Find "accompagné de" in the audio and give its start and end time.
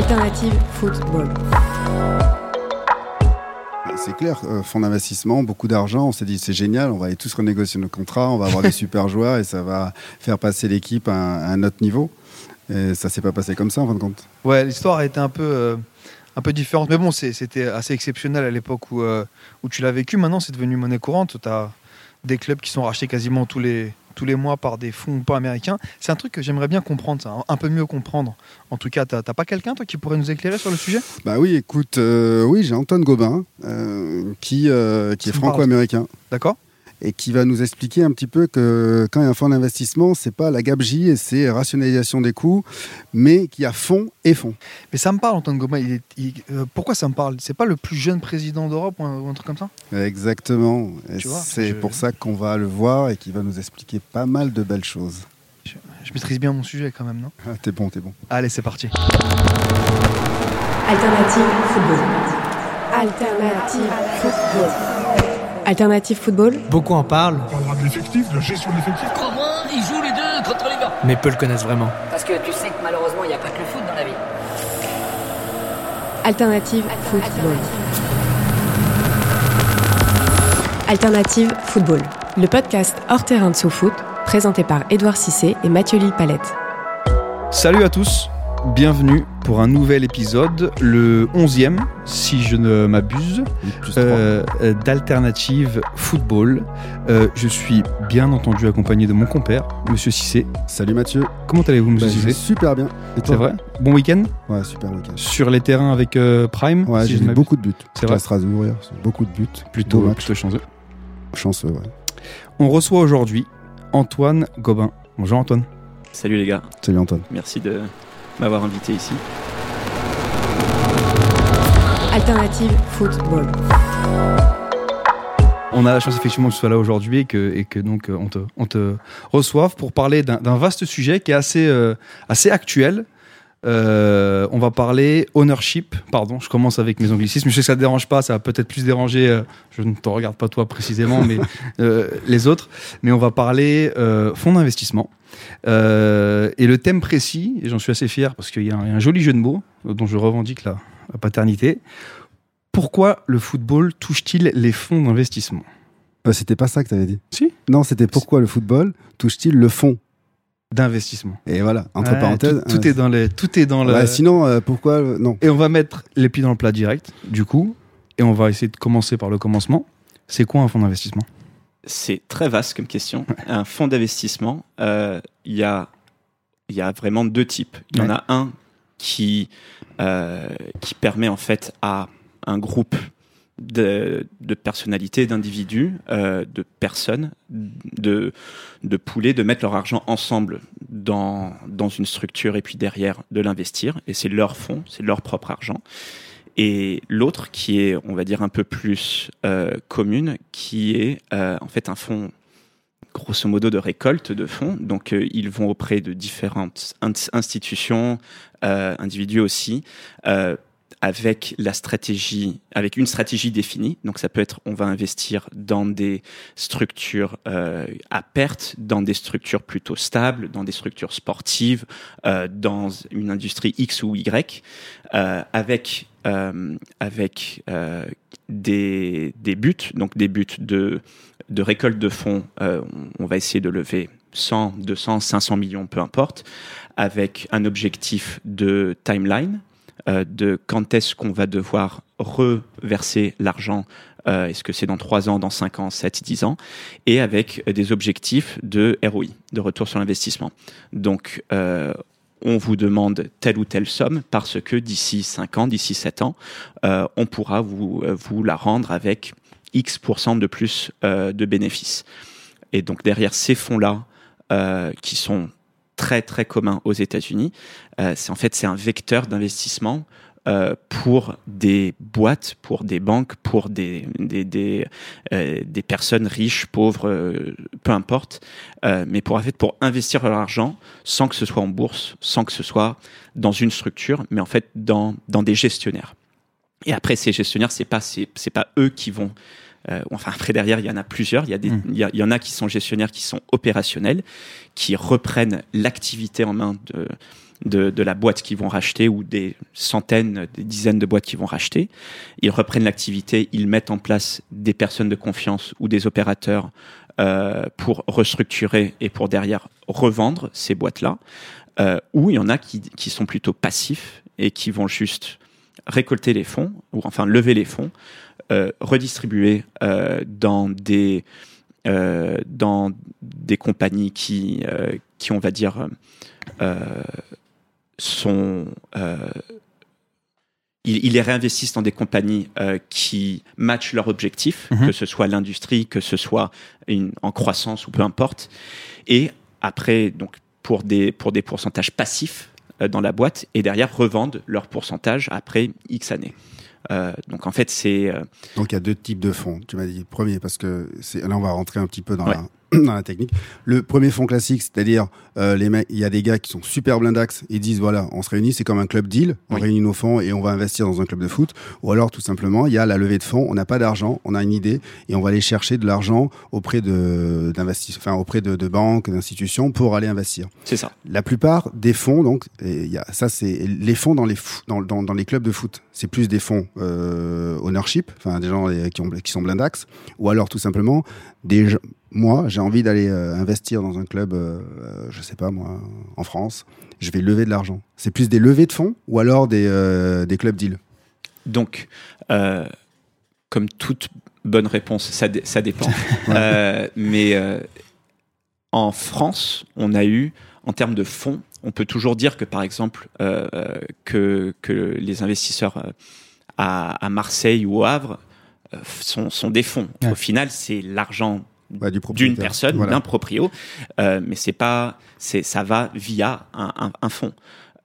98.68-99.12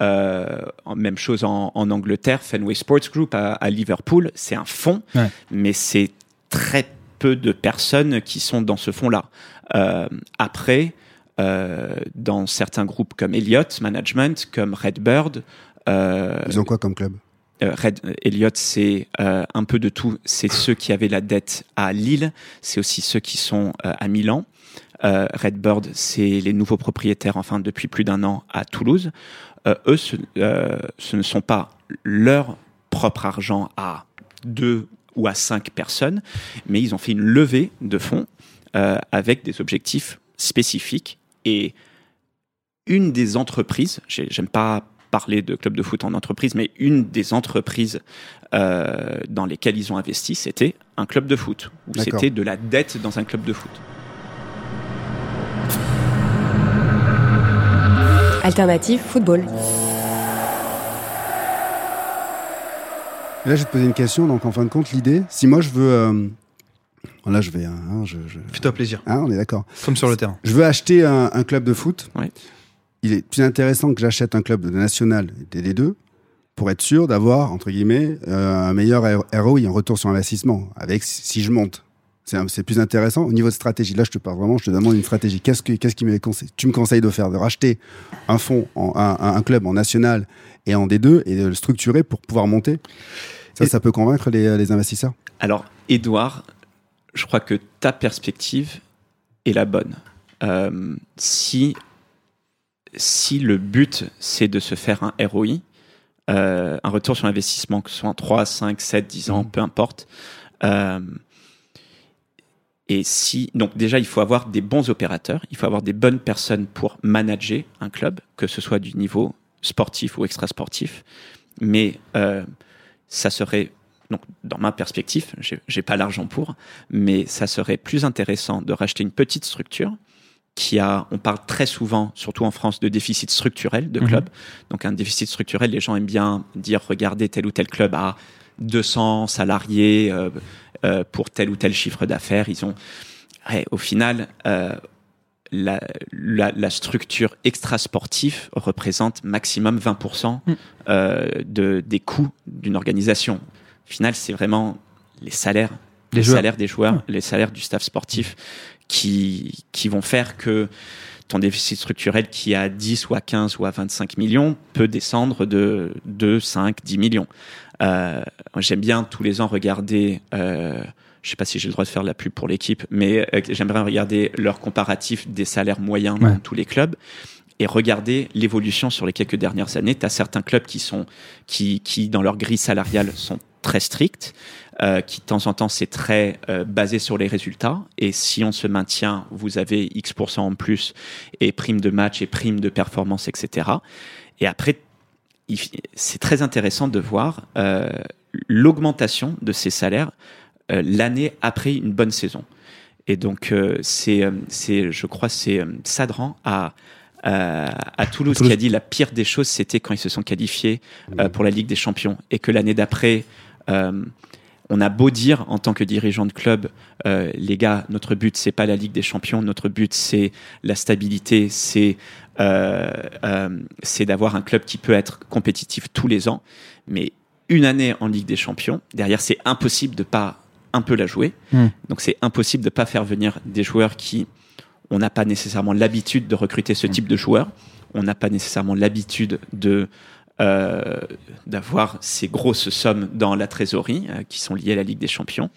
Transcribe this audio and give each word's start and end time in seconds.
Euh, 0.01 0.61
même 0.95 1.17
chose 1.17 1.43
en, 1.43 1.71
en 1.73 1.89
Angleterre, 1.91 2.41
Fenway 2.41 2.73
Sports 2.75 3.09
Group 3.13 3.33
à, 3.35 3.53
à 3.53 3.69
Liverpool, 3.69 4.31
c'est 4.35 4.55
un 4.55 4.65
fonds, 4.65 5.01
Ouais. 5.13 5.29
mais 5.51 5.71
c'est 5.73 6.11
très 6.49 6.85
peu 7.19 7.35
de 7.35 7.51
personnes 7.51 8.21
qui 8.21 8.39
sont 8.39 8.61
dans 8.61 8.77
ce 8.77 8.91
fonds-là. 8.91 9.25
Euh, 9.75 10.07
après, 10.39 10.93
dans 12.15 12.47
certains 12.47 12.85
groupes 12.85 13.13
comme 13.15 13.33
Elliott 13.33 13.81
Management, 13.81 14.47
comme 14.53 14.73
Redbird, 14.73 15.43
Ils 15.87 16.59
ont 16.59 16.63
quoi 16.63 16.77
comme 16.77 16.95
club? 16.95 17.13
Red 17.61 18.01
Elliott, 18.21 18.55
c'est 18.57 19.07
euh, 19.19 19.43
un 19.53 19.63
peu 19.63 19.79
de 19.79 19.89
tout. 19.89 20.17
C'est 20.25 20.51
ceux 20.51 20.73
qui 20.73 20.91
avaient 20.91 21.07
la 21.07 21.21
dette 21.21 21.63
à 21.75 21.93
Lille, 21.93 22.31
c'est 22.61 22.79
aussi 22.79 23.01
ceux 23.01 23.19
qui 23.19 23.37
sont 23.37 23.73
euh, 23.85 23.93
à 23.99 24.07
Milan. 24.07 24.45
Euh, 25.03 25.27
Redbird, 25.33 25.89
c'est 25.93 26.39
les 26.41 26.53
nouveaux 26.53 26.77
propriétaires, 26.77 27.37
enfin 27.37 27.59
depuis 27.59 27.87
plus 27.87 28.03
d'un 28.03 28.23
an 28.23 28.43
à 28.51 28.65
Toulouse. 28.65 29.11
Euh, 29.67 29.75
eux, 29.87 29.97
ce, 29.97 30.15
euh, 30.37 30.77
ne 31.13 31.21
sont 31.21 31.41
pas 31.41 31.69
leur 32.03 32.57
propre 32.89 33.25
argent 33.25 33.69
à 33.77 34.05
deux 34.45 34.87
ou 35.15 35.27
à 35.27 35.33
cinq 35.33 35.69
personnes, 35.71 36.21
mais 36.67 36.81
ils 36.81 36.93
ont 36.93 36.97
fait 36.97 37.13
une 37.13 37.21
levée 37.21 37.71
de 37.81 37.97
fonds 37.97 38.25
euh, 38.75 38.97
avec 39.11 39.43
des 39.43 39.61
objectifs 39.61 40.19
spécifiques. 40.37 41.17
Et 41.45 41.73
une 42.87 43.11
des 43.13 43.37
entreprises, 43.37 43.99
j'ai- 44.07 44.27
j'aime 44.29 44.47
pas 44.49 44.83
parler 45.11 45.41
de 45.41 45.55
club 45.55 45.75
de 45.77 45.83
foot 45.83 46.03
en 46.03 46.13
entreprise, 46.13 46.55
mais 46.55 46.71
une 46.79 47.05
des 47.09 47.33
entreprises 47.33 47.99
euh, 48.53 49.17
dans 49.29 49.45
lesquelles 49.45 49.77
ils 49.77 49.91
ont 49.93 49.97
investi, 49.97 50.35
c'était 50.35 50.75
un 50.97 51.05
club 51.05 51.27
de 51.27 51.35
foot, 51.35 51.71
ou 51.87 51.91
c'était 51.99 52.29
de 52.29 52.41
la 52.41 52.57
dette 52.57 53.01
dans 53.01 53.17
un 53.19 53.23
club 53.23 53.43
de 53.43 53.53
foot. 53.53 53.71
Alternative 58.43 58.99
football. 58.99 59.39
Et 63.45 63.49
là, 63.49 63.55
je 63.55 63.61
vais 63.61 63.65
te 63.65 63.71
poser 63.71 63.85
une 63.85 63.93
question. 63.93 64.27
Donc, 64.27 64.45
en 64.45 64.51
fin 64.51 64.63
de 64.63 64.69
compte, 64.69 64.91
l'idée, 64.91 65.23
si 65.29 65.47
moi 65.47 65.61
je 65.61 65.69
veux, 65.69 65.91
euh, 65.91 66.27
là, 67.25 67.41
je 67.41 67.49
vais, 67.51 67.65
hein, 67.65 68.03
je, 68.05 68.17
je- 68.27 68.39
Fais-toi 68.51 68.71
plaisir, 68.71 69.01
hein, 69.07 69.23
on 69.25 69.31
est 69.31 69.37
d'accord. 69.37 69.65
comme 69.83 69.95
sur 69.95 70.09
le 70.09 70.15
terrain. 70.17 70.37
Je 70.43 70.53
veux 70.53 70.63
acheter 70.65 71.03
un, 71.05 71.29
un 71.33 71.43
club 71.43 71.63
de 71.63 71.73
foot. 71.73 72.09
Il 73.05 73.13
est 73.13 73.21
plus 73.27 73.43
intéressant 73.43 73.93
que 73.93 74.01
j'achète 74.01 74.33
un 74.33 74.41
club 74.41 74.61
de 74.65 74.69
national 74.71 75.29
des 75.51 75.61
D2 75.61 75.93
pour 76.55 76.71
être 76.71 76.81
sûr 76.81 77.07
d'avoir, 77.07 77.51
entre 77.51 77.69
guillemets, 77.69 78.17
euh, 78.27 78.69
un 78.69 78.73
meilleur 78.73 79.03
ROI, 79.33 79.59
un 79.67 79.69
retour 79.69 79.99
sur 79.99 80.09
investissement, 80.09 80.69
avec 80.75 81.03
si 81.03 81.43
je 81.43 81.51
monte. 81.51 81.83
C'est 82.23 82.63
plus 82.63 82.79
intéressant 82.79 83.23
au 83.25 83.31
niveau 83.33 83.49
de 83.49 83.53
stratégie. 83.53 83.93
Là, 83.93 84.03
je 84.03 84.09
te 84.09 84.17
parle 84.17 84.39
vraiment, 84.39 84.57
je 84.57 84.65
te 84.65 84.71
demande 84.71 84.95
une 84.95 85.03
stratégie. 85.03 85.39
Qu'est-ce 85.41 85.61
que 85.61 85.73
qu'est-ce 85.73 85.95
qui 85.95 86.05
me 86.05 86.17
conseille? 86.17 86.49
Tu 86.57 86.65
me 86.65 86.71
conseilles 86.71 87.01
de 87.01 87.09
faire 87.11 87.29
De 87.29 87.37
racheter 87.37 87.77
un 88.27 88.39
fonds, 88.39 88.67
en, 88.73 88.93
un, 88.95 89.15
un- 89.23 89.35
un 89.35 89.41
club 89.43 89.67
en 89.67 89.73
national 89.73 90.25
et 90.65 90.73
en 90.73 90.87
D2 90.87 91.21
et 91.27 91.35
de 91.35 91.45
le 91.45 91.53
structurer 91.53 92.01
pour 92.01 92.19
pouvoir 92.21 92.47
monter? 92.47 92.79
Ça, 93.53 93.65
Et- 93.65 93.67
ça 93.67 93.79
peut 93.79 93.91
convaincre 93.91 94.31
les, 94.31 94.57
les 94.57 94.71
investisseurs 94.71 95.13
Alors, 95.39 95.65
Edouard, 95.87 96.43
je 97.13 97.25
crois 97.27 97.41
que 97.41 97.59
ta 97.79 97.93
perspective 97.93 98.79
est 99.45 99.53
la 99.53 99.65
bonne. 99.65 99.93
Euh, 100.43 100.95
si, 101.17 101.75
si 102.97 103.39
le 103.39 103.57
but, 103.57 104.05
c'est 104.19 104.47
de 104.47 104.59
se 104.59 104.75
faire 104.75 105.03
un 105.03 105.13
ROI, 105.19 105.57
euh, 106.29 106.77
un 106.83 106.89
retour 106.89 107.15
sur 107.15 107.25
investissement, 107.25 107.81
que 107.81 107.89
ce 107.89 107.97
soit 107.97 108.09
en 108.09 108.13
3, 108.13 108.45
5, 108.45 108.81
7, 108.81 109.07
10 109.07 109.29
ans, 109.29 109.43
Mhm. 109.43 109.51
peu 109.51 109.61
importe, 109.61 110.07
euh, 110.63 110.99
et 112.87 113.03
si, 113.03 113.49
donc 113.55 113.75
déjà, 113.75 113.97
il 113.97 114.05
faut 114.05 114.21
avoir 114.21 114.47
des 114.47 114.61
bons 114.61 114.89
opérateurs, 114.89 115.43
il 115.49 115.57
faut 115.57 115.65
avoir 115.65 115.81
des 115.81 115.93
bonnes 115.93 116.19
personnes 116.19 116.67
pour 116.67 116.97
manager 117.01 117.63
un 117.81 117.89
club, 117.89 118.19
que 118.37 118.45
ce 118.47 118.61
soit 118.61 118.79
du 118.79 118.95
niveau 118.95 119.33
sportif 119.61 120.17
ou 120.19 120.25
extra-sportif. 120.25 121.03
Mais 121.61 121.99
euh, 122.15 122.45
ça 123.07 123.31
serait, 123.31 123.71
donc 124.11 124.21
dans 124.43 124.59
ma 124.59 124.71
perspective, 124.71 125.33
j'ai 125.67 125.81
pas 125.81 125.97
l'argent 125.97 126.27
pour, 126.27 126.55
mais 126.91 127.25
ça 127.25 127.47
serait 127.47 127.77
plus 127.77 128.05
intéressant 128.05 128.61
de 128.61 128.71
racheter 128.73 129.01
une 129.03 129.11
petite 129.11 129.45
structure 129.45 129.91
qui 130.55 130.79
a, 130.79 131.05
on 131.11 131.17
parle 131.17 131.39
très 131.47 131.65
souvent, 131.65 132.11
surtout 132.15 132.45
en 132.45 132.51
France, 132.51 132.79
de 132.79 132.87
déficit 132.87 133.29
structurel 133.29 133.91
de 133.91 133.99
Mhm. 133.99 134.07
club. 134.07 134.29
Donc 134.69 134.85
un 134.85 134.93
déficit 134.93 135.27
structurel, 135.29 135.71
les 135.71 135.81
gens 135.81 135.95
aiment 135.97 136.05
bien 136.05 136.45
dire, 136.55 136.81
regardez 136.87 137.27
tel 137.29 137.45
ou 137.45 137.51
tel 137.51 137.67
club 137.67 137.93
a 137.93 138.15
200 138.59 139.27
salariés 139.27 140.09
euh, 140.11 140.29
euh, 140.85 141.03
pour 141.11 141.29
tel 141.29 141.49
ou 141.49 141.55
tel 141.57 141.73
chiffre 141.73 142.05
d'affaires. 142.05 142.47
Ils 142.47 142.63
ont 142.63 142.73
ouais, 143.51 143.65
au 143.71 143.77
final, 143.77 144.29
euh, 144.47 144.73
la, 145.51 145.79
la, 146.11 146.51
la 146.55 146.69
structure 146.69 147.35
extrasportive 147.43 148.49
représente 148.53 149.23
maximum 149.25 149.77
20% 149.77 150.39
Mm. 150.47 150.53
euh, 150.87 151.27
de, 151.45 151.83
des 151.85 151.99
coûts 151.99 152.29
d'une 152.47 152.75
organisation. 152.77 153.35
Au 153.35 153.91
final, 153.91 154.15
c'est 154.15 154.33
vraiment 154.33 154.77
les 155.21 155.31
salaires, 155.31 155.69
Les 156.13 156.23
salaires 156.23 156.55
des 156.55 156.67
joueurs, 156.67 157.03
les 157.09 157.19
salaires 157.21 157.51
du 157.51 157.59
staff 157.61 157.83
sportif 157.83 158.35
qui, 158.87 159.65
qui 159.71 159.89
vont 159.89 160.01
faire 160.01 160.37
que 160.37 160.67
ton 161.27 161.39
déficit 161.39 161.77
structurel 161.77 162.29
qui 162.29 162.53
est 162.53 162.55
à 162.55 162.69
10 162.69 163.09
ou 163.09 163.15
à 163.15 163.21
15 163.21 163.57
ou 163.57 163.65
à 163.65 163.71
25 163.71 164.17
millions 164.17 164.55
peut 164.73 164.87
descendre 164.87 165.45
de 165.45 165.93
2, 166.05 166.39
5, 166.39 166.77
10 166.83 166.97
millions. 166.97 167.27
Euh, 167.81 168.21
J'aime 168.57 168.79
bien 168.79 169.03
tous 169.03 169.23
les 169.23 169.41
ans 169.41 169.47
regarder, 169.47 170.21
euh, 170.33 170.81
je 171.23 171.29
sais 171.29 171.35
pas 171.35 171.45
si 171.45 171.59
j'ai 171.59 171.67
le 171.67 171.73
droit 171.73 171.83
de 171.83 171.89
faire 171.89 172.03
de 172.03 172.07
la 172.07 172.13
pub 172.13 172.31
pour 172.31 172.47
l'équipe, 172.47 172.85
mais 172.89 173.27
euh, 173.33 173.41
j'aimerais 173.49 173.81
regarder 173.81 174.31
leur 174.37 174.59
comparatif 174.59 175.27
des 175.27 175.45
salaires 175.45 175.79
moyens 175.79 176.19
dans 176.19 176.37
tous 176.37 176.55
les 176.55 176.65
clubs 176.65 176.95
et 177.57 177.65
regarder 177.65 178.29
l'évolution 178.33 178.89
sur 178.89 179.05
les 179.05 179.13
quelques 179.13 179.35
dernières 179.35 179.77
années. 179.77 179.95
Tu 179.95 180.05
as 180.05 180.09
certains 180.09 180.41
clubs 180.41 180.65
qui 180.65 180.79
sont 180.79 181.05
qui, 181.47 181.79
qui 181.79 182.09
dans 182.09 182.21
leur 182.21 182.37
grille 182.37 182.57
salariale 182.57 183.11
sont 183.13 183.39
très 183.61 183.79
stricts, 183.79 184.35
euh, 184.81 185.01
qui 185.01 185.21
de 185.21 185.25
temps 185.25 185.47
en 185.47 185.53
temps 185.53 185.69
c'est 185.69 185.87
très 185.87 186.39
euh, 186.49 186.65
basé 186.65 186.99
sur 186.99 187.17
les 187.17 187.27
résultats. 187.27 187.79
Et 187.97 188.11
si 188.11 188.43
on 188.43 188.51
se 188.51 188.67
maintient, 188.67 189.25
vous 189.31 189.57
avez 189.57 189.89
X% 189.95 190.39
en 190.39 190.55
plus 190.55 190.93
et 191.39 191.51
prime 191.51 191.81
de 191.81 191.89
match 191.89 192.21
et 192.21 192.27
prime 192.27 192.59
de 192.59 192.69
performance, 192.69 193.27
etc. 193.27 193.69
Et 194.39 194.47
après, 194.47 194.79
c'est 195.93 196.19
très 196.19 196.41
intéressant 196.41 196.87
de 196.87 196.99
voir 196.99 197.43
euh, 197.57 197.89
l'augmentation 198.47 199.37
de 199.41 199.51
ces 199.51 199.69
salaires 199.69 200.11
euh, 200.71 200.81
l'année 200.83 201.33
après 201.41 201.75
une 201.75 201.91
bonne 201.91 202.11
saison. 202.11 202.43
Et 203.07 203.17
donc, 203.17 203.51
euh, 203.51 203.77
c'est, 203.81 204.23
euh, 204.23 204.31
c'est, 204.47 204.91
je 204.91 205.05
crois, 205.05 205.29
c'est 205.29 205.59
euh, 205.59 205.65
Sadran 205.83 206.35
à, 206.43 206.73
à, 207.21 208.01
à 208.01 208.07
Toulouse, 208.07 208.37
Toulouse. 208.37 208.49
qui 208.49 208.53
a 208.53 208.57
dit 208.57 208.69
la 208.69 208.79
pire 208.79 209.11
des 209.11 209.23
choses, 209.23 209.47
c'était 209.47 209.79
quand 209.79 209.93
ils 209.93 209.99
se 209.99 210.09
sont 210.09 210.23
qualifiés 210.23 210.81
euh, 211.19 211.29
pour 211.29 211.43
la 211.43 211.51
Ligue 211.51 211.67
des 211.67 211.75
Champions. 211.75 212.17
Et 212.31 212.39
que 212.39 212.51
l'année 212.51 212.73
d'après, 212.73 213.25
euh, 213.69 214.03
on 214.69 214.81
a 214.81 214.89
beau 214.89 215.09
dire 215.09 215.45
en 215.47 215.57
tant 215.57 215.73
que 215.73 215.83
dirigeant 215.83 216.25
de 216.25 216.33
club, 216.33 216.69
euh, 217.05 217.31
les 217.35 217.57
gars, 217.57 217.85
notre 217.89 218.15
but 218.15 218.35
c'est 218.35 218.51
pas 218.51 218.65
la 218.65 218.75
Ligue 218.75 218.91
des 218.91 219.01
Champions, 219.01 219.41
notre 219.41 219.69
but 219.69 219.93
c'est 219.93 220.31
la 220.63 220.75
stabilité, 220.75 221.49
c'est 221.49 221.97
euh, 222.39 222.91
euh, 223.23 223.49
c'est 223.83 224.05
d'avoir 224.05 224.35
un 224.35 224.41
club 224.41 224.65
qui 224.65 224.77
peut 224.77 224.93
être 224.93 225.19
compétitif 225.29 225.87
tous 225.93 226.07
les 226.07 226.27
ans. 226.27 226.41
Mais 226.87 227.11
une 227.47 227.65
année 227.65 227.93
en 227.99 228.07
Ligue 228.07 228.25
des 228.25 228.35
Champions, 228.35 228.81
derrière 228.93 229.21
c'est 229.21 229.37
impossible 229.45 229.95
de 229.95 230.03
pas 230.03 230.41
un 230.73 230.81
peu 230.81 230.95
la 230.95 231.05
jouer. 231.05 231.33
Hmm. 231.51 231.67
Donc 231.89 232.01
c'est 232.01 232.17
impossible 232.21 232.63
de 232.63 232.69
pas 232.69 232.85
faire 232.85 233.05
venir 233.05 233.39
des 233.45 233.63
joueurs 233.63 233.95
qui 233.95 234.27
on 234.89 234.99
n'a 234.99 235.09
pas 235.09 235.25
nécessairement 235.25 235.73
l'habitude 235.73 236.27
de 236.27 236.35
recruter 236.35 236.73
ce 236.73 236.87
type 236.87 237.07
de 237.07 237.15
joueurs. 237.15 237.49
On 237.93 238.03
n'a 238.03 238.15
pas 238.15 238.29
nécessairement 238.29 238.75
l'habitude 238.75 239.39
de 239.53 239.87
euh, 240.41 240.99
d'avoir 241.47 241.97
ces 242.01 242.27
grosses 242.27 242.69
sommes 242.69 243.09
dans 243.13 243.35
la 243.35 243.47
trésorerie 243.47 244.07
euh, 244.09 244.23
qui 244.27 244.39
sont 244.39 244.55
liées 244.55 244.73
à 244.73 244.75
la 244.75 244.83
Ligue 244.83 244.99
des 244.99 245.07
Champions. 245.07 245.49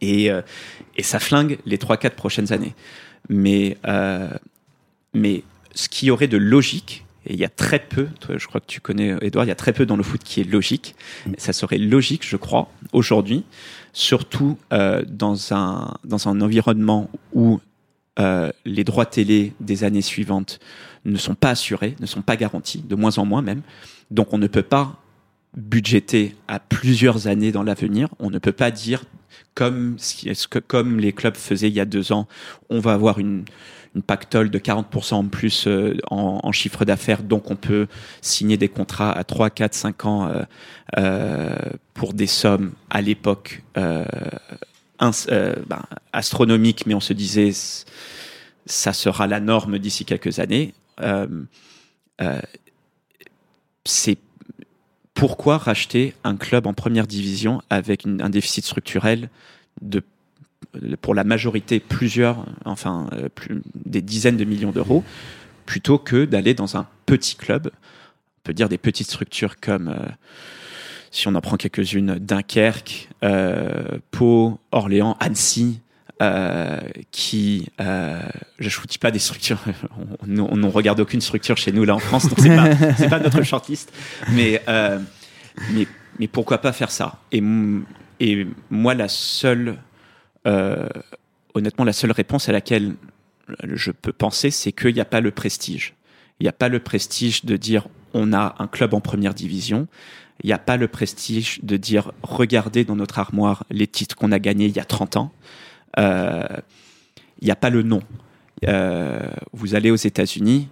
Et, 0.00 0.30
euh, 0.30 0.42
et 0.96 1.02
ça 1.02 1.20
flingue 1.20 1.58
les 1.66 1.76
3-4 1.76 2.10
prochaines 2.10 2.52
années. 2.52 2.74
Mais, 3.28 3.76
mais 5.14 5.44
ce 5.74 5.88
qui 5.88 6.10
aurait 6.10 6.26
de 6.26 6.36
logique, 6.36 7.04
et 7.24 7.34
il 7.34 7.38
y 7.38 7.44
a 7.44 7.48
très 7.48 7.78
peu, 7.78 8.08
toi, 8.18 8.36
je 8.36 8.46
crois 8.48 8.60
que 8.60 8.66
tu 8.66 8.80
connais 8.80 9.16
Edouard, 9.20 9.44
il 9.44 9.48
y 9.48 9.52
a 9.52 9.56
très 9.56 9.72
peu 9.72 9.86
dans 9.86 9.96
le 9.96 10.02
foot 10.02 10.20
qui 10.24 10.40
est 10.40 10.44
logique. 10.44 10.96
Ça 11.38 11.52
serait 11.52 11.78
logique, 11.78 12.26
je 12.26 12.36
crois, 12.36 12.68
aujourd'hui, 12.92 13.44
surtout 13.92 14.58
euh, 14.72 15.02
dans, 15.06 15.54
un, 15.54 15.94
dans 16.04 16.28
un 16.28 16.40
environnement 16.40 17.10
où 17.32 17.60
euh, 18.18 18.50
les 18.64 18.84
droits 18.84 19.06
télé 19.06 19.52
des 19.60 19.84
années 19.84 20.02
suivantes 20.02 20.60
ne 21.04 21.16
sont 21.16 21.34
pas 21.34 21.50
assurés, 21.50 21.96
ne 22.00 22.06
sont 22.06 22.22
pas 22.22 22.36
garantis, 22.36 22.82
de 22.82 22.94
moins 22.94 23.18
en 23.18 23.24
moins 23.24 23.42
même. 23.42 23.62
Donc 24.10 24.32
on 24.32 24.38
ne 24.38 24.46
peut 24.46 24.62
pas 24.62 25.02
budgéter 25.56 26.34
à 26.48 26.58
plusieurs 26.58 27.26
années 27.26 27.52
dans 27.52 27.62
l'avenir. 27.62 28.08
On 28.18 28.30
ne 28.30 28.38
peut 28.38 28.52
pas 28.52 28.70
dire, 28.70 29.04
comme, 29.54 29.96
les 30.98 31.12
clubs 31.12 31.36
faisaient 31.36 31.68
il 31.68 31.74
y 31.74 31.80
a 31.80 31.84
deux 31.84 32.12
ans, 32.12 32.26
on 32.70 32.80
va 32.80 32.92
avoir 32.92 33.18
une, 33.18 33.44
pactole 34.06 34.48
de 34.48 34.58
40% 34.58 35.14
en 35.14 35.24
plus 35.24 35.66
euh, 35.66 35.98
en, 36.10 36.50
chiffre 36.50 36.86
d'affaires, 36.86 37.22
donc 37.22 37.50
on 37.50 37.56
peut 37.56 37.88
signer 38.22 38.56
des 38.56 38.70
contrats 38.70 39.12
à 39.12 39.22
3, 39.22 39.50
4, 39.50 39.74
5 39.74 40.06
ans 40.06 40.28
euh, 40.28 40.42
euh, 40.96 41.54
pour 41.92 42.14
des 42.14 42.26
sommes 42.26 42.72
à 42.88 43.02
l'époque 43.02 43.62
ben, 43.74 44.06
astronomiques, 46.14 46.86
mais 46.86 46.94
on 46.94 47.00
se 47.00 47.12
disait 47.12 47.52
ça 48.64 48.94
sera 48.94 49.26
la 49.26 49.40
norme 49.40 49.78
d'ici 49.78 50.06
quelques 50.06 50.38
années. 50.38 50.72
Euh, 51.00 51.44
euh, 52.20 52.40
c'est 53.84 54.18
pourquoi 55.14 55.58
racheter 55.58 56.14
un 56.24 56.36
club 56.36 56.66
en 56.66 56.74
première 56.74 57.06
division 57.06 57.62
avec 57.70 58.06
un 58.06 58.30
déficit 58.30 58.64
structurel 58.64 59.28
de 59.80 60.02
pour 61.02 61.14
la 61.14 61.24
majorité 61.24 61.80
plusieurs, 61.80 62.46
enfin 62.64 63.08
euh, 63.12 63.28
plus, 63.28 63.60
des 63.74 64.00
dizaines 64.00 64.38
de 64.38 64.44
millions 64.44 64.70
d'euros, 64.70 65.04
plutôt 65.66 65.98
que 65.98 66.24
d'aller 66.24 66.54
dans 66.54 66.76
un 66.76 66.86
petit 67.04 67.36
club, 67.36 67.70
on 67.74 68.40
peut 68.44 68.54
dire 68.54 68.70
des 68.70 68.78
petites 68.78 69.08
structures 69.08 69.60
comme, 69.60 69.94
si 71.12 71.28
on 71.28 71.34
en 71.34 71.40
prend 71.42 71.56
quelques-unes, 71.56 72.18
Dunkerque, 72.18 73.10
euh, 73.22 73.98
Pau, 74.10 74.58
Orléans, 74.72 75.16
Annecy, 75.20 75.80
euh, 76.22 76.78
qui, 77.10 77.66
euh, 77.80 78.22
je 78.60 78.68
ne 78.68 78.98
pas 78.98 79.10
des 79.10 79.18
structures, 79.18 79.58
on 80.28 80.38
on 80.38 80.56
ne 80.56 80.66
regarde 80.66 81.00
aucune 81.00 81.20
structure 81.20 81.56
chez 81.56 81.72
nous 81.72 81.84
là 81.84 81.96
en 81.96 81.98
France, 81.98 82.28
donc 82.28 82.38
c'est 82.38 82.54
pas, 82.54 83.08
pas 83.08 83.18
notre 83.18 83.42
shortlist, 83.42 83.92
mais, 84.30 84.62
euh, 84.68 85.00
mais, 85.72 85.88
mais 86.20 86.28
pourquoi 86.28 86.58
pas 86.58 86.72
faire 86.72 86.92
ça? 86.92 87.18
Et, 87.32 87.42
et 88.20 88.46
moi, 88.70 88.94
la 88.94 89.08
seule, 89.08 89.78
honnêtement, 90.44 91.84
la 91.84 91.92
seule 91.92 92.12
réponse 92.12 92.48
à 92.48 92.52
laquelle 92.52 92.94
je 93.64 93.90
peux 93.90 94.12
penser, 94.12 94.52
c'est 94.52 94.70
qu'il 94.70 94.94
n'y 94.94 95.00
a 95.00 95.04
pas 95.04 95.20
le 95.20 95.32
prestige. 95.32 95.94
Il 96.38 96.44
n'y 96.44 96.48
a 96.48 96.52
pas 96.52 96.68
le 96.68 96.78
prestige 96.78 97.44
de 97.44 97.56
dire 97.56 97.88
on 98.14 98.32
a 98.32 98.54
un 98.60 98.68
club 98.68 98.94
en 98.94 99.00
première 99.00 99.34
division. 99.34 99.88
Il 100.44 100.46
n'y 100.46 100.52
a 100.52 100.58
pas 100.58 100.76
le 100.76 100.86
prestige 100.86 101.58
de 101.64 101.76
dire 101.76 102.12
regardez 102.22 102.84
dans 102.84 102.96
notre 102.96 103.18
armoire 103.18 103.64
les 103.70 103.88
titres 103.88 104.14
qu'on 104.14 104.30
a 104.30 104.38
gagnés 104.38 104.66
il 104.66 104.76
y 104.76 104.80
a 104.80 104.84
30 104.84 105.16
ans. 105.16 105.32
Euh, 105.98 106.46
il 107.40 107.44
n'y 107.46 107.50
a 107.50 107.56
pas 107.56 107.70
le 107.70 107.82
nom. 107.82 108.02
Euh, 108.68 109.18
vous 109.52 109.74
allez 109.74 109.90
aux 109.90 109.96
États-Unis, 109.96 110.68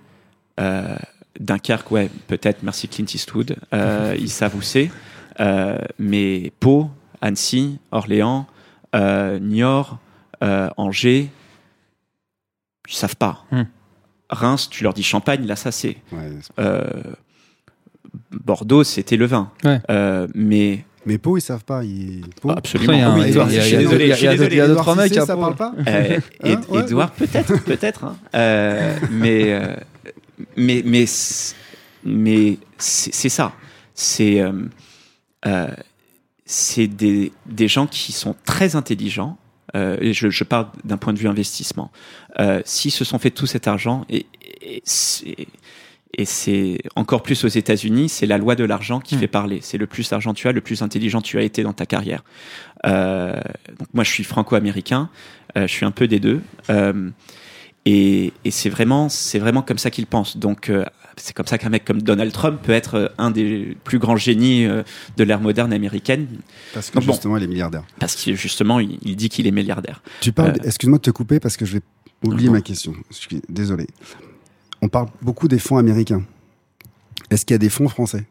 euh, 0.60 0.96
Dunkerque, 1.38 1.90
ouais, 1.90 2.10
peut-être, 2.28 2.62
merci 2.62 2.86
Clint 2.88 3.06
Eastwood, 3.12 3.56
euh, 3.74 4.14
ils 4.18 4.30
savent 4.30 4.54
où 4.56 4.62
c'est. 4.62 4.90
Euh, 5.40 5.78
mais 5.98 6.52
Pau, 6.60 6.90
Annecy, 7.20 7.78
Orléans, 7.90 8.46
euh, 8.94 9.38
Niort, 9.40 9.98
euh, 10.44 10.68
Angers, 10.76 11.30
ils 12.88 12.94
savent 12.94 13.16
pas. 13.16 13.44
Hmm. 13.50 13.62
Reims, 14.28 14.68
tu 14.70 14.84
leur 14.84 14.94
dis 14.94 15.02
Champagne, 15.02 15.46
là 15.46 15.56
ça 15.56 15.72
c'est. 15.72 15.96
Ouais, 16.12 16.30
Euh, 16.58 16.84
Bordeaux, 18.32 18.84
c'était 18.84 19.16
le 19.16 19.26
vin. 19.26 19.50
Ouais. 19.64 19.80
Euh, 19.90 20.26
mais 20.34 20.84
Mais 21.06 21.16
Pau, 21.18 21.36
ils 21.38 21.40
savent 21.40 21.64
pas. 21.64 21.82
Ils... 21.84 22.22
Pau. 22.40 22.50
absolument. 22.50 22.92
Après, 22.92 22.98
il 22.98 23.00
y 23.00 23.04
a 23.04 23.14
Oui, 23.14 23.30
Edouard, 23.30 23.48
il 23.50 23.54
y 23.54 23.58
a- 23.58 23.78
désolé, 23.78 24.04
il 24.04 24.08
y 24.08 24.12
a- 24.12 24.34
y 24.34 24.60
a- 24.60 24.68
d'autres 24.68 24.94
mecs 24.96 25.16
à 25.16 25.26
Pau. 25.26 25.54
pas 25.54 25.72
Euh, 25.88 26.18
Hein, 26.44 26.60
ouais, 26.68 26.80
Edouard, 26.80 27.10
peut-être, 27.12 27.64
peut-être. 27.64 28.04
hein. 28.04 28.16
Euh, 28.34 28.96
mais, 29.10 29.52
euh, 29.52 29.76
mais, 30.56 30.82
mais, 30.84 31.04
mais 32.04 32.58
c'est 32.78 33.28
ça. 33.28 33.52
C'est 33.94 34.40
euh, 34.40 34.52
euh, 35.46 35.68
c'est 36.44 36.86
des, 36.86 37.32
des 37.46 37.68
gens 37.68 37.86
qui 37.86 38.12
sont 38.12 38.34
très 38.44 38.76
intelligents. 38.76 39.38
euh, 39.76 39.96
et 40.00 40.12
je, 40.12 40.30
je 40.30 40.42
parle 40.42 40.66
d'un 40.84 40.96
point 40.96 41.12
de 41.12 41.18
vue 41.18 41.28
investissement. 41.28 41.92
Euh, 42.40 42.60
S'ils 42.64 42.90
se 42.90 43.04
sont 43.04 43.18
fait 43.20 43.30
tout 43.30 43.46
cet 43.46 43.68
argent, 43.68 44.04
et, 44.10 44.26
et 44.62 44.82
c'est- 44.84 45.46
et 46.16 46.24
c'est 46.24 46.78
encore 46.96 47.22
plus 47.22 47.44
aux 47.44 47.48
États-Unis, 47.48 48.08
c'est 48.08 48.26
la 48.26 48.36
loi 48.38 48.54
de 48.56 48.64
l'argent 48.64 49.00
qui 49.00 49.14
Mm. 49.16 49.18
fait 49.18 49.28
parler. 49.28 49.58
C'est 49.62 49.78
le 49.78 49.86
plus 49.86 50.08
d'argent 50.10 50.34
tu 50.34 50.48
as, 50.48 50.52
le 50.52 50.60
plus 50.60 50.82
intelligent 50.82 51.20
tu 51.20 51.38
as 51.38 51.42
été 51.42 51.62
dans 51.62 51.72
ta 51.72 51.86
carrière. 51.86 52.24
Euh, 52.86 53.34
donc 53.78 53.88
moi, 53.94 54.04
je 54.04 54.10
suis 54.10 54.24
franco-américain. 54.24 55.08
Euh, 55.56 55.66
je 55.66 55.72
suis 55.72 55.86
un 55.86 55.90
peu 55.92 56.08
des 56.08 56.20
deux. 56.20 56.40
Euh, 56.70 57.10
et 57.86 58.32
et 58.44 58.50
c'est 58.50 58.68
vraiment, 58.70 59.08
c'est 59.08 59.38
vraiment 59.38 59.62
comme 59.62 59.78
ça 59.78 59.90
qu'ils 59.90 60.06
pensent. 60.06 60.36
Donc, 60.36 60.68
euh, 60.68 60.84
c'est 61.16 61.34
comme 61.34 61.46
ça 61.46 61.58
qu'un 61.58 61.68
mec 61.70 61.84
comme 61.84 62.02
Donald 62.02 62.32
Trump 62.32 62.60
peut 62.62 62.72
être 62.72 62.94
euh, 62.94 63.08
un 63.18 63.30
des 63.30 63.76
plus 63.84 63.98
grands 63.98 64.16
génies 64.16 64.64
euh, 64.64 64.82
de 65.16 65.24
l'ère 65.24 65.40
moderne 65.40 65.72
américaine, 65.72 66.26
Parce 66.74 66.90
que 66.90 66.94
Donc 66.96 67.06
bon. 67.06 67.12
justement, 67.12 67.36
il 67.36 67.44
est 67.44 67.46
milliardaire. 67.46 67.84
parce 67.98 68.16
que 68.22 68.34
justement, 68.34 68.80
il, 68.80 68.98
il 69.02 69.16
dit 69.16 69.28
qu'il 69.28 69.46
est 69.46 69.50
milliardaire. 69.50 70.02
Tu 70.20 70.32
parles. 70.32 70.50
Euh. 70.60 70.64
Excuse-moi 70.66 70.98
de 70.98 71.02
te 71.02 71.10
couper 71.10 71.40
parce 71.40 71.56
que 71.56 71.64
je 71.64 71.74
vais 71.74 71.82
oublier 72.24 72.50
ma 72.50 72.60
question. 72.62 72.94
Désolé. 73.48 73.86
On 74.82 74.88
parle 74.88 75.08
beaucoup 75.22 75.48
des 75.48 75.58
fonds 75.58 75.78
américains. 75.78 76.22
Est-ce 77.30 77.44
qu'il 77.44 77.54
y 77.54 77.56
a 77.56 77.58
des 77.58 77.68
fonds 77.68 77.88
français? 77.88 78.24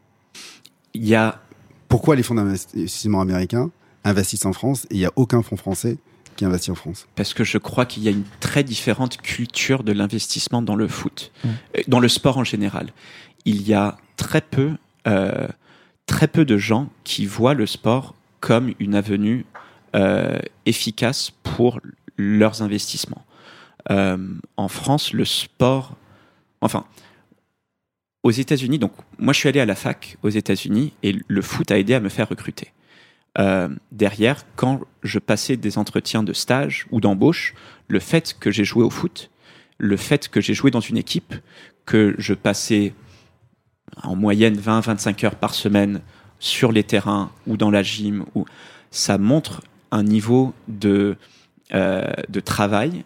Il 0.93 1.05
y 1.05 1.15
a 1.15 1.41
Pourquoi 1.87 2.15
les 2.15 2.23
fonds 2.23 2.35
d'investissement 2.35 3.21
américains 3.21 3.71
investissent 4.03 4.45
en 4.45 4.53
France 4.53 4.85
et 4.85 4.95
il 4.95 4.99
n'y 4.99 5.05
a 5.05 5.11
aucun 5.15 5.41
fonds 5.41 5.57
français 5.57 5.97
qui 6.35 6.45
investit 6.45 6.71
en 6.71 6.75
France? 6.75 7.07
Parce 7.15 7.33
que 7.33 7.43
je 7.43 7.57
crois 7.57 7.85
qu'il 7.85 8.03
y 8.03 8.07
a 8.07 8.11
une 8.11 8.23
très 8.39 8.63
différente 8.63 9.17
culture 9.17 9.83
de 9.83 9.91
l'investissement 9.91 10.61
dans 10.61 10.75
le 10.75 10.87
foot, 10.87 11.31
Mm. 11.43 11.47
Euh, 11.49 11.81
dans 11.87 11.99
le 11.99 12.09
sport 12.09 12.37
en 12.37 12.43
général. 12.43 12.91
Il 13.45 13.61
y 13.61 13.73
a 13.73 13.97
très 14.17 14.41
peu, 14.41 14.71
euh, 15.07 15.47
très 16.05 16.27
peu 16.27 16.45
de 16.45 16.57
gens 16.57 16.89
qui 17.03 17.25
voient 17.25 17.53
le 17.53 17.65
sport 17.65 18.15
comme 18.39 18.73
une 18.79 18.95
avenue 18.95 19.45
euh, 19.95 20.39
efficace 20.65 21.31
pour 21.43 21.79
leurs 22.17 22.61
investissements. 22.61 23.25
Euh, 23.89 24.17
en 24.57 24.67
France, 24.67 25.13
le 25.13 25.25
sport, 25.25 25.95
enfin, 26.61 26.85
aux 28.23 28.31
États-Unis, 28.31 28.79
donc 28.79 28.93
moi 29.17 29.33
je 29.33 29.39
suis 29.39 29.49
allé 29.49 29.59
à 29.59 29.65
la 29.65 29.75
fac 29.75 30.17
aux 30.23 30.29
États-Unis 30.29 30.93
et 31.03 31.15
le 31.27 31.41
foot 31.41 31.71
a 31.71 31.79
aidé 31.79 31.93
à 31.93 31.99
me 31.99 32.09
faire 32.09 32.27
recruter. 32.27 32.73
Euh, 33.37 33.69
derrière, 33.91 34.43
quand 34.55 34.81
je 35.03 35.19
passais 35.19 35.55
des 35.55 35.77
entretiens 35.77 36.23
de 36.23 36.33
stage 36.33 36.87
ou 36.91 36.99
d'embauche, 36.99 37.53
le 37.87 37.99
fait 37.99 38.35
que 38.39 38.51
j'ai 38.51 38.65
joué 38.65 38.83
au 38.83 38.89
foot, 38.89 39.29
le 39.77 39.97
fait 39.97 40.27
que 40.27 40.41
j'ai 40.41 40.53
joué 40.53 40.71
dans 40.71 40.79
une 40.79 40.97
équipe, 40.97 41.33
que 41.85 42.15
je 42.17 42.33
passais 42.33 42.93
en 44.03 44.15
moyenne 44.15 44.57
20-25 44.57 45.25
heures 45.25 45.35
par 45.35 45.53
semaine 45.53 46.01
sur 46.39 46.71
les 46.71 46.83
terrains 46.83 47.31
ou 47.47 47.57
dans 47.57 47.71
la 47.71 47.83
gym, 47.83 48.25
ça 48.91 49.17
montre 49.17 49.61
un 49.91 50.03
niveau 50.03 50.53
de, 50.67 51.17
euh, 51.73 52.11
de 52.27 52.39
travail, 52.39 53.03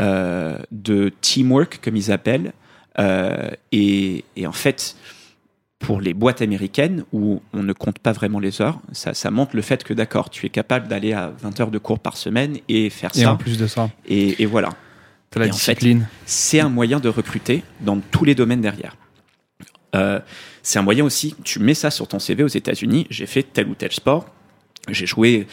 euh, 0.00 0.58
de 0.70 1.12
teamwork 1.20 1.80
comme 1.82 1.96
ils 1.96 2.12
appellent, 2.12 2.52
et, 2.98 4.24
et 4.36 4.46
en 4.46 4.52
fait, 4.52 4.96
pour 5.78 6.00
les 6.00 6.14
boîtes 6.14 6.40
américaines 6.42 7.04
où 7.12 7.42
on 7.52 7.62
ne 7.62 7.72
compte 7.72 7.98
pas 7.98 8.12
vraiment 8.12 8.38
les 8.40 8.62
heures, 8.62 8.80
ça, 8.92 9.12
ça 9.14 9.30
montre 9.30 9.54
le 9.54 9.62
fait 9.62 9.84
que 9.84 9.92
d'accord, 9.94 10.30
tu 10.30 10.46
es 10.46 10.48
capable 10.48 10.88
d'aller 10.88 11.12
à 11.12 11.32
20 11.42 11.60
heures 11.60 11.70
de 11.70 11.78
cours 11.78 11.98
par 11.98 12.16
semaine 12.16 12.58
et 12.68 12.88
faire 12.90 13.10
Et 13.14 13.20
ça. 13.22 13.32
en 13.32 13.36
plus 13.36 13.58
de 13.58 13.66
ça, 13.66 13.90
Et, 14.06 14.42
et 14.42 14.46
voilà. 14.46 14.70
t'as 15.30 15.40
la 15.40 15.46
Et 15.46 15.50
en 15.50 15.52
fait, 15.52 15.74
discipline. 15.74 16.08
C'est 16.24 16.60
un 16.60 16.70
moyen 16.70 16.98
de 16.98 17.08
recruter 17.08 17.62
dans 17.80 18.00
tous 18.00 18.24
les 18.24 18.34
domaines 18.34 18.62
derrière. 18.62 18.96
Euh, 19.94 20.18
c'est 20.62 20.78
un 20.78 20.82
moyen 20.82 21.04
aussi, 21.04 21.34
tu 21.44 21.58
mets 21.60 21.74
ça 21.74 21.90
sur 21.90 22.08
ton 22.08 22.18
CV 22.18 22.42
aux 22.42 22.48
États-Unis, 22.48 23.06
j'ai 23.10 23.26
fait 23.26 23.42
tel 23.44 23.68
ou 23.68 23.74
tel 23.74 23.92
sport, 23.92 24.26
j'ai 24.88 25.06
joué. 25.06 25.46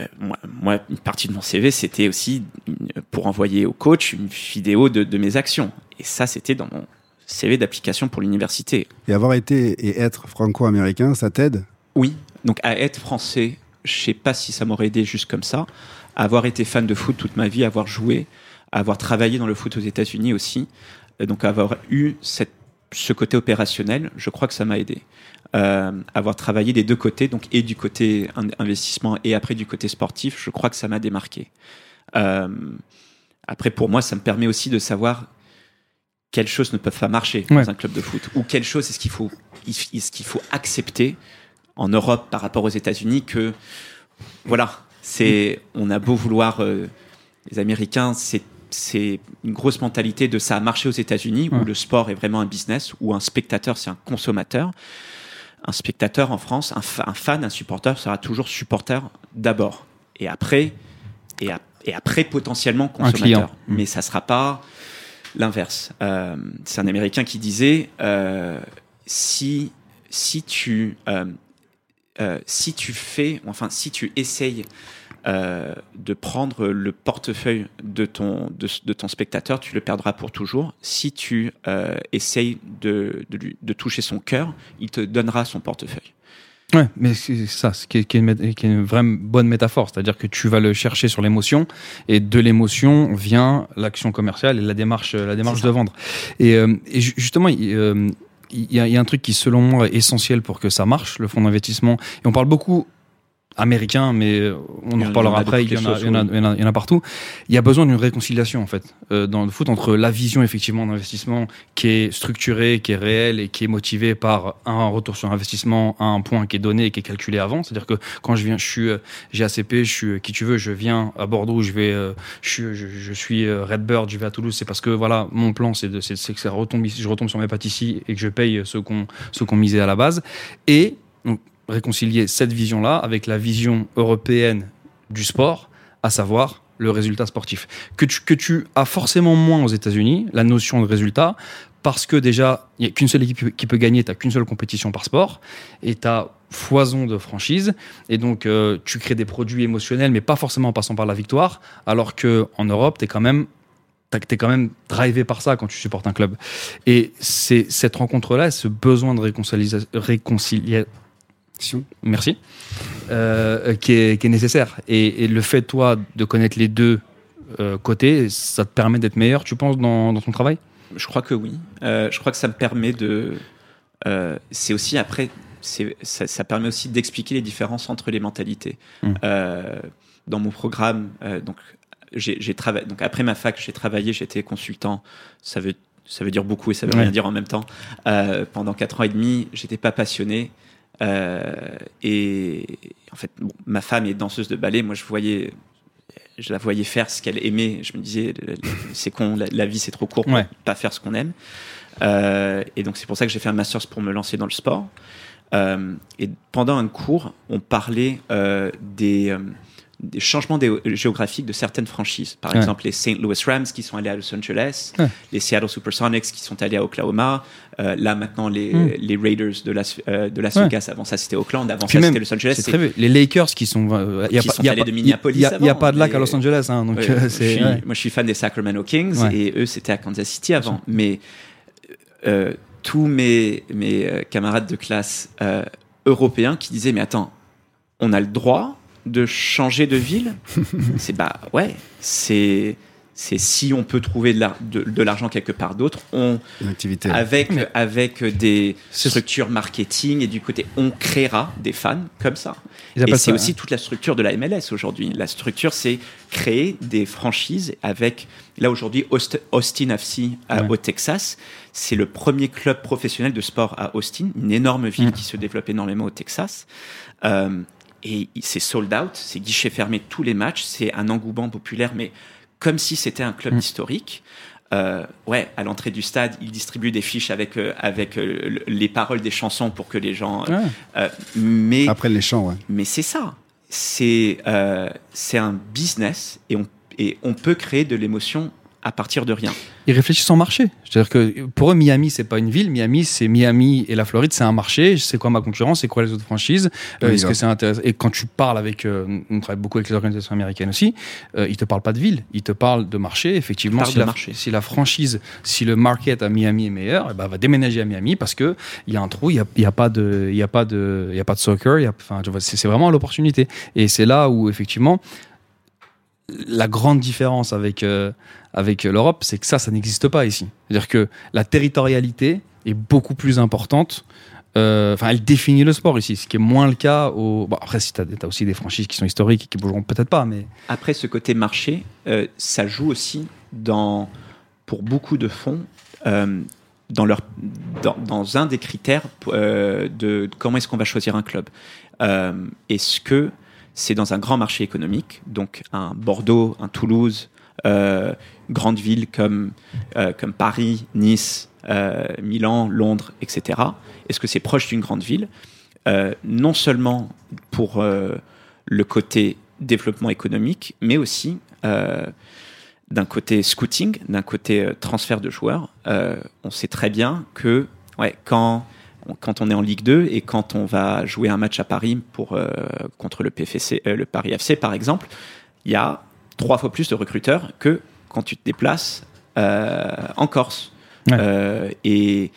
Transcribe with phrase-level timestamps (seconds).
[0.00, 4.12] euh, moi, moi, une partie de mon CV, c'était aussi une- pour envoyer au coach
[4.14, 5.70] une vidéo de, de mes actions.
[5.98, 6.86] Et ça, c'était dans mon
[7.26, 8.88] CV d'application pour l'université.
[9.08, 11.64] Et avoir été et être franco-américain, ça t'aide?
[11.94, 15.66] Oui, donc à être français, je sais pas si ça m'aurait aidé juste comme ça.
[16.16, 18.26] Avoir été fan de foot toute ma vie, avoir joué,
[18.72, 20.68] avoir travaillé dans le foot aux États-Unis aussi,
[21.20, 22.52] euh, donc avoir eu cette,
[22.92, 25.02] ce côté opérationnel, je crois que ça m'a aidé.
[25.54, 29.66] Euh, avoir travaillé des deux côtés, donc et du côté in- investissement et après du
[29.66, 31.50] côté sportif, je crois que ça m'a démarqué.
[32.16, 32.48] Euh,
[33.46, 35.26] après, pour moi, ça me permet aussi de savoir
[36.30, 37.64] quelles choses ne peuvent pas marcher Ouais.
[37.64, 39.30] dans un club de foot ou quelles choses est-ce qu'il faut,
[39.68, 41.16] est-ce qu'il faut accepter
[41.76, 43.52] en Europe par rapport aux États-Unis que
[44.46, 46.86] voilà, c'est on a beau vouloir euh,
[47.50, 48.40] les Américains, c'est
[48.70, 52.40] c'est une grosse mentalité de ça a marché aux États-Unis où le sport est vraiment
[52.40, 54.70] un business où un spectateur c'est un consommateur.
[55.64, 59.00] Un spectateur en France, un, fa- un fan, un supporter sera toujours supporter
[59.34, 59.86] d'abord
[60.18, 60.72] et après
[61.40, 61.50] et,
[61.92, 63.50] après potentiellement consommateur.
[63.68, 63.74] Mm.
[63.76, 64.60] Mais ça sera pas
[65.36, 65.92] l'inverse.
[66.02, 68.60] Euh, c'est un Américain qui disait euh,
[69.06, 69.72] si
[70.10, 74.64] si tu euh, si tu fais, enfin si tu essayes
[75.26, 80.30] euh, de prendre le portefeuille de ton de, de ton spectateur, tu le perdras pour
[80.30, 80.74] toujours.
[80.82, 85.60] Si tu euh, essayes de, de, lui- de toucher son cœur, il te donnera son
[85.60, 86.12] portefeuille.
[86.74, 89.02] Ouais, mais c'est ça, ce qui est, qui est une, mét- qui est une vraie
[89.04, 89.90] bonne métaphore.
[89.92, 91.66] C'est-à-dire que tu vas le chercher sur l'émotion,
[92.08, 95.92] et de l'émotion vient l'action commerciale et la démarche, la démarche de vendre.
[96.38, 98.08] Et, euh, et justement, il euh,
[98.54, 100.68] il y, a, il y a un truc qui, selon moi, est essentiel pour que
[100.68, 101.96] ça marche, le fonds d'investissement.
[102.22, 102.86] Et on parle beaucoup
[103.56, 104.56] américain, mais euh,
[104.90, 105.64] on en reparlera après.
[105.64, 107.02] Il y, en a, partout.
[107.48, 110.42] Il y a besoin d'une réconciliation, en fait, euh, dans le foot, entre la vision,
[110.42, 115.16] effectivement, d'investissement qui est structurée, qui est réelle et qui est motivée par un retour
[115.16, 117.62] sur investissement à un point qui est donné et qui est calculé avant.
[117.62, 118.98] C'est-à-dire que quand je viens, je suis euh,
[119.32, 122.50] GACP, je suis euh, qui tu veux, je viens à Bordeaux, je vais, euh, je
[122.50, 124.54] suis, je, je suis euh, Redbird, je vais à Toulouse.
[124.56, 127.48] C'est parce que voilà, mon plan, c'est que ça retombe ici, je retombe sur mes
[127.48, 130.22] pattes ici et que je paye ceux qu'on, ceux qu'on misait à la base.
[130.66, 134.68] Et donc réconcilier cette vision-là avec la vision européenne
[135.10, 135.68] du sport,
[136.02, 137.68] à savoir le résultat sportif.
[137.96, 141.36] Que tu, que tu as forcément moins aux États-Unis, la notion de résultat,
[141.82, 144.30] parce que déjà, il n'y a qu'une seule équipe qui peut gagner, tu n'as qu'une
[144.30, 145.40] seule compétition par sport,
[145.82, 147.74] et tu as foison de franchises,
[148.08, 151.14] et donc euh, tu crées des produits émotionnels, mais pas forcément en passant par la
[151.14, 153.46] victoire, alors qu'en Europe, tu es quand même
[154.20, 156.36] t'es quand même drivé par ça quand tu supportes un club.
[156.86, 160.84] Et c'est cette rencontre-là, ce besoin de réconcilia-
[162.02, 162.36] merci,
[163.10, 164.80] euh, qui, est, qui est nécessaire.
[164.88, 167.00] Et, et le fait, toi, de connaître les deux
[167.60, 170.58] euh, côtés, ça te permet d'être meilleur, tu penses, dans, dans ton travail?
[170.96, 171.52] Je crois que oui.
[171.82, 173.34] Euh, je crois que ça me permet de.
[174.06, 175.30] euh, c'est aussi après,
[175.62, 178.78] ça, ça permet aussi d'expliquer les différences entre les mentalités.
[179.02, 179.14] Mm.
[179.24, 179.80] Euh,
[180.26, 181.56] dans mon programme, euh, donc
[182.14, 182.84] j'ai, travaillé.
[182.86, 185.02] Donc après ma fac, j'ai travaillé, j'étais consultant.
[185.42, 187.02] Ça veut ça veut dire beaucoup et ça veut Ouais.
[187.02, 187.64] rien dire en même temps.
[188.06, 190.50] Euh, pendant quatre ans et demi, j'étais pas passionné.
[191.00, 192.66] Euh, et
[193.12, 194.82] en fait, bon, ma femme est danseuse de ballet.
[194.82, 195.52] Moi, je voyais,
[196.38, 197.80] je la voyais faire ce qu'elle aimait.
[197.82, 198.34] Je me disais,
[198.92, 200.46] c'est con, la, la vie c'est trop court pour Ouais.
[200.64, 201.32] pas faire ce qu'on aime.
[202.02, 204.46] Euh, et donc c'est pour ça que j'ai fait un master's pour me lancer dans
[204.46, 204.86] le sport.
[205.54, 209.36] Euh, et pendant un cours, on parlait euh, des,
[210.02, 212.34] des changements dé- géographiques de certaines franchises.
[212.40, 212.58] Par Ouais.
[212.58, 213.18] exemple, les St.
[213.20, 215.06] Louis Rams qui sont allés à Los Angeles, Ouais.
[215.32, 217.44] les Seattle Supersonics qui sont allés à Oklahoma,
[217.78, 218.90] euh, là maintenant les, Mm.
[218.98, 220.64] les Raiders de Las, euh, de Las Ouais.
[220.64, 220.88] Vegas.
[220.90, 221.70] Avant ça, c'était Oakland.
[221.70, 222.60] Avant ça, c'était Los Angeles.
[222.64, 222.96] c'est.
[222.98, 224.92] Les Lakers qui sont, euh, y a Qui pas, sont y a allés pas- de
[224.92, 227.28] Minneapolis y a, y a pas de lac à Los Angeles, hein, donc euh, je
[227.28, 227.60] suis-.
[227.60, 230.80] Moi, je suis fan des Sacramento Kings et eux, c'était à Kansas City avant.
[230.88, 231.20] Mais
[232.26, 235.62] euh, tous mes, mes euh, camarades de classe euh,
[236.06, 237.32] européens qui disaient Mais attends,
[238.00, 240.34] on a le droit de changer de ville
[240.98, 242.76] C'est bah ouais, c'est.
[243.14, 247.10] C'est si on peut trouver de l'ar- de- de l'argent quelque part d'autre, on, activité.
[247.10, 252.56] avec, Mais- avec des structures marketing et du côté, on créera des fans comme ça.
[252.96, 255.10] Ils Et c'est aussi toute la structure de la MLS aujourd'hui.
[255.14, 255.98] La structure, c'est
[256.30, 260.70] créer des franchises avec, là aujourd'hui, Aust- Austin FC à- Ouais.
[260.70, 261.36] au Texas.
[261.74, 265.12] C'est le premier club professionnel de sport à Austin, une énorme ville Mm.
[265.12, 266.66] qui se développe énormément au Texas.
[267.26, 267.60] Euh,
[268.04, 272.10] et c'est sold out, c'est guichet fermé tous les matchs, c'est un engouement populaire, mais
[272.58, 273.58] comme si c'était un club Mm.
[273.58, 274.22] historique.
[274.72, 278.64] Euh, ouais, à l'entrée du stade, ils distribuent des fiches avec, euh, avec euh, le-
[278.66, 280.46] les paroles des chansons pour que les gens.
[280.46, 280.56] Ouais.
[280.96, 282.54] euh, mais Après les champs, ouais.
[282.70, 283.34] mais c'est ça.
[283.68, 286.66] C'est euh, c'est un business et on,
[286.98, 288.50] et on peut créer de l'émotion
[288.82, 289.52] à partir de rien.
[289.86, 290.66] Ils réfléchissent en marché.
[290.84, 292.70] C'est-à-dire que pour eux, Miami, c'est pas une ville.
[292.70, 294.96] Miami, c'est Miami et la Floride, c'est un marché.
[294.96, 295.80] C'est quoi ma concurrence?
[295.80, 296.70] C'est quoi les autres franchises?
[297.02, 297.34] Euh, Oui, Est-ce que grave.
[297.36, 300.68] c'est intéressant Et quand tu parles avec, euh, on travaille beaucoup avec les organisations américaines
[300.70, 300.94] aussi,
[301.36, 302.24] euh, ils te parlent pas de ville.
[302.32, 303.36] Ils te parlent de marché.
[303.36, 304.32] Effectivement, Ils parlent si de la, marché.
[304.34, 307.84] si la franchise, si le market à Miami est meilleur, eh ben, va déménager à
[307.84, 310.28] Miami parce que il y a un trou, il y a, y a pas de,
[310.30, 311.88] il y a pas de, il y a pas de soccer.
[312.00, 313.48] Enfin, c'est vraiment l'opportunité.
[313.76, 315.00] Et c'est là où effectivement
[316.46, 318.12] la grande différence avec, euh,
[318.52, 320.48] avec l'Europe, c'est que ça, ça n'existe pas ici.
[320.68, 324.04] C'est-à-dire que la territorialité est beaucoup plus importante.
[324.56, 327.46] Euh, Enfin, elle définit le sport ici, ce qui est moins le cas au.
[327.46, 330.10] Bon, après, si tu as, aussi des franchises qui sont historiques et qui bougeront peut-être
[330.10, 330.46] pas, mais.
[330.68, 334.10] Après, ce côté marché, euh, ça joue aussi dans,
[334.66, 335.60] pour beaucoup de fonds
[336.04, 337.20] dans, leur,
[337.82, 341.48] dans, dans un des critères de comment est-ce qu'on va choisir un club.
[342.68, 343.30] Est-ce que
[343.74, 347.30] c'est dans un grand marché économique, donc un Bordeaux, un Toulouse,
[347.66, 348.14] euh,
[348.50, 349.52] grande ville comme,
[349.96, 353.60] euh, comme Paris, Nice, euh, Milan, Londres, etc.
[354.08, 355.28] Est-ce que c'est proche d'une grande ville?
[355.88, 357.08] Euh, Non seulement
[357.50, 365.72] pour le côté développement économique, mais aussi d'un côté scouting, d'un côté transfert de joueurs.
[365.86, 367.66] On sait très bien que
[367.98, 368.66] ouais, quand,
[369.20, 371.98] quand on est en Ligue 2 et quand on va jouer un match à Paris
[372.12, 372.48] pour, euh,
[372.98, 375.08] contre le, PFC, euh, le Paris FC, par exemple,
[375.64, 376.02] il y a
[376.36, 379.04] trois fois plus de recruteurs que quand tu te déplaces
[379.38, 380.72] euh, en Corse.
[381.10, 381.76] Ouais.
[381.84, 382.30] Et, et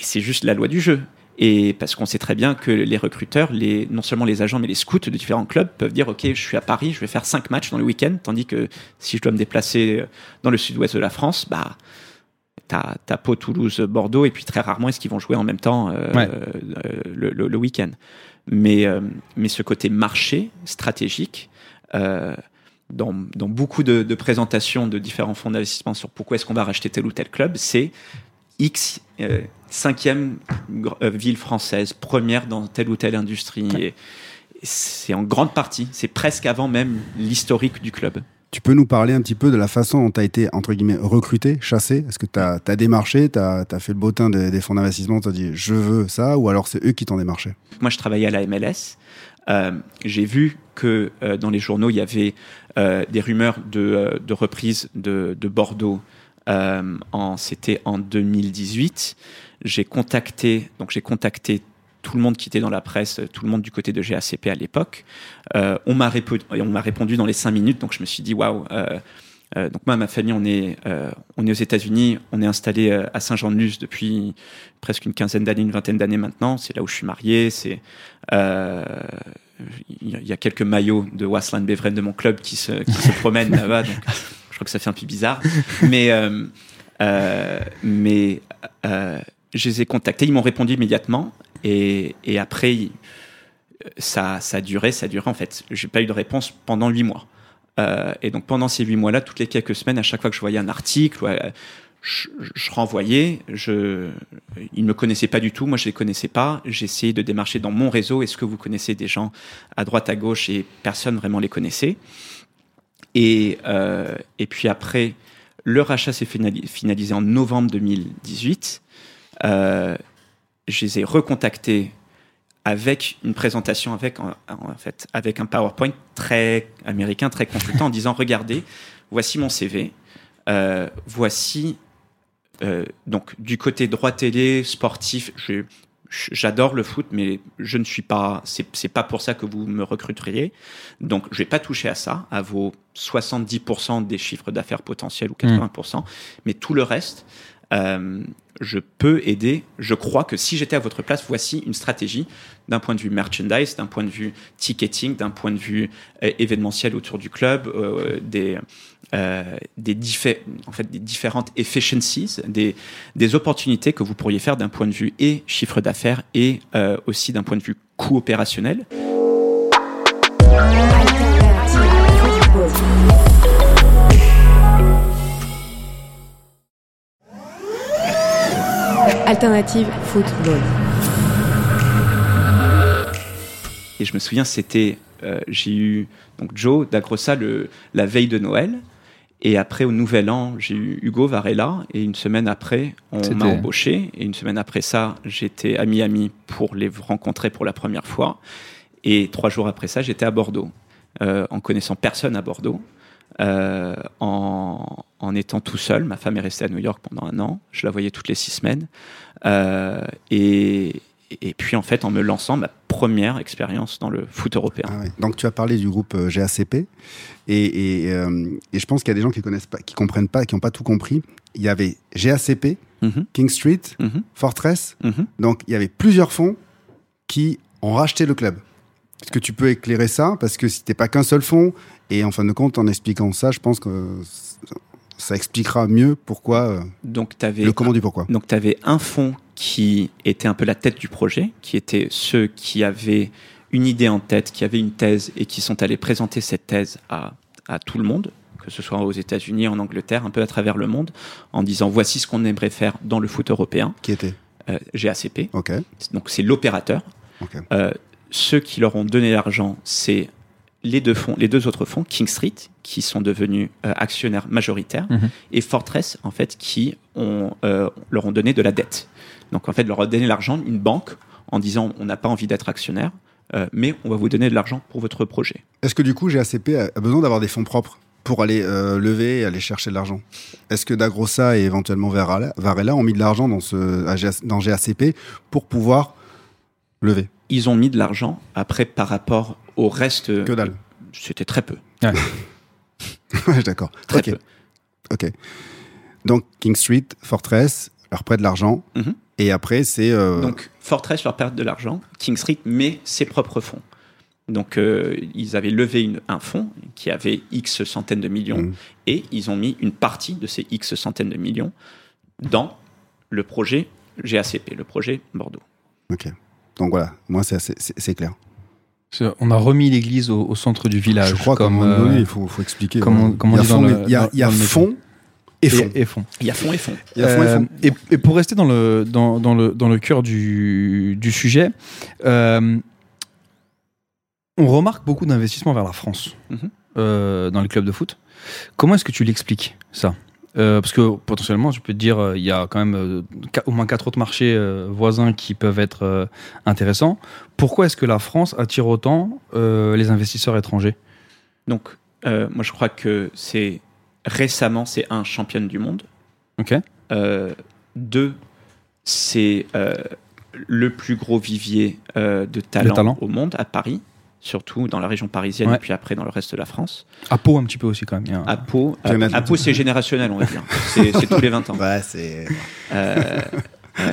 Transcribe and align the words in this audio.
c'est 0.00 0.20
juste 0.20 0.44
la 0.44 0.54
loi 0.54 0.68
du 0.68 0.80
jeu. 0.80 1.00
Et 1.38 1.74
parce 1.74 1.94
qu'on 1.94 2.06
sait 2.06 2.18
très 2.18 2.34
bien 2.34 2.54
que 2.54 2.70
les 2.70 2.96
recruteurs, 2.96 3.52
les, 3.52 3.86
non 3.90 4.00
seulement 4.00 4.24
les 4.24 4.40
agents, 4.40 4.58
mais 4.58 4.66
les 4.66 4.74
scouts 4.74 4.98
de 4.98 5.10
différents 5.10 5.44
clubs 5.44 5.68
peuvent 5.76 5.92
dire 5.92 6.08
Ok, 6.08 6.22
je 6.22 6.40
suis 6.40 6.56
à 6.56 6.62
Paris, 6.62 6.94
je 6.94 7.00
vais 7.00 7.06
faire 7.06 7.26
cinq 7.26 7.50
matchs 7.50 7.70
dans 7.70 7.76
le 7.76 7.84
week-end, 7.84 8.16
tandis 8.22 8.46
que 8.46 8.68
si 8.98 9.18
je 9.18 9.22
dois 9.22 9.32
me 9.32 9.36
déplacer 9.36 10.02
dans 10.42 10.50
le 10.50 10.56
sud-ouest 10.56 10.94
de 10.94 11.00
la 11.00 11.10
France, 11.10 11.46
bah, 11.48 11.76
t'as 12.68 13.16
Pau, 13.16 13.36
Toulouse, 13.36 13.80
Bordeaux, 13.80 14.24
et 14.24 14.30
puis 14.30 14.44
très 14.44 14.60
rarement 14.60 14.88
est-ce 14.88 14.98
qu'ils 15.00 15.10
vont 15.10 15.18
jouer 15.18 15.36
en 15.36 15.44
même 15.44 15.60
temps 15.60 15.90
euh, 15.90 16.12
Ouais. 16.12 16.28
euh, 16.32 17.00
le, 17.14 17.30
le- 17.30 17.48
le 17.48 17.56
week-end. 17.56 17.90
Mais, 18.50 18.86
euh, 18.86 19.00
mais 19.36 19.48
ce 19.48 19.62
côté 19.62 19.88
marché 19.90 20.50
stratégique, 20.64 21.48
dans, 21.94 23.14
dans 23.34 23.48
beaucoup 23.48 23.82
de, 23.82 24.02
de 24.02 24.14
présentations 24.14 24.86
de 24.86 24.98
différents 24.98 25.34
fonds 25.34 25.50
d'investissement 25.50 25.94
sur 25.94 26.08
pourquoi 26.10 26.34
est-ce 26.36 26.44
qu'on 26.46 26.54
va 26.54 26.64
racheter 26.64 26.88
tel 26.90 27.06
ou 27.06 27.12
tel 27.12 27.28
club, 27.30 27.56
c'est 27.56 27.90
X 28.58 29.00
cinquième 29.68 30.38
ville 31.02 31.36
française, 31.36 31.92
première 31.92 32.46
dans 32.46 32.66
telle 32.68 32.88
ou 32.88 32.96
telle 32.96 33.14
industrie. 33.16 33.68
Et 33.78 33.94
c'est 34.62 35.14
en 35.14 35.22
grande 35.22 35.52
partie, 35.54 35.88
c'est 35.92 36.08
presque 36.08 36.46
avant 36.46 36.68
même 36.68 36.98
l'historique 37.18 37.82
du 37.82 37.92
club. 37.92 38.18
Tu 38.50 38.60
peux 38.60 38.72
nous 38.72 38.86
parler 38.86 39.12
un 39.12 39.20
petit 39.20 39.34
peu 39.34 39.50
de 39.50 39.56
la 39.56 39.68
façon 39.68 40.02
dont 40.02 40.10
tu 40.10 40.20
as 40.20 40.24
été, 40.24 40.48
entre 40.52 40.72
guillemets, 40.72 40.96
recruté, 40.96 41.58
chassé? 41.60 42.04
Est-ce 42.08 42.18
que 42.18 42.26
tu 42.26 42.38
as, 42.38 42.76
démarché, 42.76 43.28
tu 43.28 43.38
as, 43.38 43.66
fait 43.78 43.92
le 43.92 43.98
bottin 43.98 44.30
des, 44.30 44.50
des 44.50 44.60
fonds 44.60 44.74
d'investissement, 44.74 45.20
tu 45.20 45.28
as 45.28 45.32
dit 45.32 45.50
je 45.52 45.74
veux 45.74 46.08
ça, 46.08 46.38
ou 46.38 46.48
alors 46.48 46.68
c'est 46.68 46.84
eux 46.84 46.92
qui 46.92 47.04
t'ont 47.04 47.18
démarché? 47.18 47.54
Moi, 47.80 47.90
je 47.90 47.98
travaillais 47.98 48.26
à 48.26 48.30
la 48.30 48.46
MLS. 48.46 48.96
Euh, 49.48 49.72
J'ai 50.04 50.24
vu 50.24 50.58
que 50.74 51.12
euh, 51.22 51.36
dans 51.36 51.50
les 51.50 51.58
journaux, 51.58 51.90
il 51.90 51.96
y 51.96 52.00
avait 52.00 52.34
euh, 52.78 53.04
des 53.10 53.20
rumeurs 53.20 53.58
de, 53.70 54.20
reprise 54.30 54.88
de, 54.94 55.36
de 55.38 55.48
Bordeaux. 55.48 56.00
C'était 57.36 57.80
en 57.84 57.98
2018. 57.98 59.16
J'ai 59.64 59.84
contacté, 59.84 60.70
donc 60.78 60.90
j'ai 60.90 61.00
contacté 61.00 61.62
tout 62.06 62.16
le 62.16 62.22
monde 62.22 62.36
qui 62.36 62.48
était 62.48 62.60
dans 62.60 62.70
la 62.70 62.80
presse, 62.80 63.20
tout 63.32 63.44
le 63.44 63.50
monde 63.50 63.62
du 63.62 63.72
côté 63.72 63.92
de 63.92 64.00
GACP 64.00 64.46
à 64.46 64.54
l'époque. 64.54 65.04
Euh, 65.56 65.76
on 65.86 65.94
m'a 65.96 66.08
répondu, 66.08 67.16
dans 67.16 67.26
les 67.26 67.32
cinq 67.32 67.50
minutes, 67.50 67.80
donc 67.80 67.92
je 67.92 68.00
me 68.00 68.06
suis 68.06 68.22
dit 68.22 68.32
waouh. 68.32 68.64
euh, 68.70 69.00
euh, 69.56 69.68
donc 69.70 69.82
moi, 69.86 69.96
ma 69.96 70.06
famille, 70.06 70.32
on 70.32 70.44
est, 70.44 70.76
euh, 70.86 71.10
on 71.36 71.44
est 71.46 71.50
aux 71.50 71.54
États-Unis, 71.54 72.18
on 72.30 72.42
est 72.42 72.46
installé 72.46 72.92
à 73.12 73.18
Saint-Jean-de-Luz 73.18 73.80
depuis 73.80 74.34
presque 74.80 75.04
une 75.06 75.14
quinzaine 75.14 75.42
d'années, 75.42 75.62
une 75.62 75.72
vingtaine 75.72 75.98
d'années 75.98 76.16
maintenant. 76.16 76.58
C'est 76.58 76.76
là 76.76 76.82
où 76.82 76.86
je 76.86 76.94
suis 76.94 77.06
marié. 77.06 77.50
C'est 77.50 77.80
il 80.00 80.20
y 80.28 80.32
a- 80.32 80.36
quelques 80.36 80.62
maillots 80.62 81.06
de 81.12 81.26
Wasland 81.26 81.64
Beveren 81.66 81.92
de 81.94 82.00
mon 82.02 82.12
club 82.12 82.40
qui 82.40 82.54
se, 82.56 82.72
qui 82.84 82.92
se 82.92 83.10
promènent 83.20 83.50
là-bas. 83.62 83.82
Donc 83.82 83.96
je 84.50 84.54
crois 84.56 84.64
que 84.64 84.70
ça 84.70 84.78
fait 84.78 84.90
un 84.90 84.92
peu 84.92 85.06
bizarre, 85.06 85.40
mais 85.82 86.10
mais 87.82 88.40
je 89.54 89.68
les 89.68 89.80
ai 89.82 89.86
contactés. 89.86 90.26
Ils 90.26 90.32
m'ont 90.32 90.42
répondu 90.42 90.74
immédiatement 90.74 91.32
et, 91.66 92.38
après 92.38 92.90
ça, 93.98 94.40
ça 94.40 94.58
a 94.58 94.92
ça 94.92 95.06
a 95.06 95.28
en 95.28 95.34
fait. 95.34 95.64
J'ai 95.70 95.88
pas 95.88 96.02
eu 96.02 96.06
de 96.06 96.12
réponse 96.12 96.52
pendant 96.64 96.88
huit 96.88 97.02
mois. 97.02 97.26
Euh, 97.78 98.14
et 98.22 98.30
donc 98.30 98.46
pendant 98.46 98.68
ces 98.68 98.84
huit 98.84 98.96
mois-là, 98.96 99.20
toutes 99.20 99.38
les 99.38 99.46
quelques 99.46 99.74
semaines, 99.74 99.98
à 99.98 100.02
chaque 100.02 100.22
fois 100.22 100.30
que 100.30 100.36
je 100.36 100.40
voyais 100.40 100.58
un 100.58 100.68
article, 100.68 101.24
ouais, 101.24 101.52
je, 102.02 102.70
renvoyais. 102.70 103.40
Je, 103.48 104.10
ils 104.72 104.82
ne 104.82 104.88
me 104.88 104.94
connaissaient 104.94 105.26
pas 105.26 105.40
du 105.40 105.52
tout, 105.52 105.66
moi 105.66 105.76
je 105.76 105.86
les 105.86 105.92
connaissais 105.92 106.28
pas. 106.28 106.62
J'essayais 106.64 107.12
de 107.12 107.22
démarcher 107.22 107.58
dans 107.58 107.70
mon 107.72 107.90
réseau. 107.90 108.22
Est-ce 108.22 108.36
que 108.36 108.44
vous 108.44 108.56
connaissez 108.56 108.94
des 108.94 109.08
gens 109.08 109.32
à 109.76 109.84
droite, 109.84 110.08
à 110.08 110.16
gauche? 110.16 110.48
Et 110.48 110.64
personne 110.82 111.16
vraiment 111.16 111.38
les 111.38 111.48
connaissait. 111.48 111.96
Et, 113.14 113.58
euh, 113.66 114.14
et 114.38 114.46
puis 114.46 114.68
après, 114.68 115.14
le 115.64 115.82
rachat 115.82 116.12
s'est 116.12 116.26
finali- 116.26 116.66
finalisé 116.66 117.12
en 117.12 117.22
novembre 117.22 117.70
2018. 117.70 118.82
Euh, 119.44 119.96
je 120.68 120.84
les 120.84 120.98
ai 121.00 121.04
recontactés 121.04 121.92
avec 122.64 123.18
une 123.22 123.34
présentation 123.34 123.92
avec 123.92 124.18
en, 124.18 124.32
en 124.48 124.74
fait 124.76 125.06
avec 125.12 125.38
un 125.38 125.46
PowerPoint 125.46 125.92
très 126.14 126.68
américain, 126.84 127.30
très 127.30 127.46
consultant, 127.46 127.86
en 127.86 127.90
disant 127.90 128.12
regardez, 128.12 128.64
voici 129.10 129.38
mon 129.38 129.48
CV, 129.48 129.92
euh, 130.48 130.88
voici 131.06 131.78
euh, 132.62 132.84
donc 133.06 133.34
du 133.38 133.58
côté 133.58 133.86
droit 133.86 134.12
télé 134.12 134.64
sportif, 134.64 135.32
J'adore 136.08 136.74
le 136.74 136.84
foot, 136.84 137.06
mais 137.10 137.40
je 137.58 137.78
ne 137.78 137.84
suis 137.84 138.02
pas. 138.02 138.40
C'est 138.44 138.88
pas 138.88 139.02
pour 139.02 139.20
ça 139.20 139.34
que 139.34 139.44
vous 139.44 139.66
me 139.66 139.82
recruteriez. 139.82 140.52
Donc, 141.00 141.26
je 141.32 141.38
vais 141.38 141.44
pas 141.44 141.58
toucher 141.58 141.88
à 141.88 141.96
ça, 141.96 142.26
à 142.30 142.42
vos 142.42 142.72
70% 142.94 144.06
des 144.06 144.16
chiffres 144.16 144.52
d'affaires 144.52 144.82
potentiels 144.82 145.30
ou 145.30 145.34
80%, 145.34 146.04
mais 146.44 146.54
tout 146.54 146.74
le 146.74 146.84
reste, 146.84 147.26
euh, 147.72 148.22
je 148.60 148.78
peux 148.78 149.20
aider. 149.26 149.64
Je 149.78 149.94
crois 149.94 150.24
que 150.24 150.36
si 150.36 150.56
j'étais 150.56 150.76
à 150.76 150.78
votre 150.78 151.02
place, 151.02 151.24
voici 151.28 151.58
une 151.66 151.74
stratégie 151.74 152.26
d'un 152.68 152.80
point 152.80 152.94
de 152.94 153.00
vue 153.00 153.10
merchandise, 153.10 153.76
d'un 153.76 153.86
point 153.86 154.02
de 154.02 154.08
vue 154.08 154.32
ticketing, 154.56 155.16
d'un 155.16 155.30
point 155.30 155.50
de 155.50 155.58
vue 155.58 155.90
euh, 156.22 156.30
événementiel 156.38 156.96
autour 156.96 157.18
du 157.18 157.28
club, 157.28 157.70
euh, 157.74 158.18
des 159.76 159.94
différentes 159.94 161.52
efficiencies, 161.56 162.36
des, 162.46 162.74
des 163.14 163.34
opportunités 163.34 163.92
que 163.92 164.02
vous 164.02 164.14
pourriez 164.14 164.38
faire 164.38 164.56
d'un 164.56 164.68
point 164.68 164.86
de 164.86 164.92
vue 164.92 165.12
et 165.18 165.42
chiffre 165.46 165.80
d'affaires 165.80 166.22
et 166.34 166.60
aussi 167.06 167.32
d'un 167.32 167.42
point 167.42 167.56
de 167.56 167.62
vue 167.62 167.76
coût 167.96 168.16
opérationnel. 168.16 168.84
Alternative 179.26 179.88
Football. 180.04 180.60
Et 183.98 184.04
je 184.04 184.14
me 184.14 184.20
souviens, 184.20 184.44
c'était, 184.44 184.98
euh, 185.24 185.40
j'ai 185.48 185.74
eu 185.74 186.08
donc 186.38 186.52
Joe 186.54 186.88
Dagrossa 186.88 187.34
le, 187.34 187.68
la 187.92 188.06
veille 188.06 188.28
de 188.28 188.38
Noël. 188.38 188.78
Et 189.42 189.58
après, 189.58 189.84
au 189.84 189.90
Nouvel 189.90 190.30
An, 190.30 190.54
j'ai 190.58 190.76
eu 190.76 191.00
Hugo 191.02 191.26
Varela. 191.26 191.80
Et 191.92 192.04
une 192.04 192.14
semaine 192.14 192.46
après, 192.46 192.94
on 193.10 193.20
m'a 193.34 193.46
embauché. 193.46 194.10
Et 194.14 194.24
une 194.24 194.34
semaine 194.34 194.58
après 194.58 194.80
ça, 194.80 195.16
j'étais 195.24 195.76
à 195.76 195.86
Miami 195.86 196.30
pour 196.46 196.76
les 196.76 196.88
rencontrer 196.88 197.50
pour 197.50 197.64
la 197.64 197.72
première 197.72 198.06
fois. 198.06 198.38
Et 199.02 199.28
trois 199.32 199.50
jours 199.50 199.66
après 199.66 199.88
ça, 199.88 200.02
j'étais 200.02 200.24
à 200.24 200.30
Bordeaux, 200.30 200.70
euh, 201.20 201.48
en 201.50 201.58
connaissant 201.58 201.96
personne 201.96 202.36
à 202.36 202.42
Bordeaux, 202.42 202.80
euh, 203.40 203.94
en, 204.20 205.04
en 205.18 205.34
étant 205.34 205.60
tout 205.60 205.76
seul. 205.78 206.04
Ma 206.04 206.16
femme 206.16 206.36
est 206.36 206.40
restée 206.40 206.64
à 206.64 206.68
New 206.68 206.78
York 206.78 207.00
pendant 207.08 207.26
un 207.32 207.38
an. 207.38 207.60
Je 207.72 207.86
la 207.86 207.90
voyais 207.90 208.10
toutes 208.10 208.28
les 208.28 208.34
six 208.34 208.50
semaines. 208.50 208.86
Euh, 209.44 210.02
et, 210.30 211.00
et 211.40 211.54
puis, 211.54 211.76
en 211.76 211.82
fait, 211.82 212.04
en 212.04 212.10
me 212.10 212.20
lançant, 212.22 212.56
ma 212.56 212.68
première 212.88 213.38
expérience 213.38 213.98
dans 213.98 214.08
le 214.10 214.26
foot 214.30 214.56
européen. 214.56 214.86
Ah 214.88 215.00
ouais. 215.00 215.12
Donc 215.18 215.36
tu 215.36 215.44
as 215.46 215.50
parlé 215.50 215.76
du 215.76 215.88
groupe 215.90 216.14
euh, 216.14 216.28
GACP 216.30 216.74
et, 216.74 216.86
et, 218.06 218.12
euh, 218.12 218.48
et 218.72 218.78
je 218.78 218.86
pense 218.86 219.02
qu'il 219.02 219.10
y 219.10 219.12
a 219.12 219.14
des 219.16 219.20
gens 219.22 219.30
qui 219.30 219.42
connaissent 219.42 219.66
pas, 219.66 219.78
qui 219.78 219.94
comprennent 219.94 220.28
pas, 220.28 220.44
qui 220.46 220.54
n'ont 220.54 220.60
pas 220.60 220.70
tout 220.70 220.84
compris. 220.84 221.22
Il 221.54 221.62
y 221.62 221.68
avait 221.68 221.96
GACP, 222.14 222.78
Mhm, 223.02 223.26
King 223.34 223.50
Street, 223.50 223.80
mhm, 224.00 224.22
Fortress. 224.34 224.96
mhm. 225.04 225.26
Donc 225.38 225.60
il 225.66 225.72
y 225.72 225.76
avait 225.76 225.88
plusieurs 225.88 226.32
fonds 226.32 226.56
qui 227.26 227.58
ont 227.82 227.92
racheté 227.92 228.24
le 228.24 228.34
club. 228.34 228.56
Est-ce 229.26 229.32
que 229.32 229.40
tu 229.40 229.52
peux 229.52 229.70
éclairer 229.70 230.06
ça? 230.06 230.36
Parce 230.38 230.56
que 230.56 230.68
c'était 230.68 230.94
pas 230.94 231.08
qu'un 231.08 231.24
seul 231.24 231.42
fonds 231.42 231.72
et 232.10 232.22
en 232.22 232.30
fin 232.30 232.44
de 232.44 232.52
compte, 232.52 232.78
en 232.78 232.86
expliquant 232.86 233.32
ça, 233.32 233.50
je 233.50 233.58
pense 233.58 233.80
que 233.80 234.20
ça 235.18 235.34
expliquera 235.34 235.88
mieux 235.88 236.14
pourquoi 236.14 236.68
euh, 236.68 236.80
Donc, 237.02 237.36
tu 237.36 237.44
avais 237.44 237.64
le 237.64 237.72
comment 237.72 237.92
du 237.92 238.00
pourquoi. 238.00 238.26
Donc, 238.28 238.46
tu 238.46 238.54
avais 238.54 238.78
un 238.84 239.00
fonds 239.00 239.34
qui 239.56 240.10
était 240.24 240.46
un 240.46 240.54
peu 240.54 240.64
la 240.64 240.76
tête 240.76 240.96
du 241.00 241.08
projet, 241.08 241.50
qui 241.60 241.76
étaient 241.76 242.06
ceux 242.08 242.46
qui 242.46 242.84
avaient 242.84 243.32
une 243.72 243.86
idée 243.86 244.08
en 244.08 244.20
tête, 244.20 244.52
qui 244.52 244.62
avaient 244.62 244.78
une 244.78 244.92
thèse 244.92 245.32
et 245.36 245.44
qui 245.44 245.60
sont 245.60 245.82
allés 245.82 245.96
présenter 245.96 246.40
cette 246.40 246.68
thèse 246.68 246.98
à, 247.08 247.34
à 247.66 247.80
tout 247.80 247.98
le 247.98 248.04
monde, 248.04 248.30
que 248.62 248.70
ce 248.70 248.80
soit 248.80 249.00
aux 249.00 249.10
États-Unis, 249.10 249.66
en 249.66 249.80
Angleterre, 249.80 250.24
un 250.24 250.30
peu 250.30 250.40
à 250.40 250.46
travers 250.46 250.76
le 250.76 250.86
monde, 250.86 251.10
en 251.52 251.64
disant 251.64 251.88
voici 251.88 252.20
ce 252.20 252.28
qu'on 252.28 252.44
aimerait 252.44 252.70
faire 252.70 252.96
dans 253.02 253.18
le 253.18 253.26
foot 253.26 253.50
européen, 253.50 253.92
Qui 254.02 254.12
était? 254.12 254.34
Euh, 254.68 254.78
GACP. 254.94 255.50
Ok. 255.52 255.72
Donc, 256.12 256.30
c'est 256.30 256.42
l'opérateur. 256.42 257.02
Ok. 257.40 257.56
Euh, 257.72 257.90
ceux 258.30 258.60
qui 258.60 258.80
leur 258.80 258.96
ont 258.96 259.04
donné 259.04 259.32
l'argent, 259.32 259.76
c'est 259.84 260.28
les 260.82 261.00
deux 261.00 261.14
fonds, 261.14 261.34
les 261.38 261.48
deux 261.48 261.66
autres 261.66 261.84
fonds, 261.84 262.04
King 262.04 262.26
Street, 262.28 262.52
qui 262.82 263.02
sont 263.02 263.20
devenus 263.20 263.70
euh, 263.84 263.92
actionnaires 263.96 264.46
majoritaires, 264.48 265.06
Mhm. 265.10 265.30
et 265.52 265.60
Fortress, 265.60 266.18
en 266.22 266.30
fait, 266.30 266.56
qui 266.56 266.96
ont, 267.16 267.50
euh, 267.64 267.88
leur 268.10 268.26
ont 268.26 268.32
donné 268.32 268.52
de 268.52 268.62
la 268.62 268.70
dette. 268.72 269.08
Donc, 269.52 269.68
en 269.68 269.72
fait, 269.72 269.82
leur 269.84 270.00
a 270.00 270.06
donné 270.06 270.26
l'argent, 270.26 270.60
une 270.66 270.78
banque, 270.78 271.10
en 271.50 271.58
disant 271.58 271.92
on 271.98 272.04
n'a 272.04 272.16
pas 272.16 272.28
envie 272.28 272.46
d'être 272.46 272.68
actionnaire, 272.68 273.10
euh, 273.54 273.66
mais 273.72 273.94
on 274.04 274.10
va 274.10 274.16
vous 274.16 274.28
donner 274.28 274.48
de 274.50 274.54
l'argent 274.54 274.80
pour 274.90 275.00
votre 275.00 275.24
projet. 275.24 275.64
Est-ce 275.82 275.94
que 275.94 276.02
du 276.02 276.14
coup 276.14 276.28
GACP 276.28 276.70
a 276.76 276.90
a 276.94 277.00
besoin 277.00 277.20
d'avoir 277.22 277.38
des 277.40 277.46
fonds 277.48 277.62
propres 277.64 277.98
pour 278.24 278.42
aller 278.42 278.60
euh, 278.62 278.98
lever 278.98 279.40
et 279.40 279.44
aller 279.44 279.60
chercher 279.60 279.90
de 279.90 279.94
l'argent? 279.94 280.20
Est-ce 280.70 280.84
que 280.84 280.94
Dagrossa 280.94 281.56
et 281.56 281.62
éventuellement 281.62 282.08
Varela, 282.08 282.52
Varela 282.56 282.96
ont 282.96 283.04
mis 283.04 283.12
de 283.12 283.20
l'argent 283.20 283.48
dans, 283.48 283.60
ce, 283.60 284.44
dans 284.44 284.58
GACP 284.58 285.14
pour 285.52 285.66
pouvoir 285.66 286.16
lever? 287.00 287.28
Ils 287.48 287.68
ont 287.68 287.76
mis 287.76 287.90
de 287.90 287.98
l'argent, 287.98 288.40
après, 288.54 288.84
par 288.84 289.08
rapport 289.08 289.56
au 289.76 289.88
reste, 289.88 290.44
Que 290.44 290.52
dalle. 290.52 290.74
c'était 291.12 291.44
très 291.44 291.62
peu. 291.62 291.76
Ouais, 292.02 293.62
D'accord. 293.64 293.90
Très 294.08 294.22
peu. 294.22 294.38
Ok. 295.12 295.30
Donc 296.24 296.44
King 296.60 296.74
Street, 296.74 297.04
Fortress, 297.22 297.90
leur 298.10 298.24
prête 298.24 298.38
de 298.38 298.42
l'argent. 298.44 298.82
Mhm. 298.96 299.14
Et 299.38 299.50
après, 299.52 299.84
c'est. 299.84 300.10
euh, 300.10 300.40
Donc 300.40 300.70
Fortress 300.80 301.22
leur 301.24 301.36
perd 301.36 301.54
de 301.54 301.62
l'argent, 301.62 302.00
King 302.18 302.36
Street 302.36 302.58
met 302.64 303.00
ses 303.04 303.24
propres 303.26 303.60
fonds. 303.60 303.82
Donc 304.48 304.78
euh, 304.78 305.16
ils 305.34 305.56
avaient 305.56 305.70
levé 305.70 306.02
une- 306.02 306.20
un 306.28 306.38
fonds 306.40 306.70
qui 306.94 307.10
avait 307.10 307.42
X 307.52 307.84
centaines 307.84 308.20
de 308.20 308.28
millions 308.28 308.58
Mhm. 308.62 308.74
et 309.06 309.24
ils 309.32 309.50
ont 309.50 309.56
mis 309.56 309.76
une 309.80 309.92
partie 309.92 310.34
de 310.34 310.46
ces 310.46 310.66
X 310.70 310.94
centaines 310.94 311.30
de 311.30 311.36
millions 311.36 311.72
dans 312.40 312.76
le 313.30 313.42
projet 313.42 313.88
GACP, 314.22 314.74
le 314.76 314.84
projet 314.84 315.20
Bordeaux. 315.34 315.62
Ok. 316.12 316.28
Donc 316.78 316.90
voilà, 316.90 317.12
moi 317.28 317.42
c'est 317.44 318.14
clair. 318.14 318.32
On 319.40 319.50
a 319.50 319.56
remis 319.56 319.88
l'église 319.88 320.28
au, 320.30 320.42
au 320.46 320.54
centre 320.54 320.88
du 320.90 320.98
village. 321.00 321.30
Je 321.30 321.34
crois 321.36 321.56
comme, 321.56 321.80
donné, 321.80 322.16
euh, 322.16 322.20
il 322.20 322.26
faut, 322.26 322.46
faut 322.48 322.60
expliquer. 322.62 323.00
comme 323.00 323.18
on- 323.18 323.30
il 323.32 323.56
y 323.56 323.58
a 323.58 323.62
fond, 323.64 323.86
y 324.06 324.42
a, 324.42 324.48
et 325.62 325.70
fond. 325.70 325.90
et, 325.94 326.00
et 326.02 326.04
fond. 326.04 326.24
Il 326.40 326.46
y 326.46 326.50
a 326.50 326.54
fond 326.54 326.72
et 326.72 326.76
fond. 326.76 326.92
Il 327.16 327.22
y 327.22 327.24
a 327.24 327.28
fond 327.28 327.42
et 327.42 327.46
Euh, 327.46 327.56
fond. 327.56 327.68
et, 327.82 327.92
et 328.10 328.18
pour 328.18 328.36
rester 328.36 328.54
dans 328.54 328.66
le, 328.66 329.04
dans, 329.08 329.40
dans 329.40 329.54
le, 329.54 329.72
dans 329.72 329.88
le 329.88 329.98
cœur 329.98 330.22
du, 330.22 331.16
du 331.16 331.32
sujet, 331.32 331.70
euh, 332.26 332.76
on 334.58 334.66
remarque 334.66 335.04
beaucoup 335.06 335.24
d'investissements 335.24 335.72
vers 335.74 335.84
la 335.84 335.92
France 335.92 336.34
Mhm. 336.50 336.70
euh, 336.98 337.50
dans 337.50 337.62
les 337.62 337.68
clubs 337.68 337.84
de 337.86 337.92
foot. 337.92 338.18
Comment 338.76 338.94
est-ce 338.96 339.04
que 339.04 339.12
tu 339.12 339.24
l'expliques, 339.24 339.76
ça? 339.92 340.14
Euh, 340.56 340.80
Parce 340.80 340.92
que 340.92 341.16
potentiellement, 341.16 341.70
je 341.70 341.80
peux 341.80 341.92
te 341.92 341.98
dire, 341.98 342.18
euh, 342.18 342.38
il 342.38 342.44
y 342.44 342.50
a 342.50 342.66
quand 342.66 342.78
même 342.78 342.94
euh, 342.94 343.22
au 343.66 343.70
moins 343.70 343.86
quatre 343.86 344.06
autres 344.06 344.18
marchés 344.18 344.58
voisins 344.88 345.32
qui 345.32 345.54
peuvent 345.54 345.78
être 345.78 346.28
intéressants. 346.64 347.18
Pourquoi 347.56 347.86
est-ce 347.86 347.96
que 347.96 348.06
la 348.06 348.18
France 348.18 348.54
attire 348.58 348.86
autant 348.86 349.40
les 349.54 350.10
investisseurs 350.10 350.56
étrangers? 350.56 350.96
Donc 351.68 351.96
moi 352.24 352.62
je 352.62 352.72
crois 352.72 352.88
que 352.88 353.30
c'est 353.34 353.80
récemment 354.24 354.84
c'est 354.84 355.06
un 355.10 355.24
championne 355.24 355.68
du 355.68 355.78
monde. 355.78 356.02
Ok. 356.58 356.74
Deux, 357.94 358.34
c'est 359.04 359.66
le 360.68 360.90
plus 360.90 361.16
gros 361.16 361.38
vivier 361.38 361.98
euh, 362.16 362.46
de 362.46 362.60
talent, 362.60 362.94
talent. 362.94 363.18
au 363.20 363.28
monde, 363.28 363.54
à 363.58 363.64
Paris, 363.64 364.00
surtout 364.46 364.88
dans 364.88 365.00
la 365.00 365.08
région 365.08 365.28
parisienne 365.28 365.68
Ouais. 365.70 365.76
et 365.76 365.78
puis 365.78 365.92
après 365.92 366.14
dans 366.14 366.24
le 366.24 366.30
reste 366.30 366.52
de 366.52 366.56
la 366.56 366.64
France. 366.64 367.06
À 367.30 367.36
Pau 367.38 367.58
un 367.58 367.64
petit 367.64 367.78
peu 367.78 367.86
aussi 367.86 368.04
quand 368.06 368.16
même. 368.16 368.24
il 368.26 368.32
y 368.32 368.34
a 368.34 368.38
un- 368.40 368.44
À 368.46 368.56
Pau, 368.56 368.96
J'en 369.04 369.20
ai 369.20 369.24
à, 369.34 369.36
à 369.38 369.42
Pau 369.42 369.56
c'est 369.56 369.74
générationnel, 369.74 370.30
on 370.30 370.38
va 370.38 370.44
dire. 370.46 370.62
C'est 370.88 371.12
c'est 371.12 371.26
tous 371.26 371.40
les 371.40 371.48
20 371.50 371.68
ans. 371.70 371.76
Ouais, 371.76 372.00
c'est. 372.02 372.46
Euh, 372.92 373.40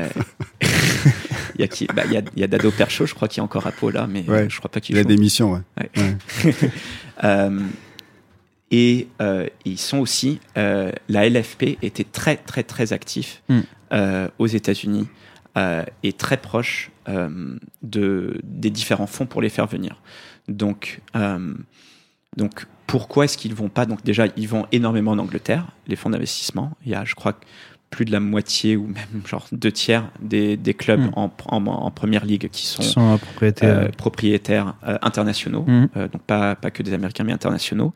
il 1.55 1.61
y 1.61 1.63
a 1.63 1.67
qui 1.67 1.85
bah, 1.87 2.03
il 2.05 2.13
y 2.13 2.17
a, 2.17 2.21
il 2.35 2.39
y 2.39 2.43
a 2.43 2.47
Dado 2.47 2.71
Percho, 2.71 3.05
je 3.05 3.13
crois 3.13 3.27
qu'il 3.27 3.41
est 3.41 3.43
encore 3.43 3.67
à 3.67 3.71
Pau 3.71 3.89
là, 3.89 4.07
mais 4.09 4.23
Ouais. 4.27 4.47
je 4.49 4.57
crois 4.57 4.71
pas 4.71 4.79
qu'il 4.79 4.95
Il 4.95 4.99
a 4.99 5.03
des 5.03 5.17
missions, 5.17 5.53
ouais. 5.53 5.59
Ouais. 5.79 5.89
Ouais. 6.45 6.53
Euh, 7.23 7.59
et 8.71 9.07
euh, 9.21 9.45
ils 9.65 9.77
sont 9.77 9.99
aussi, 9.99 10.39
euh, 10.57 10.91
la 11.09 11.29
LFP 11.29 11.77
était 11.83 12.03
très 12.03 12.37
très 12.37 12.63
très 12.63 12.91
actif 12.91 13.43
Mm. 13.49 13.59
euh, 13.93 14.27
aux 14.39 14.47
États-Unis 14.47 15.07
euh, 15.57 15.83
et 16.01 16.13
très 16.13 16.37
proche 16.37 16.89
euh, 17.07 17.57
de, 17.83 18.39
des 18.43 18.69
différents 18.69 19.07
fonds 19.07 19.25
pour 19.25 19.41
les 19.41 19.49
faire 19.49 19.67
venir. 19.67 20.01
Donc, 20.47 21.01
euh, 21.15 21.53
donc 22.37 22.65
pourquoi 22.87 23.25
est-ce 23.25 23.37
qu'ils 23.37 23.53
vont 23.53 23.69
pas 23.69 23.85
Donc 23.85 24.03
déjà, 24.03 24.25
ils 24.35 24.47
vont 24.47 24.65
énormément 24.71 25.11
en 25.11 25.19
Angleterre, 25.19 25.67
les 25.87 25.95
fonds 25.95 26.09
d'investissement. 26.09 26.71
Il 26.85 26.91
y 26.91 26.95
a, 26.95 27.05
je 27.05 27.13
crois, 27.13 27.39
plus 27.93 28.05
de 28.05 28.11
la 28.11 28.19
moitié 28.19 28.75
ou 28.75 28.87
même 28.87 29.21
genre 29.25 29.45
deux 29.51 29.71
tiers 29.71 30.09
des, 30.21 30.57
des 30.57 30.73
clubs 30.73 30.99
Mm. 31.01 31.11
en, 31.15 31.31
en, 31.47 31.65
en 31.67 31.91
première 31.91 32.25
ligue 32.25 32.49
qui 32.49 32.65
sont 32.65 32.81
Qui 32.83 32.89
sont 32.89 33.17
propriétaires. 33.17 33.77
euh, 33.77 33.89
propriétaires 33.89 34.73
euh, 34.87 34.97
internationaux, 35.01 35.63
Mhm. 35.67 35.89
euh, 35.97 36.07
donc 36.07 36.21
pas, 36.23 36.55
pas 36.55 36.71
que 36.71 36.81
des 36.83 36.93
Américains 36.93 37.23
mais 37.23 37.33
internationaux. 37.33 37.93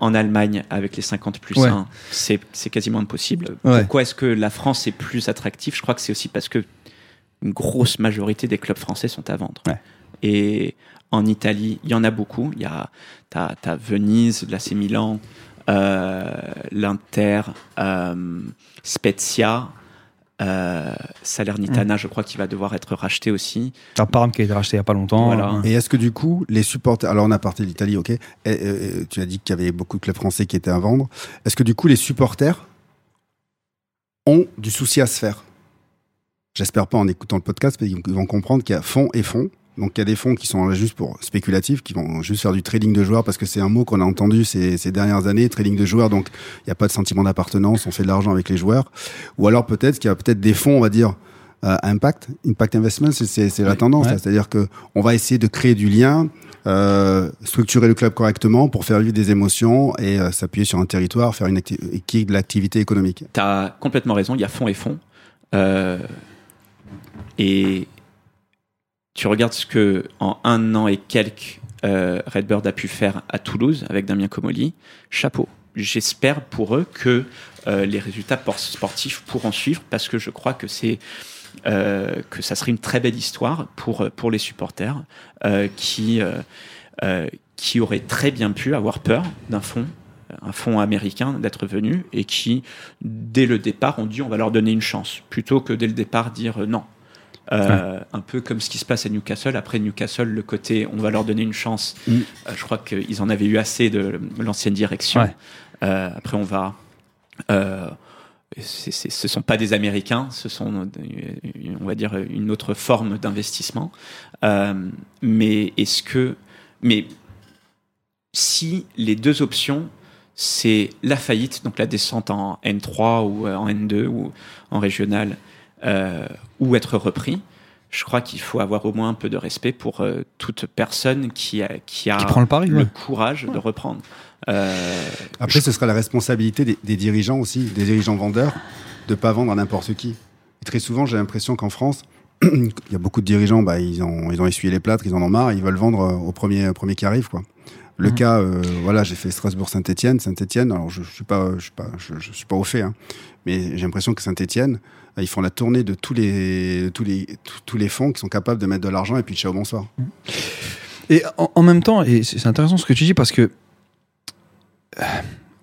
En 0.00 0.14
Allemagne, 0.14 0.64
avec 0.70 0.96
les 0.96 1.02
50 1.02 1.38
plus 1.40 1.56
Ouais. 1.56 1.68
1, 1.68 1.86
c'est 2.10 2.40
c'est 2.52 2.70
quasiment 2.70 2.98
impossible. 3.00 3.56
Ouais. 3.64 3.80
Pourquoi 3.80 4.02
est-ce 4.02 4.14
que 4.14 4.26
la 4.26 4.50
France 4.50 4.86
est 4.86 4.92
plus 4.92 5.28
attractive? 5.28 5.74
Je 5.76 5.82
crois 5.82 5.94
que 5.94 6.00
c'est 6.00 6.12
aussi 6.12 6.28
parce 6.28 6.48
que 6.48 6.64
une 7.42 7.52
grosse 7.52 7.98
majorité 7.98 8.46
des 8.48 8.58
clubs 8.58 8.78
français 8.78 9.08
sont 9.08 9.28
à 9.30 9.36
vendre. 9.36 9.62
Ouais. 9.66 9.80
Et 10.22 10.74
en 11.12 11.24
Italie, 11.26 11.78
il 11.84 11.90
y 11.90 11.94
en 11.94 12.04
a 12.04 12.10
beaucoup. 12.10 12.50
Il 12.56 12.62
y 12.62 12.66
a 12.66 12.90
t'as, 13.30 13.54
t'as 13.62 13.76
Venise, 13.76 14.46
l'AC 14.50 14.72
Milan, 14.72 15.18
l'Inter, 15.68 17.42
euh, 17.78 18.40
Spezia, 18.82 19.68
euh, 20.40 20.94
Salernitana, 21.22 21.96
je 21.98 22.06
crois 22.06 22.24
qu'il 22.24 22.38
va 22.38 22.46
devoir 22.46 22.74
être 22.74 22.94
racheté 22.94 23.30
aussi. 23.30 23.72
T'as 23.94 24.06
Parme 24.06 24.30
qui 24.30 24.40
a 24.40 24.44
été 24.44 24.54
racheté 24.54 24.76
il 24.76 24.78
y 24.78 24.80
a 24.80 24.84
pas 24.84 24.94
longtemps. 24.94 25.26
Voilà. 25.26 25.54
Euh, 25.54 25.62
Et 25.64 25.72
est-ce 25.72 25.88
que 25.90 25.98
du 25.98 26.12
coup, 26.12 26.46
les 26.48 26.62
supporters. 26.62 27.10
Alors, 27.10 27.26
on 27.26 27.30
a 27.30 27.38
parté 27.38 27.62
de 27.62 27.68
l'Italie, 27.68 27.96
ok. 27.96 28.10
Et, 28.10 28.18
euh, 28.46 29.04
tu 29.08 29.20
as 29.20 29.26
dit 29.26 29.38
qu'il 29.38 29.54
y 29.54 29.60
avait 29.60 29.72
beaucoup 29.72 29.98
de 29.98 30.02
clubs 30.02 30.16
français 30.16 30.46
qui 30.46 30.56
étaient 30.56 30.70
à 30.70 30.78
vendre. 30.78 31.08
Est-ce 31.44 31.56
que 31.56 31.62
du 31.62 31.74
coup, 31.74 31.88
les 31.88 31.96
supporters 31.96 32.66
ont 34.26 34.46
du 34.56 34.70
souci 34.70 35.00
à 35.02 35.06
se 35.06 35.18
faire? 35.18 35.44
J'espère 36.54 36.86
pas 36.86 36.98
en 36.98 37.06
écoutant 37.06 37.36
le 37.36 37.42
podcast, 37.42 37.78
parce 37.78 37.90
qu'ils 37.90 38.14
vont 38.14 38.26
comprendre 38.26 38.64
qu'il 38.64 38.74
y 38.74 38.78
a 38.78 38.82
fonds 38.82 39.08
et 39.12 39.22
fonds. 39.22 39.50
Donc, 39.78 39.92
il 39.96 40.00
y 40.00 40.02
a 40.02 40.04
des 40.04 40.16
fonds 40.16 40.34
qui 40.34 40.46
sont 40.46 40.66
là 40.66 40.74
juste 40.74 40.94
pour 40.94 41.16
spéculatifs, 41.22 41.82
qui 41.82 41.94
vont 41.94 42.20
juste 42.22 42.42
faire 42.42 42.52
du 42.52 42.62
trading 42.62 42.92
de 42.92 43.02
joueurs, 43.04 43.24
parce 43.24 43.38
que 43.38 43.46
c'est 43.46 43.60
un 43.60 43.68
mot 43.68 43.84
qu'on 43.84 44.00
a 44.00 44.04
entendu 44.04 44.44
ces, 44.44 44.76
ces 44.76 44.92
dernières 44.92 45.26
années, 45.26 45.48
trading 45.48 45.76
de 45.76 45.84
joueurs. 45.86 46.10
Donc, 46.10 46.28
il 46.58 46.68
n'y 46.68 46.72
a 46.72 46.74
pas 46.74 46.86
de 46.86 46.92
sentiment 46.92 47.22
d'appartenance, 47.22 47.86
on 47.86 47.90
fait 47.90 48.02
de 48.02 48.08
l'argent 48.08 48.30
avec 48.32 48.48
les 48.50 48.56
joueurs. 48.58 48.90
Ou 49.38 49.48
alors, 49.48 49.64
peut-être 49.66 49.98
qu'il 49.98 50.08
y 50.08 50.10
a 50.12 50.14
peut-être 50.14 50.40
des 50.40 50.52
fonds, 50.54 50.76
on 50.76 50.80
va 50.80 50.90
dire, 50.90 51.14
euh, 51.64 51.76
impact, 51.82 52.28
impact 52.46 52.74
investment, 52.76 53.12
c'est- 53.12 53.58
la 53.60 53.76
tendance. 53.76 54.06
Ouais. 54.06 54.18
C'est-à-dire 54.18 54.48
que 54.48 54.66
on 54.94 55.00
va 55.02 55.14
essayer 55.14 55.38
de 55.38 55.46
créer 55.46 55.74
du 55.74 55.88
lien, 55.88 56.28
euh, 56.66 57.30
structurer 57.44 57.86
le 57.88 57.94
club 57.94 58.12
correctement 58.12 58.68
pour 58.68 58.84
faire 58.84 58.98
vivre 59.00 59.12
des 59.14 59.30
émotions 59.30 59.94
et 59.98 60.18
euh, 60.18 60.30
s'appuyer 60.30 60.64
sur 60.66 60.78
un 60.78 60.86
territoire, 60.86 61.34
faire 61.34 61.46
une 61.46 61.58
acti- 61.58 61.78
qui 62.06 62.18
est 62.20 62.24
de 62.24 62.32
l'activité 62.32 62.80
économique. 62.80 63.24
Tu 63.32 63.40
as 63.40 63.76
complètement 63.80 64.14
raison, 64.14 64.34
il 64.34 64.40
y 64.40 64.44
a 64.44 64.48
fonds 64.48 64.68
et 64.68 64.74
fonds. 64.74 64.98
Euh, 65.54 65.98
et 67.38 67.86
tu 69.20 69.26
regardes 69.26 69.52
ce 69.52 69.66
que 69.66 70.08
en 70.18 70.38
un 70.44 70.74
an 70.74 70.88
et 70.88 70.96
quelques 70.96 71.60
euh, 71.84 72.22
Redbird 72.26 72.66
a 72.66 72.72
pu 72.72 72.88
faire 72.88 73.20
à 73.28 73.38
Toulouse 73.38 73.84
avec 73.90 74.06
Damien 74.06 74.28
Comoli, 74.28 74.72
chapeau. 75.10 75.46
J'espère 75.76 76.40
pour 76.40 76.74
eux 76.74 76.86
que 76.90 77.26
euh, 77.66 77.84
les 77.84 77.98
résultats 77.98 78.38
por- 78.38 78.58
sportifs 78.58 79.20
pourront 79.26 79.52
suivre 79.52 79.82
parce 79.90 80.08
que 80.08 80.16
je 80.16 80.30
crois 80.30 80.54
que 80.54 80.66
c'est 80.66 80.98
euh, 81.66 82.22
que 82.30 82.40
ça 82.40 82.54
serait 82.54 82.70
une 82.70 82.78
très 82.78 82.98
belle 82.98 83.14
histoire 83.14 83.66
pour 83.76 84.10
pour 84.16 84.30
les 84.30 84.38
supporters 84.38 85.02
euh, 85.44 85.68
qui 85.76 86.22
euh, 86.22 86.40
euh, 87.04 87.26
qui 87.56 87.78
auraient 87.78 88.00
très 88.00 88.30
bien 88.30 88.52
pu 88.52 88.74
avoir 88.74 89.00
peur 89.00 89.24
d'un 89.50 89.60
fonds 89.60 89.86
un 90.40 90.52
fonds 90.52 90.80
américain 90.80 91.34
d'être 91.34 91.66
venu 91.66 92.06
et 92.14 92.24
qui, 92.24 92.62
dès 93.02 93.44
le 93.44 93.58
départ, 93.58 93.98
ont 93.98 94.06
dit 94.06 94.22
on 94.22 94.30
va 94.30 94.38
leur 94.38 94.50
donner 94.50 94.70
une 94.70 94.80
chance, 94.80 95.20
plutôt 95.28 95.60
que 95.60 95.74
dès 95.74 95.88
le 95.88 95.92
départ 95.92 96.30
dire 96.30 96.62
euh, 96.62 96.66
non. 96.66 96.84
Euh, 97.52 98.00
Un 98.12 98.20
peu 98.20 98.40
comme 98.40 98.60
ce 98.60 98.70
qui 98.70 98.78
se 98.78 98.84
passe 98.84 99.06
à 99.06 99.08
Newcastle. 99.08 99.56
Après 99.56 99.78
Newcastle, 99.80 100.28
le 100.28 100.42
côté 100.42 100.86
on 100.86 100.96
va 100.96 101.10
leur 101.10 101.24
donner 101.24 101.42
une 101.42 101.52
chance, 101.52 101.96
Mm. 102.06 102.12
euh, 102.12 102.52
je 102.54 102.64
crois 102.64 102.78
qu'ils 102.78 103.20
en 103.22 103.28
avaient 103.28 103.46
eu 103.46 103.58
assez 103.58 103.90
de 103.90 104.20
l'ancienne 104.38 104.74
direction. 104.74 105.20
Ouais. 105.22 105.34
Euh, 105.82 106.10
après, 106.14 106.36
on 106.36 106.42
va. 106.44 106.74
Ce 108.58 109.28
sont 109.28 109.42
pas 109.42 109.56
des 109.56 109.72
Américains, 109.72 110.28
ce 110.30 110.48
sont, 110.48 110.88
on 111.80 111.84
va 111.84 111.94
dire, 111.94 112.16
une 112.16 112.50
autre 112.50 112.74
forme 112.74 113.16
d'investissement. 113.18 113.92
Mais 115.22 115.72
est-ce 115.76 116.02
que, 116.02 116.36
mais 116.82 117.06
si 118.32 118.86
les 118.96 119.16
deux 119.16 119.40
options, 119.42 119.88
c'est 120.34 120.90
la 121.02 121.16
faillite, 121.16 121.62
donc 121.64 121.78
la 121.78 121.86
descente 121.86 122.30
en 122.30 122.58
N3 122.64 123.24
ou 123.24 123.46
en 123.46 123.68
N2 123.68 124.06
ou 124.06 124.32
en 124.70 124.78
régional, 124.80 125.36
euh, 125.84 126.26
ou 126.60 126.76
être 126.76 126.96
repris, 126.96 127.40
je 127.90 128.04
crois 128.04 128.20
qu'il 128.20 128.40
faut 128.40 128.60
avoir 128.60 128.86
au 128.86 128.92
moins 128.92 129.08
un 129.08 129.14
peu 129.14 129.28
de 129.28 129.36
respect 129.36 129.72
pour 129.72 130.00
euh, 130.00 130.22
toute 130.38 130.66
personne 130.66 131.32
qui 131.32 131.62
a, 131.62 131.78
qui 131.86 132.08
a 132.10 132.16
Qui 132.18 132.26
prend 132.26 132.40
le 132.40 132.46
pari, 132.46 132.72
ouais. 132.72 132.86
courage 133.06 133.46
de 133.52 133.58
reprendre. 133.58 134.00
Euh, 134.48 135.08
Après, 135.40 135.60
ce 135.60 135.72
sera 135.72 135.86
la 135.86 135.92
responsabilité 135.94 136.64
des, 136.64 136.78
des 136.84 136.96
dirigeants 136.96 137.38
aussi, 137.38 137.60
des 137.64 137.84
dirigeants 137.84 138.16
vendeurs, 138.16 138.54
de 139.08 139.14
pas 139.14 139.32
vendre 139.32 139.50
à 139.52 139.54
n'importe 139.54 139.94
qui. 139.94 140.10
Et 140.62 140.64
très 140.64 140.78
souvent, 140.78 141.04
j'ai 141.06 141.16
l'impression 141.16 141.56
qu'en 141.56 141.70
France, 141.70 142.02
il 142.42 142.70
y 142.92 142.94
a 142.94 142.98
beaucoup 142.98 143.20
de 143.20 143.26
dirigeants, 143.26 143.62
bah, 143.62 143.80
ils, 143.80 144.02
ont, 144.02 144.30
ils 144.30 144.40
ont 144.40 144.46
essuyé 144.46 144.72
les 144.72 144.80
plâtres, 144.80 145.04
ils 145.06 145.14
en 145.14 145.22
ont 145.22 145.28
marre, 145.28 145.52
ils 145.52 145.62
veulent 145.62 145.76
vendre 145.76 146.00
euh, 146.00 146.12
au 146.14 146.32
premier, 146.32 146.68
au 146.68 146.72
premier 146.74 146.94
qui 146.94 147.06
arrive. 147.06 147.28
Quoi. 147.28 147.42
Le 147.96 148.08
Mhm. 148.10 148.14
cas, 148.14 148.38
euh, 148.40 148.62
voilà, 148.82 149.02
j'ai 149.04 149.14
fait 149.14 149.30
Strasbourg-Saint-Etienne. 149.30 150.20
Saint-Etienne, 150.20 150.72
alors 150.72 150.88
je 150.90 151.00
ne 151.00 151.04
suis, 151.06 151.24
pas, 151.24 151.50
je 151.58 151.62
suis, 151.64 151.70
pas, 151.72 151.88
je, 151.98 152.14
je 152.18 152.32
suis 152.32 152.46
pas 152.46 152.56
au 152.56 152.64
fait, 152.64 152.80
hein, 152.82 152.94
mais 153.46 153.76
j'ai 153.76 153.84
l'impression 153.84 154.14
que 154.14 154.22
Saint-Etienne, 154.22 154.80
ils 155.18 155.26
font 155.28 155.40
la 155.40 155.50
tournée 155.50 155.82
de 155.84 155.94
tous 155.94 156.14
les, 156.14 156.90
tous, 156.94 157.04
les, 157.04 157.26
tous- 157.66 157.76
les 157.76 157.88
fonds 157.88 158.12
qui 158.12 158.20
sont 158.20 158.28
capables 158.28 158.60
de 158.60 158.66
mettre 158.66 158.82
de 158.82 158.88
l'argent 158.88 159.16
et 159.16 159.22
puis 159.22 159.34
ciao, 159.36 159.52
bonsoir. 159.52 159.86
Et 161.08 161.22
en, 161.38 161.50
en 161.54 161.62
même 161.62 161.82
temps, 161.82 162.02
et 162.02 162.22
c'est 162.22 162.38
c'est 162.38 162.48
intéressant 162.48 162.76
ce 162.76 162.86
que 162.86 162.92
tu 162.92 163.04
dis 163.04 163.14
parce 163.14 163.32
que 163.32 163.50
euh, 165.00 165.02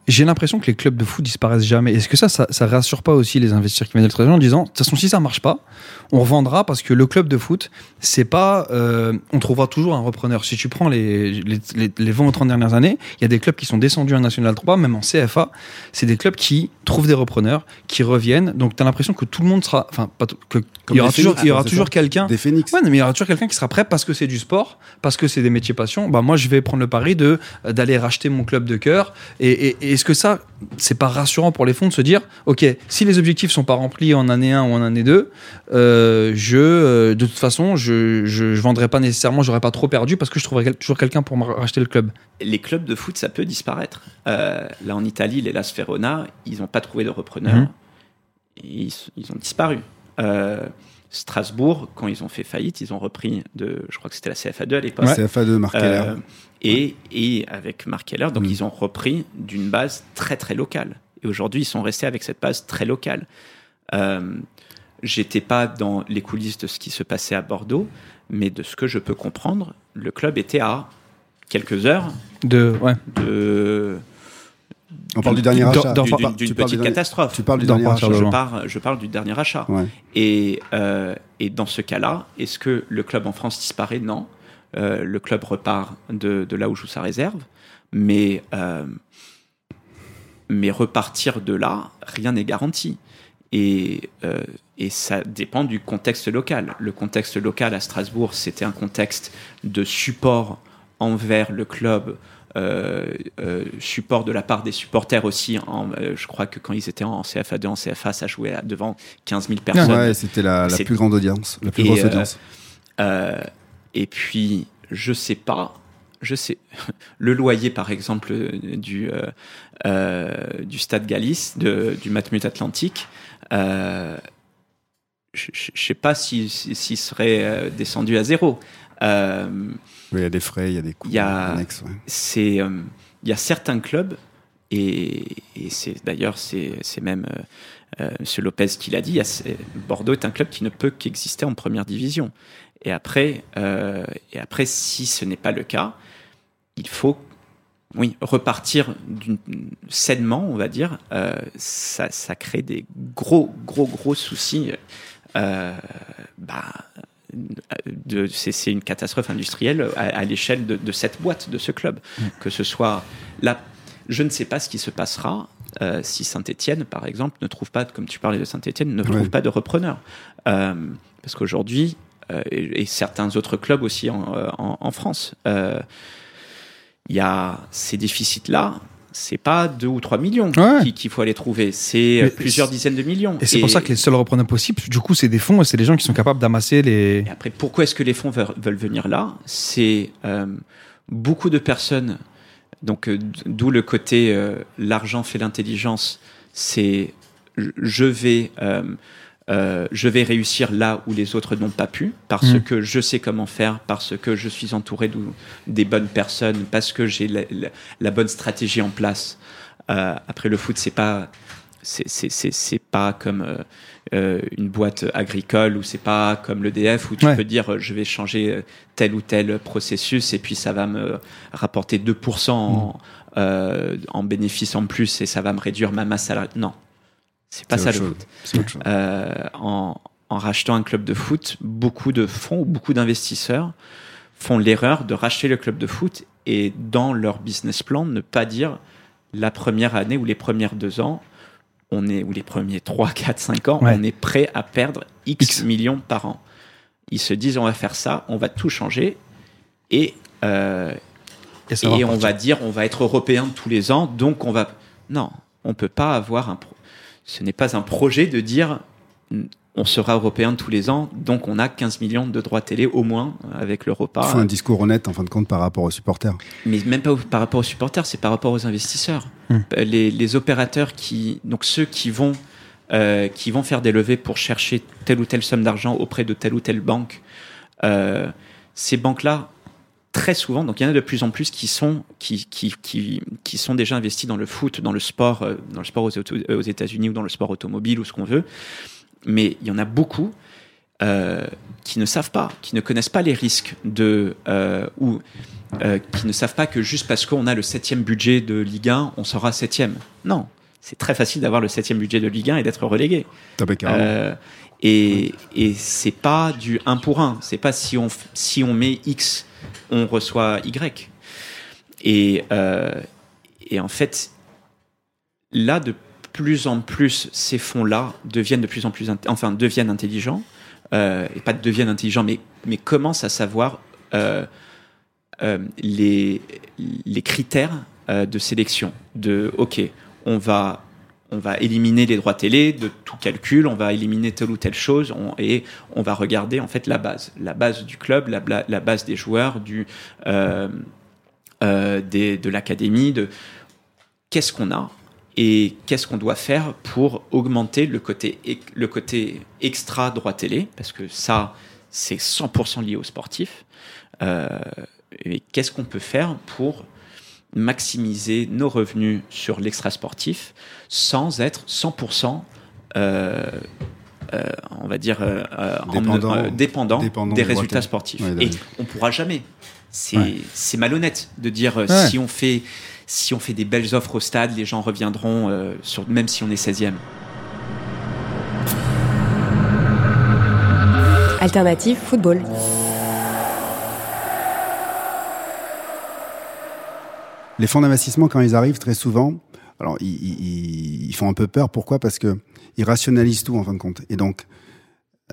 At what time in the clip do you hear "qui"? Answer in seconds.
3.88-3.94, 13.56-13.66, 16.36-16.70, 17.88-18.04, 23.48-23.56, 66.80-66.90, 138.80-138.92, 140.50-140.64, 164.70-164.78, 180.84-180.94, 185.96-186.04, 270.94-271.40, 271.86-272.10, 273.28-273.52, 281.52-281.68, 282.18-282.46, 282.46-282.74, 283.44-283.58, 291.84-292.00, 292.64-292.74, 296.00-296.26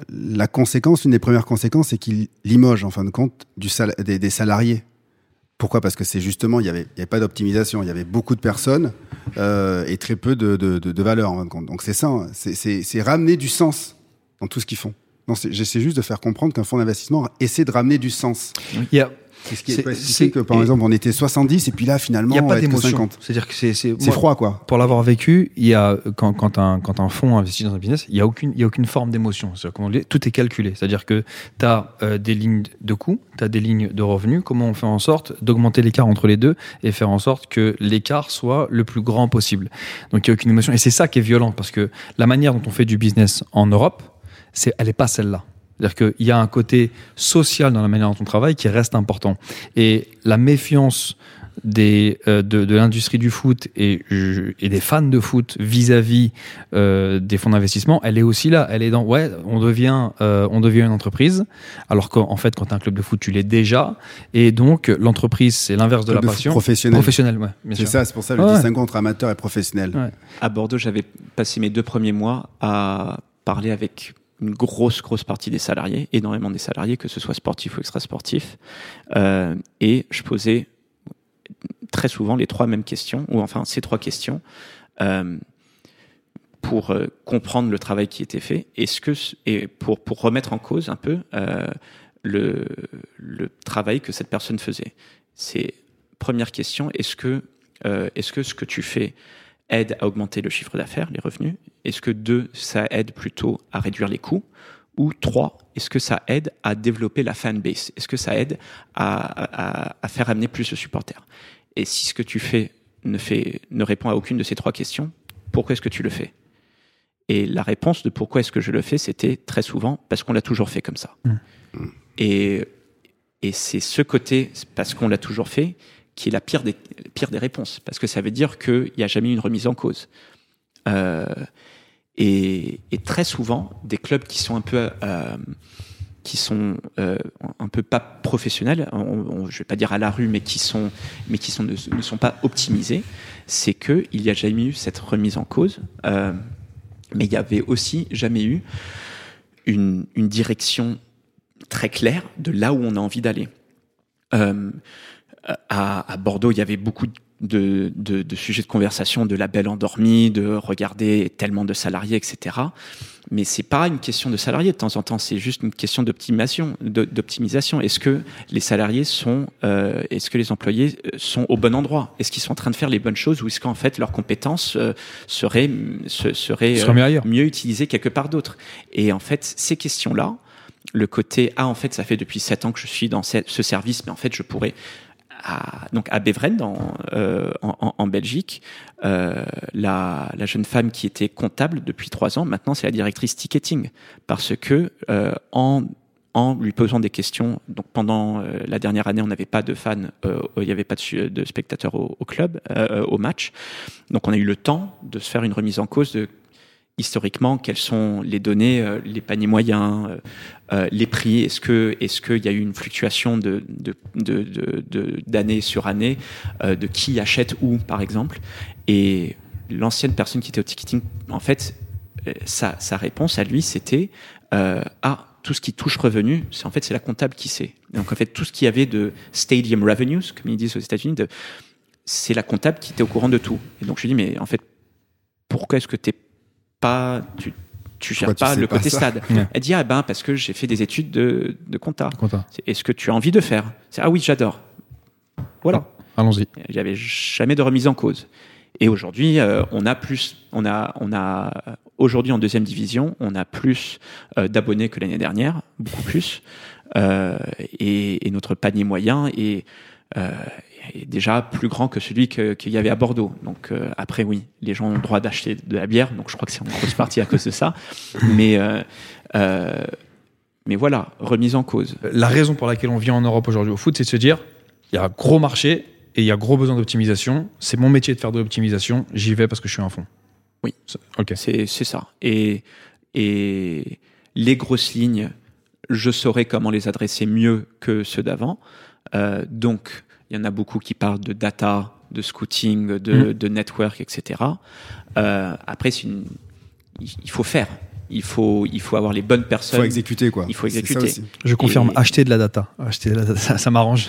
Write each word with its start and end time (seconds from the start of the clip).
la 0.09 0.47
conséquence, 0.47 1.05
une 1.05 1.13
des 1.13 1.19
premières 1.19 1.45
conséquences, 1.45 1.89
c'est 1.89 1.99
qu'ils 1.99 2.29
limogent 2.45 2.85
en 2.85 2.91
fin 2.91 3.05
de 3.05 3.11
compte 3.11 3.45
des, 3.57 4.31
salariés. 4.31 4.85
Pourquoi? 5.59 5.81
Parce 5.81 5.97
que 5.97 6.05
c'est 6.05 6.21
justement, 6.21 6.61
il 6.61 6.65
n'y 6.65 6.69
avait, 6.69 7.07
pas 7.07 7.21
d'optimisation. 7.21 7.83
Il 7.83 7.87
y 7.87 7.91
avait 7.91 8.05
beaucoup 8.05 8.35
de 8.35 8.41
personnes 8.41 8.93
euh, 9.37 9.85
et 9.87 9.99
très 9.99 10.17
peu 10.17 10.35
de, 10.35 10.57
de, 10.57 11.03
valeur 11.03 11.31
en 11.31 11.39
fin 11.39 11.45
de 11.45 11.51
compte. 11.51 11.67
Donc 11.67 11.83
c'est 11.83 11.93
ça, 11.93 12.09
hein. 12.09 12.29
c'est- 12.33 13.03
ramener 13.03 13.37
du 13.37 13.49
sens 13.49 13.97
dans 14.41 14.47
tout 14.47 14.61
ce 14.61 14.67
qu'ils 14.67 14.79
font. 14.79 14.95
J'essaie 15.49 15.81
juste 15.81 15.97
de 15.97 16.03
faire 16.03 16.21
comprendre 16.21 16.53
qu'un 16.53 16.65
fonds 16.65 16.77
d'investissement 16.77 17.29
essaie 17.41 17.65
de 17.65 17.71
ramener 17.71 17.97
du 17.97 18.11
sens. 18.11 18.53
A, 18.93 19.11
C'est 19.45 19.57
ce 19.57 19.63
qui 19.63 19.73
est 19.73 19.83
pas 19.83 19.91
expliqué 19.91 20.31
que, 20.31 20.41
par 20.41 20.61
exemple, 20.61 20.83
on 20.83 20.91
était 20.93 21.13
70 21.13 21.69
et 21.69 21.73
puis 21.73 21.87
là, 21.87 21.97
Il 21.97 22.01
finalement, 22.01 22.35
n'y 22.35 22.39
a 22.39 22.45
on 22.45 22.49
pas 22.49 22.57
que 22.57 22.61
d'émotion. 22.63 22.91
50. 22.91 23.19
C'est-à-dire 23.21 23.47
que 23.47 23.55
c'est 23.55 23.97
froid, 24.11 24.35
quoi. 24.37 24.63
Pour 24.67 24.79
l'avoir 24.79 25.03
vécu, 25.03 25.53
il 25.57 25.67
y 25.67 25.75
a 25.75 25.99
quand, 26.17 26.33
quand 26.33 26.59
un 26.59 26.81
quand 26.81 27.01
un 27.01 27.09
fonds 27.09 27.37
investit 27.39 27.65
dans 27.65 27.75
un 27.75 27.79
business, 27.79 28.07
il 28.09 28.17
y 28.17 28.21
a 28.21 28.27
aucune 28.27 28.53
il 28.55 28.61
y 28.61 28.65
a 28.65 28.67
aucune 28.67 28.87
forme 28.87 29.11
d'émotion. 29.11 29.53
C'est-à-dire 29.55 30.05
tout 30.09 30.27
est 30.27 30.31
calculé. 30.31 30.73
C'est-à-dire 30.75 31.05
que 31.05 31.25
tu 31.59 31.67
as 31.67 31.95
des 32.19 32.35
lignes 32.35 32.63
de 32.81 32.95
coûts, 32.95 33.21
tu 33.39 33.45
as 33.45 33.49
des 33.49 33.61
lignes 33.61 33.89
de 33.89 34.03
revenus. 34.03 34.43
Comment 34.45 34.67
on 34.67 34.75
fait 34.75 34.87
en 34.87 34.99
sorte 34.99 35.33
d'augmenter 35.43 35.83
l'écart 35.83 36.07
entre 36.07 36.27
les 36.27 36.37
deux 36.37 36.57
et 36.83 36.93
faire 36.93 37.11
en 37.11 37.19
sorte 37.19 37.47
que 37.49 37.77
l'écart 37.81 38.31
soit 38.31 38.67
le 38.71 38.85
plus 38.85 39.03
grand 39.03 39.29
possible? 39.29 39.71
Donc 40.11 40.27
il 40.27 40.31
y 40.31 40.33
a 40.33 40.35
aucune 40.35 40.51
émotion 40.51 40.73
et 40.73 40.79
c'est 40.79 40.91
ça 40.91 41.09
qui 41.09 41.19
est 41.19 41.23
violent 41.23 41.53
parce 41.53 41.71
que 41.71 41.91
la 42.19 42.27
manière 42.27 42.55
dont 42.55 42.63
on 42.67 42.71
fait 42.71 42.85
du 42.85 42.99
business 42.99 43.45
en 43.53 43.67
Europe, 43.67 44.03
c'est 44.53 44.73
elle 44.79 44.89
est 44.89 44.93
pas 44.93 45.07
celle-là. 45.07 45.45
C'est-à-dire 45.79 45.95
qu'il 46.17 46.27
y 46.27 46.31
a 46.31 46.39
un 46.39 46.47
côté 46.47 46.91
social 47.17 47.73
dans 47.73 47.83
la 47.83 47.89
manière 47.89 48.09
dont 48.11 48.17
on 48.21 48.25
travaille 48.25 48.55
qui 48.55 48.69
reste 48.69 48.95
important. 48.95 49.37
Et 49.77 50.09
la 50.25 50.37
méfiance 50.37 51.17
des, 51.63 52.19
euh, 52.27 52.43
de, 52.43 52.65
de 52.65 52.75
l'industrie 52.75 53.19
du 53.19 53.31
foot 53.31 53.69
et, 53.77 54.05
des 54.61 54.81
fans 54.81 55.03
de 55.03 55.21
foot 55.21 55.57
vis-à-vis 55.61 56.33
euh, 56.75 57.21
des 57.21 57.39
fonds 57.39 57.51
d'investissement, 57.51 58.01
elle 58.03 58.19
est 58.19 58.23
aussi 58.23 58.51
là. 58.51 58.67
Elle 58.71 58.83
est 58.83 58.91
dans, 58.91 59.05
ouais, 59.05 59.31
on 59.45 59.61
devient, 59.61 60.11
euh, 60.21 60.49
on 60.51 60.61
devient 60.61 60.83
une 60.83 60.91
entreprise, 60.91 61.45
alors 61.89 62.09
qu'en 62.09 62.37
fait, 62.37 62.55
quand 62.57 62.67
tu 62.67 62.73
as 62.73 62.77
un 62.77 62.81
club 62.81 62.95
de 62.97 63.03
foot, 63.03 63.21
tu 63.21 63.31
l'es 63.31 63.45
déjà. 63.45 63.97
Et 64.33 64.51
donc, 64.53 64.89
l'entreprise, 64.89 65.55
c'est 65.57 65.77
l'inverse 65.77 66.05
de 66.07 66.13
Club 66.13 66.25
la 66.25 66.29
de 66.31 66.35
passion. 66.35 66.51
professionnel. 66.51 66.97
Professionnel, 66.99 67.39
ouais, 67.39 67.49
bien 67.65 67.77
C'est 67.77 67.83
sûr. 67.83 67.89
ça, 67.89 68.05
c'est 68.05 68.15
pour 68.15 68.25
ça 68.25 68.35
le 68.37 68.43
Ouais. 68.45 68.53
distinguo 68.55 68.81
entre 68.81 68.97
amateur 68.97 69.31
et 69.31 69.35
professionnel. 69.37 69.93
Ouais. 69.95 70.11
À 70.41 70.49
Bordeaux, 70.49 70.79
j'avais 70.79 71.05
passé 71.37 71.61
mes 71.61 71.71
deux 71.71 71.83
premiers 71.85 72.13
mois 72.13 72.51
à 72.61 73.21
parler 73.45 73.71
avec 73.71 74.15
une 74.45 74.55
grosse, 74.55 75.01
grosse 75.03 75.25
partie 75.25 75.51
des 75.51 75.59
salariés, 75.59 76.09
énormément 76.13 76.51
des 76.51 76.59
salariés, 76.59 76.97
que 76.97 77.09
ce 77.09 77.21
soit 77.21 77.35
sportif 77.35 77.77
ou 77.77 77.81
extra-sportif. 77.81 78.59
Euh, 79.17 79.55
et 79.81 80.07
je 80.11 80.23
posais 80.23 80.67
très 81.91 82.09
souvent 82.09 82.37
les 82.37 82.47
trois 82.47 82.67
mêmes 82.67 82.85
questions, 82.85 83.25
ou 83.29 83.41
enfin 83.41 83.65
ces 83.65 83.81
trois 83.81 83.99
questions, 83.99 84.41
euh, 85.01 85.39
pour 86.61 86.91
euh, 86.91 87.07
comprendre 87.25 87.71
le 87.71 87.79
travail 87.79 88.09
qui 88.09 88.23
était 88.23 88.41
fait, 88.41 88.67
est-ce 88.77 89.01
que, 89.01 89.13
et 89.47 89.67
pour, 89.67 89.99
pour 90.01 90.21
remettre 90.21 90.53
en 90.53 90.59
cause 90.59 90.89
un 90.89 90.97
peu 90.97 91.19
le, 92.23 92.65
le 93.17 93.51
travail 93.65 94.01
que 94.01 94.13
cette 94.13 94.29
personne 94.29 94.59
faisait. 94.59 94.95
C'est 95.35 95.75
première 96.19 96.53
question, 96.53 96.91
est-ce 96.95 97.17
que, 97.17 97.43
est-ce 97.85 98.33
que 98.33 98.43
ce 98.43 98.55
que 98.55 98.65
tu 98.65 98.81
fais 98.81 99.15
aide 99.71 99.97
à 100.01 100.07
augmenter 100.07 100.43
le 100.43 100.51
chiffre 100.51 100.77
d'affaires, 100.77 101.09
les 101.11 101.21
revenus. 101.21 101.55
Est-ce 101.85 102.01
que 102.01 102.11
deux, 102.11 102.51
ça 102.53 102.87
aide 102.91 103.13
plutôt 103.13 103.61
à 103.73 103.81
réduire 103.81 104.09
les 104.09 104.19
coûts? 104.19 104.45
Ou 104.97 105.13
trois, 105.13 105.59
est-ce 105.75 105.91
que 105.91 105.99
ça 105.99 106.23
aide 106.29 106.53
à 106.63 106.75
développer 106.75 107.23
la 107.25 107.35
fanbase? 107.35 107.91
Est-ce 107.97 108.07
que 108.07 108.17
ça 108.17 108.37
aide 108.39 108.59
à, 108.95 109.89
à- 109.91 109.97
à 110.01 110.09
faire 110.09 110.31
amener 110.31 110.47
plus 110.49 110.71
de 110.71 110.77
supporters? 110.77 111.27
Et 111.77 111.85
si 111.85 112.07
ce 112.07 112.15
que 112.15 112.23
tu 112.23 112.39
fais 112.39 112.71
ne, 113.05 113.19
fait 113.19 113.61
ne 113.71 113.83
répond 113.83 114.09
à 114.09 114.15
aucune 114.15 114.37
de 114.39 114.45
ces 114.45 114.55
trois 114.55 114.71
questions, 114.71 115.11
pourquoi 115.51 115.73
est-ce 115.73 115.83
que 115.83 115.89
tu 115.89 116.03
le 116.05 116.11
fais? 116.11 116.33
Et 117.29 117.47
la 117.47 117.63
réponse 117.63 118.03
de 118.05 118.11
pourquoi 118.11 118.41
est-ce 118.43 118.53
que 118.53 118.61
je 118.61 118.71
le 118.71 118.83
fais, 118.83 118.99
c'était 118.99 119.37
très 119.37 119.63
souvent 119.63 119.99
parce 120.09 120.23
qu'on 120.23 120.33
l'a 120.33 120.43
toujours 120.43 120.71
fait 120.71 120.83
comme 120.83 120.97
ça. 120.97 121.17
Mm. 121.25 121.35
Et, 122.19 122.65
et 123.43 123.51
c'est 123.53 123.81
ce 123.81 124.03
côté, 124.03 124.53
parce 124.77 124.95
qu'on 124.95 125.09
l'a 125.09 125.19
toujours 125.19 125.49
fait, 125.49 125.75
qui 126.15 126.29
est 126.29 126.33
la 126.33 126.41
pire 126.41 126.63
des, 126.63 126.75
pire 127.15 127.31
des 127.31 127.39
réponses. 127.39 127.81
Parce 127.81 127.99
que 127.99 128.07
ça 128.07 128.21
veut 128.21 128.31
dire 128.31 128.59
qu'il 128.59 128.93
n'y 128.97 129.05
a 129.05 129.09
jamais 129.09 129.31
eu 129.31 129.33
une 129.33 129.41
remise 129.41 129.67
en 129.67 129.75
cause. 129.75 130.09
Euh, 130.89 131.27
et, 132.17 132.81
et 132.93 132.99
très 132.99 133.25
souvent, 133.25 133.71
des 133.85 133.99
clubs 133.99 134.25
qui 134.25 134.39
sont 134.39 134.55
un 134.57 134.61
peu, 134.61 134.91
euh, 135.03 135.37
qui 136.23 136.37
sont 136.37 136.77
euh, 136.99 137.19
un 137.59 137.69
peu 137.69 137.83
pas 137.83 138.01
professionnels, 138.01 138.89
on, 138.93 138.99
on- 139.01 139.51
je 139.51 139.59
vais 139.59 139.65
pas 139.65 139.77
dire 139.77 139.93
à 139.93 139.99
la 139.99 140.11
rue, 140.11 140.29
mais 140.29 140.41
qui 140.41 140.59
sont, 140.59 140.91
mais 141.29 141.39
qui 141.39 141.51
sont, 141.51 141.65
ne, 141.65 141.75
sont 142.03 142.17
pas 142.17 142.39
optimisés, 142.43 143.03
c'est 143.47 143.75
que 143.75 144.05
il 144.13 144.23
n'y 144.23 144.31
a 144.31 144.35
jamais 144.35 144.65
eu 144.67 144.73
cette 144.73 144.99
remise 144.99 145.37
en 145.37 145.45
cause. 145.45 145.81
Euh, 146.07 146.33
mais 147.15 147.25
il 147.27 147.33
y 147.33 147.37
avait 147.37 147.61
aussi 147.63 148.07
jamais 148.11 148.45
eu 148.45 148.63
une, 149.67 150.07
une 150.15 150.29
direction 150.29 150.99
très 151.69 151.89
claire 151.89 152.23
de 152.39 152.53
là 152.53 152.73
où 152.73 152.83
on 152.83 152.97
a 152.97 153.01
envie 153.01 153.21
d'aller. 153.21 153.49
Euh, 154.35 154.71
à, 155.69 156.13
à 156.13 156.17
Bordeaux, 156.17 156.51
il 156.53 156.59
y 156.59 156.61
avait 156.61 156.77
beaucoup 156.77 157.07
de, 157.41 157.93
de, 157.97 158.23
de 158.23 158.37
sujets 158.37 158.63
de 158.63 158.67
conversation, 158.67 159.27
de 159.27 159.37
labels 159.37 159.69
endormis, 159.69 160.31
de 160.31 160.55
regarder 160.55 161.31
tellement 161.37 161.65
de 161.65 161.75
salariés, 161.75 162.17
etc. 162.17 162.57
Mais 163.31 163.45
c'est 163.45 163.63
pas 163.65 163.87
une 163.89 163.99
question 163.99 164.31
de 164.31 164.37
salariés 164.37 164.73
de 164.73 164.77
temps 164.77 164.97
en 164.97 165.03
temps, 165.03 165.19
c'est 165.19 165.39
juste 165.39 165.63
une 165.63 165.73
question 165.73 166.03
d'optimisation. 166.03 166.77
d'optimisation. 166.81 167.81
Est-ce 167.81 167.99
que 167.99 168.21
les 168.51 168.61
salariés 168.61 169.05
sont, 169.05 169.47
euh, 169.65 170.03
est-ce 170.11 170.31
que 170.31 170.39
les 170.39 170.53
employés 170.53 170.99
euh, 171.07 171.11
sont 171.17 171.45
au 171.49 171.57
bon 171.57 171.75
endroit? 171.75 172.15
Est-ce 172.19 172.31
qu'ils 172.31 172.43
sont 172.43 172.53
en 172.53 172.57
train 172.57 172.71
de 172.71 172.77
faire 172.77 172.91
les 172.91 172.99
bonnes 172.99 173.17
choses 173.17 173.43
ou 173.43 173.47
est-ce 173.49 173.61
qu'en 173.61 173.75
fait 173.75 173.99
leurs 173.99 174.13
compétences 174.13 174.77
euh, 174.77 174.93
seraient, 175.27 175.71
se- 176.07 176.33
seraient, 176.35 176.75
euh, 176.83 176.87
mieux 177.25 177.45
utilisées 177.45 177.87
quelque 177.87 178.09
part 178.11 178.29
d'autre? 178.29 178.57
Et 178.93 179.11
en 179.13 179.19
fait, 179.19 179.43
ces 179.57 179.77
questions-là, 179.77 180.37
le 180.93 181.07
côté 181.07 181.51
ah 181.57 181.67
en 181.67 181.75
fait 181.75 181.93
ça 181.95 182.05
fait 182.05 182.17
depuis 182.19 182.39
sept 182.41 182.65
ans 182.67 182.71
que 182.73 182.79
je 182.79 182.87
suis 182.87 183.09
dans 183.09 183.23
ce 183.23 183.63
service, 183.63 184.05
mais 184.07 184.13
en 184.13 184.17
fait 184.17 184.35
je 184.35 184.43
pourrais 184.43 184.75
donc 185.93 186.09
à 186.11 186.21
Beveren 186.21 186.57
dans, 186.57 186.77
euh, 187.13 187.51
en, 187.63 187.95
en- 187.99 188.07
Belgique, 188.07 188.63
euh, 189.05 189.45
la, 189.73 190.31
la 190.37 190.47
jeune 190.47 190.65
femme 190.65 190.91
qui 190.91 191.07
était 191.07 191.29
comptable 191.29 191.83
depuis 191.85 192.11
trois 192.11 192.39
ans, 192.39 192.45
maintenant 192.45 192.75
c'est 192.75 192.87
la 192.87 192.91
directrice 192.93 193.35
ticketing 193.37 193.91
parce 194.27 194.57
que 194.57 194.91
euh, 195.11 195.33
en 195.53 195.85
en 196.37 196.57
lui 196.57 196.73
posant 196.73 196.99
des 196.99 197.11
questions. 197.11 197.61
Donc 197.69 197.87
pendant 197.93 198.41
euh, 198.41 198.59
la 198.67 198.81
dernière 198.81 199.07
année, 199.07 199.23
on 199.23 199.29
n'avait 199.29 199.47
pas 199.47 199.63
de 199.63 199.73
fans, 199.73 199.95
euh, 200.25 200.41
il 200.57 200.65
n'y 200.65 200.73
avait 200.73 200.83
pas 200.83 200.97
de, 200.97 201.29
de 201.29 201.45
spectateurs 201.45 201.95
au, 201.95 202.17
au 202.19 202.25
club, 202.25 202.61
euh, 202.73 203.05
au 203.05 203.19
match. 203.19 203.53
Donc 204.11 204.27
on 204.27 204.33
a 204.33 204.37
eu 204.37 204.45
le 204.45 204.57
temps 204.57 204.99
de 205.05 205.21
se 205.21 205.31
faire 205.31 205.45
une 205.45 205.53
remise 205.53 205.79
en 205.79 205.87
cause 205.87 206.11
de 206.13 206.29
historiquement 206.99 207.59
quelles 207.59 207.77
sont 207.77 208.23
les 208.23 208.39
données, 208.39 208.81
euh, 208.81 209.01
les 209.05 209.21
paniers 209.21 209.47
moyens, 209.47 210.09
euh, 210.09 210.19
euh, 210.73 210.89
les 210.91 211.07
prix? 211.07 211.43
Est-ce 211.43 211.61
que 211.61 211.97
est-ce 212.01 212.21
qu'il 212.21 212.45
y 212.45 212.49
a 212.49 212.53
eu 212.53 212.61
une 212.61 212.75
fluctuation 212.75 213.39
d'année 215.27 215.61
sur 215.61 215.87
année 215.87 216.19
de 216.63 216.87
qui 216.87 217.21
achète 217.21 217.55
où 217.61 217.79
par 217.79 218.01
exemple? 218.01 218.41
Et 218.87 219.37
l'ancienne 219.71 220.15
personne 220.15 220.41
qui 220.41 220.51
était 220.51 220.61
au 220.61 220.65
ticketing, 220.65 221.01
en 221.31 221.41
fait, 221.41 221.75
sa 222.45 222.97
réponse 222.97 223.39
à 223.39 223.45
lui 223.45 223.61
c'était 223.63 224.11
euh, 224.55 224.83
ah 225.03 225.27
tout 225.43 225.53
ce 225.53 225.61
qui 225.61 225.75
touche 225.75 225.99
revenu, 225.99 226.45
c'est 226.51 226.65
en 226.65 226.71
fait 226.71 226.83
c'est 226.85 226.95
la 226.95 227.01
comptable 227.01 227.35
qui 227.35 227.49
sait. 227.49 227.75
Donc 227.93 228.13
en 228.13 228.15
fait 228.15 228.27
tout 228.27 228.45
ce 228.45 228.53
qui 228.53 228.65
y 228.65 228.69
avait 228.69 228.87
de 228.87 229.13
stadium 229.33 229.85
revenues, 229.85 230.33
comme 230.35 230.51
ils 230.51 230.57
disent 230.57 230.77
aux 230.77 230.81
États-Unis, 230.81 231.17
c'est 232.07 232.35
la 232.35 232.43
comptable 232.43 232.79
qui 232.79 232.93
était 232.93 233.03
au 233.03 233.07
courant 233.07 233.29
de 233.29 233.37
tout. 233.37 233.59
Et 233.83 233.85
donc 233.85 233.99
je 233.99 234.03
lui 234.03 234.09
dis 234.09 234.15
mais 234.15 234.39
en 234.39 234.47
fait 234.47 234.61
pourquoi 235.49 235.79
est-ce 235.79 235.89
que 235.89 235.97
t'es 235.97 236.15
pas 236.85 237.23
tu 237.37 237.53
tu 238.01 238.15
Pourquoi 238.15 238.27
gères 238.27 238.35
tu 238.35 238.45
pas 238.45 238.55
sais 238.55 238.61
le 238.61 238.67
pas 238.67 238.77
côté 238.77 238.91
ça 238.91 238.97
stade 238.99 239.23
Ouais. 239.31 239.47
Elle 239.53 239.61
dit 239.61 239.75
ah 239.75 239.85
ben 239.85 240.03
parce 240.03 240.23
que 240.23 240.35
j'ai 240.35 240.53
fait 240.53 240.67
des 240.67 240.81
études 240.83 241.11
de 241.11 241.57
de 241.75 241.79
compta. 241.79 242.11
Compta. 242.19 242.45
Est-ce 242.67 242.85
que 242.85 242.93
tu 242.93 243.11
as 243.11 243.15
envie 243.15 243.31
de 243.39 243.41
faire? 243.41 243.65
C'est 243.91 244.03
ah 244.03 244.11
oui 244.11 244.21
j'adore. 244.21 244.61
Voilà. 245.63 245.81
Allons-y. 246.17 246.47
Il 246.69 246.75
n'y 246.75 246.81
avait 246.81 246.95
jamais 246.97 247.55
de 247.55 247.63
remise 247.63 247.87
en 247.89 247.95
cause. 247.95 248.29
Et 248.81 248.89
aujourd'hui, 248.89 249.39
euh, 249.39 249.63
on 249.73 249.87
a 249.87 249.95
plus, 249.95 250.37
on 250.53 250.65
a, 250.67 250.93
on 251.01 251.13
a 251.13 251.53
aujourd'hui 251.97 252.33
en 252.33 252.39
deuxième 252.39 252.65
division, 252.65 253.17
on 253.21 253.35
a 253.37 253.45
plus 253.45 253.99
euh, 254.37 254.49
d'abonnés 254.49 254.89
que 254.89 255.01
l'année 255.01 255.19
dernière, 255.27 255.63
beaucoup 255.79 256.03
plus, 256.03 256.43
Euh, 256.97 257.39
et, 257.81 258.25
et 258.27 258.31
notre 258.31 258.55
panier 258.55 258.85
moyen 258.85 259.27
est, 259.27 259.65
euh, 260.17 260.31
est 260.95 261.07
déjà 261.07 261.43
plus 261.43 261.69
grand 261.69 261.89
que 261.89 262.01
celui 262.01 262.29
qu'il 262.29 262.71
y 262.73 262.77
avait 262.79 262.91
à 262.91 262.95
Bordeaux. 262.97 263.33
Donc 263.43 263.71
euh, 263.73 263.91
après, 263.97 264.25
oui, 264.25 264.45
les 264.63 264.75
gens 264.75 264.87
ont 264.87 264.95
le 264.95 265.01
droit 265.01 265.21
d'acheter 265.21 265.55
de 265.55 265.77
la 265.77 265.87
bière, 265.87 266.13
donc 266.13 266.31
je 266.31 266.37
crois 266.37 266.47
que 266.47 266.53
c'est 266.53 266.63
en 266.63 266.67
grosse 266.67 266.95
partie 266.95 267.21
à 267.21 267.27
cause 267.27 267.45
de 267.45 267.51
ça. 267.51 267.75
Mais 268.23 268.57
euh, 268.59 268.83
euh, 269.35 269.85
mais 270.67 270.77
voilà, 270.77 271.11
remise 271.19 271.55
en 271.57 271.63
cause. 271.63 271.97
La 272.13 272.27
raison 272.29 272.55
pour 272.55 272.67
laquelle 272.67 272.89
on 272.91 272.97
vient 272.99 273.15
en 273.15 273.21
Europe 273.21 273.47
aujourd'hui 273.49 273.73
au 273.73 273.77
foot, 273.77 273.97
c'est 273.97 274.05
de 274.05 274.09
se 274.09 274.17
dire 274.17 274.39
il 274.93 274.97
y 274.97 274.99
a 274.99 275.05
un 275.05 275.09
gros 275.09 275.39
marché 275.39 275.85
et 276.17 276.23
il 276.23 276.25
y 276.25 276.31
a 276.31 276.37
gros 276.37 276.57
besoin 276.57 276.77
d'optimisation. 276.77 277.49
C'est 277.59 277.77
mon 277.79 277.91
métier 277.91 278.15
de 278.15 278.21
faire 278.21 278.33
de 278.33 278.39
l'optimisation. 278.39 279.05
J'y 279.13 279.35
vais 279.35 279.47
parce 279.49 279.61
que 279.61 279.69
je 279.69 279.75
suis 279.75 279.83
un 279.83 279.89
fond. 279.91 280.07
Oui. 280.63 280.75
C'est- 280.87 280.99
Ok. 281.19 281.33
C'est 281.37 281.67
ça. 281.85 282.09
Et, 282.23 282.63
et 283.15 283.99
les 284.35 284.57
grosses 284.57 284.95
lignes, 284.95 285.31
je 285.91 286.11
saurais 286.11 286.47
comment 286.47 286.71
les 286.71 286.89
adresser 286.89 287.27
mieux 287.27 287.67
que 287.81 288.03
ceux 288.05 288.23
d'avant. 288.23 288.59
Donc, 289.51 290.05
il 290.31 290.37
y 290.37 290.41
en 290.41 290.45
a 290.45 290.51
beaucoup 290.51 290.79
qui 290.79 290.95
parlent 290.95 291.21
de 291.21 291.33
data, 291.33 291.93
de 292.11 292.23
scouting, 292.23 292.99
de, 292.99 293.13
Mm. 293.31 293.33
de 293.35 293.49
network, 293.49 294.01
etc. 294.01 294.41
Euh, 295.19 295.57
après, 295.67 295.91
c'est 295.91 296.05
une- 296.05 296.25
il 297.01 297.09
il 297.25 297.31
faut 297.31 297.43
faire. 297.45 297.69
Il 298.11 298.23
faut, 298.23 298.67
il 298.71 298.81
faut 298.81 298.97
avoir 298.97 299.13
les 299.13 299.23
bonnes 299.23 299.41
Il 299.41 299.49
personnes. 299.49 299.81
faut 299.81 299.85
exécuter, 299.85 300.31
quoi. 300.31 300.45
Il 300.49 300.55
faut 300.55 300.67
exécuter. 300.67 300.99
aussi. 301.05 301.25
Je 301.45 301.55
confirme, 301.55 301.91
Et- 301.95 301.99
acheter 301.99 302.23
de 302.25 302.31
la 302.31 302.39
data. 302.39 302.69
Acheter 302.79 303.11
de 303.11 303.17
la 303.17 303.25
data, 303.25 303.39
ça, 303.41 303.59
ça 303.59 303.71
m'arrange. 303.71 304.09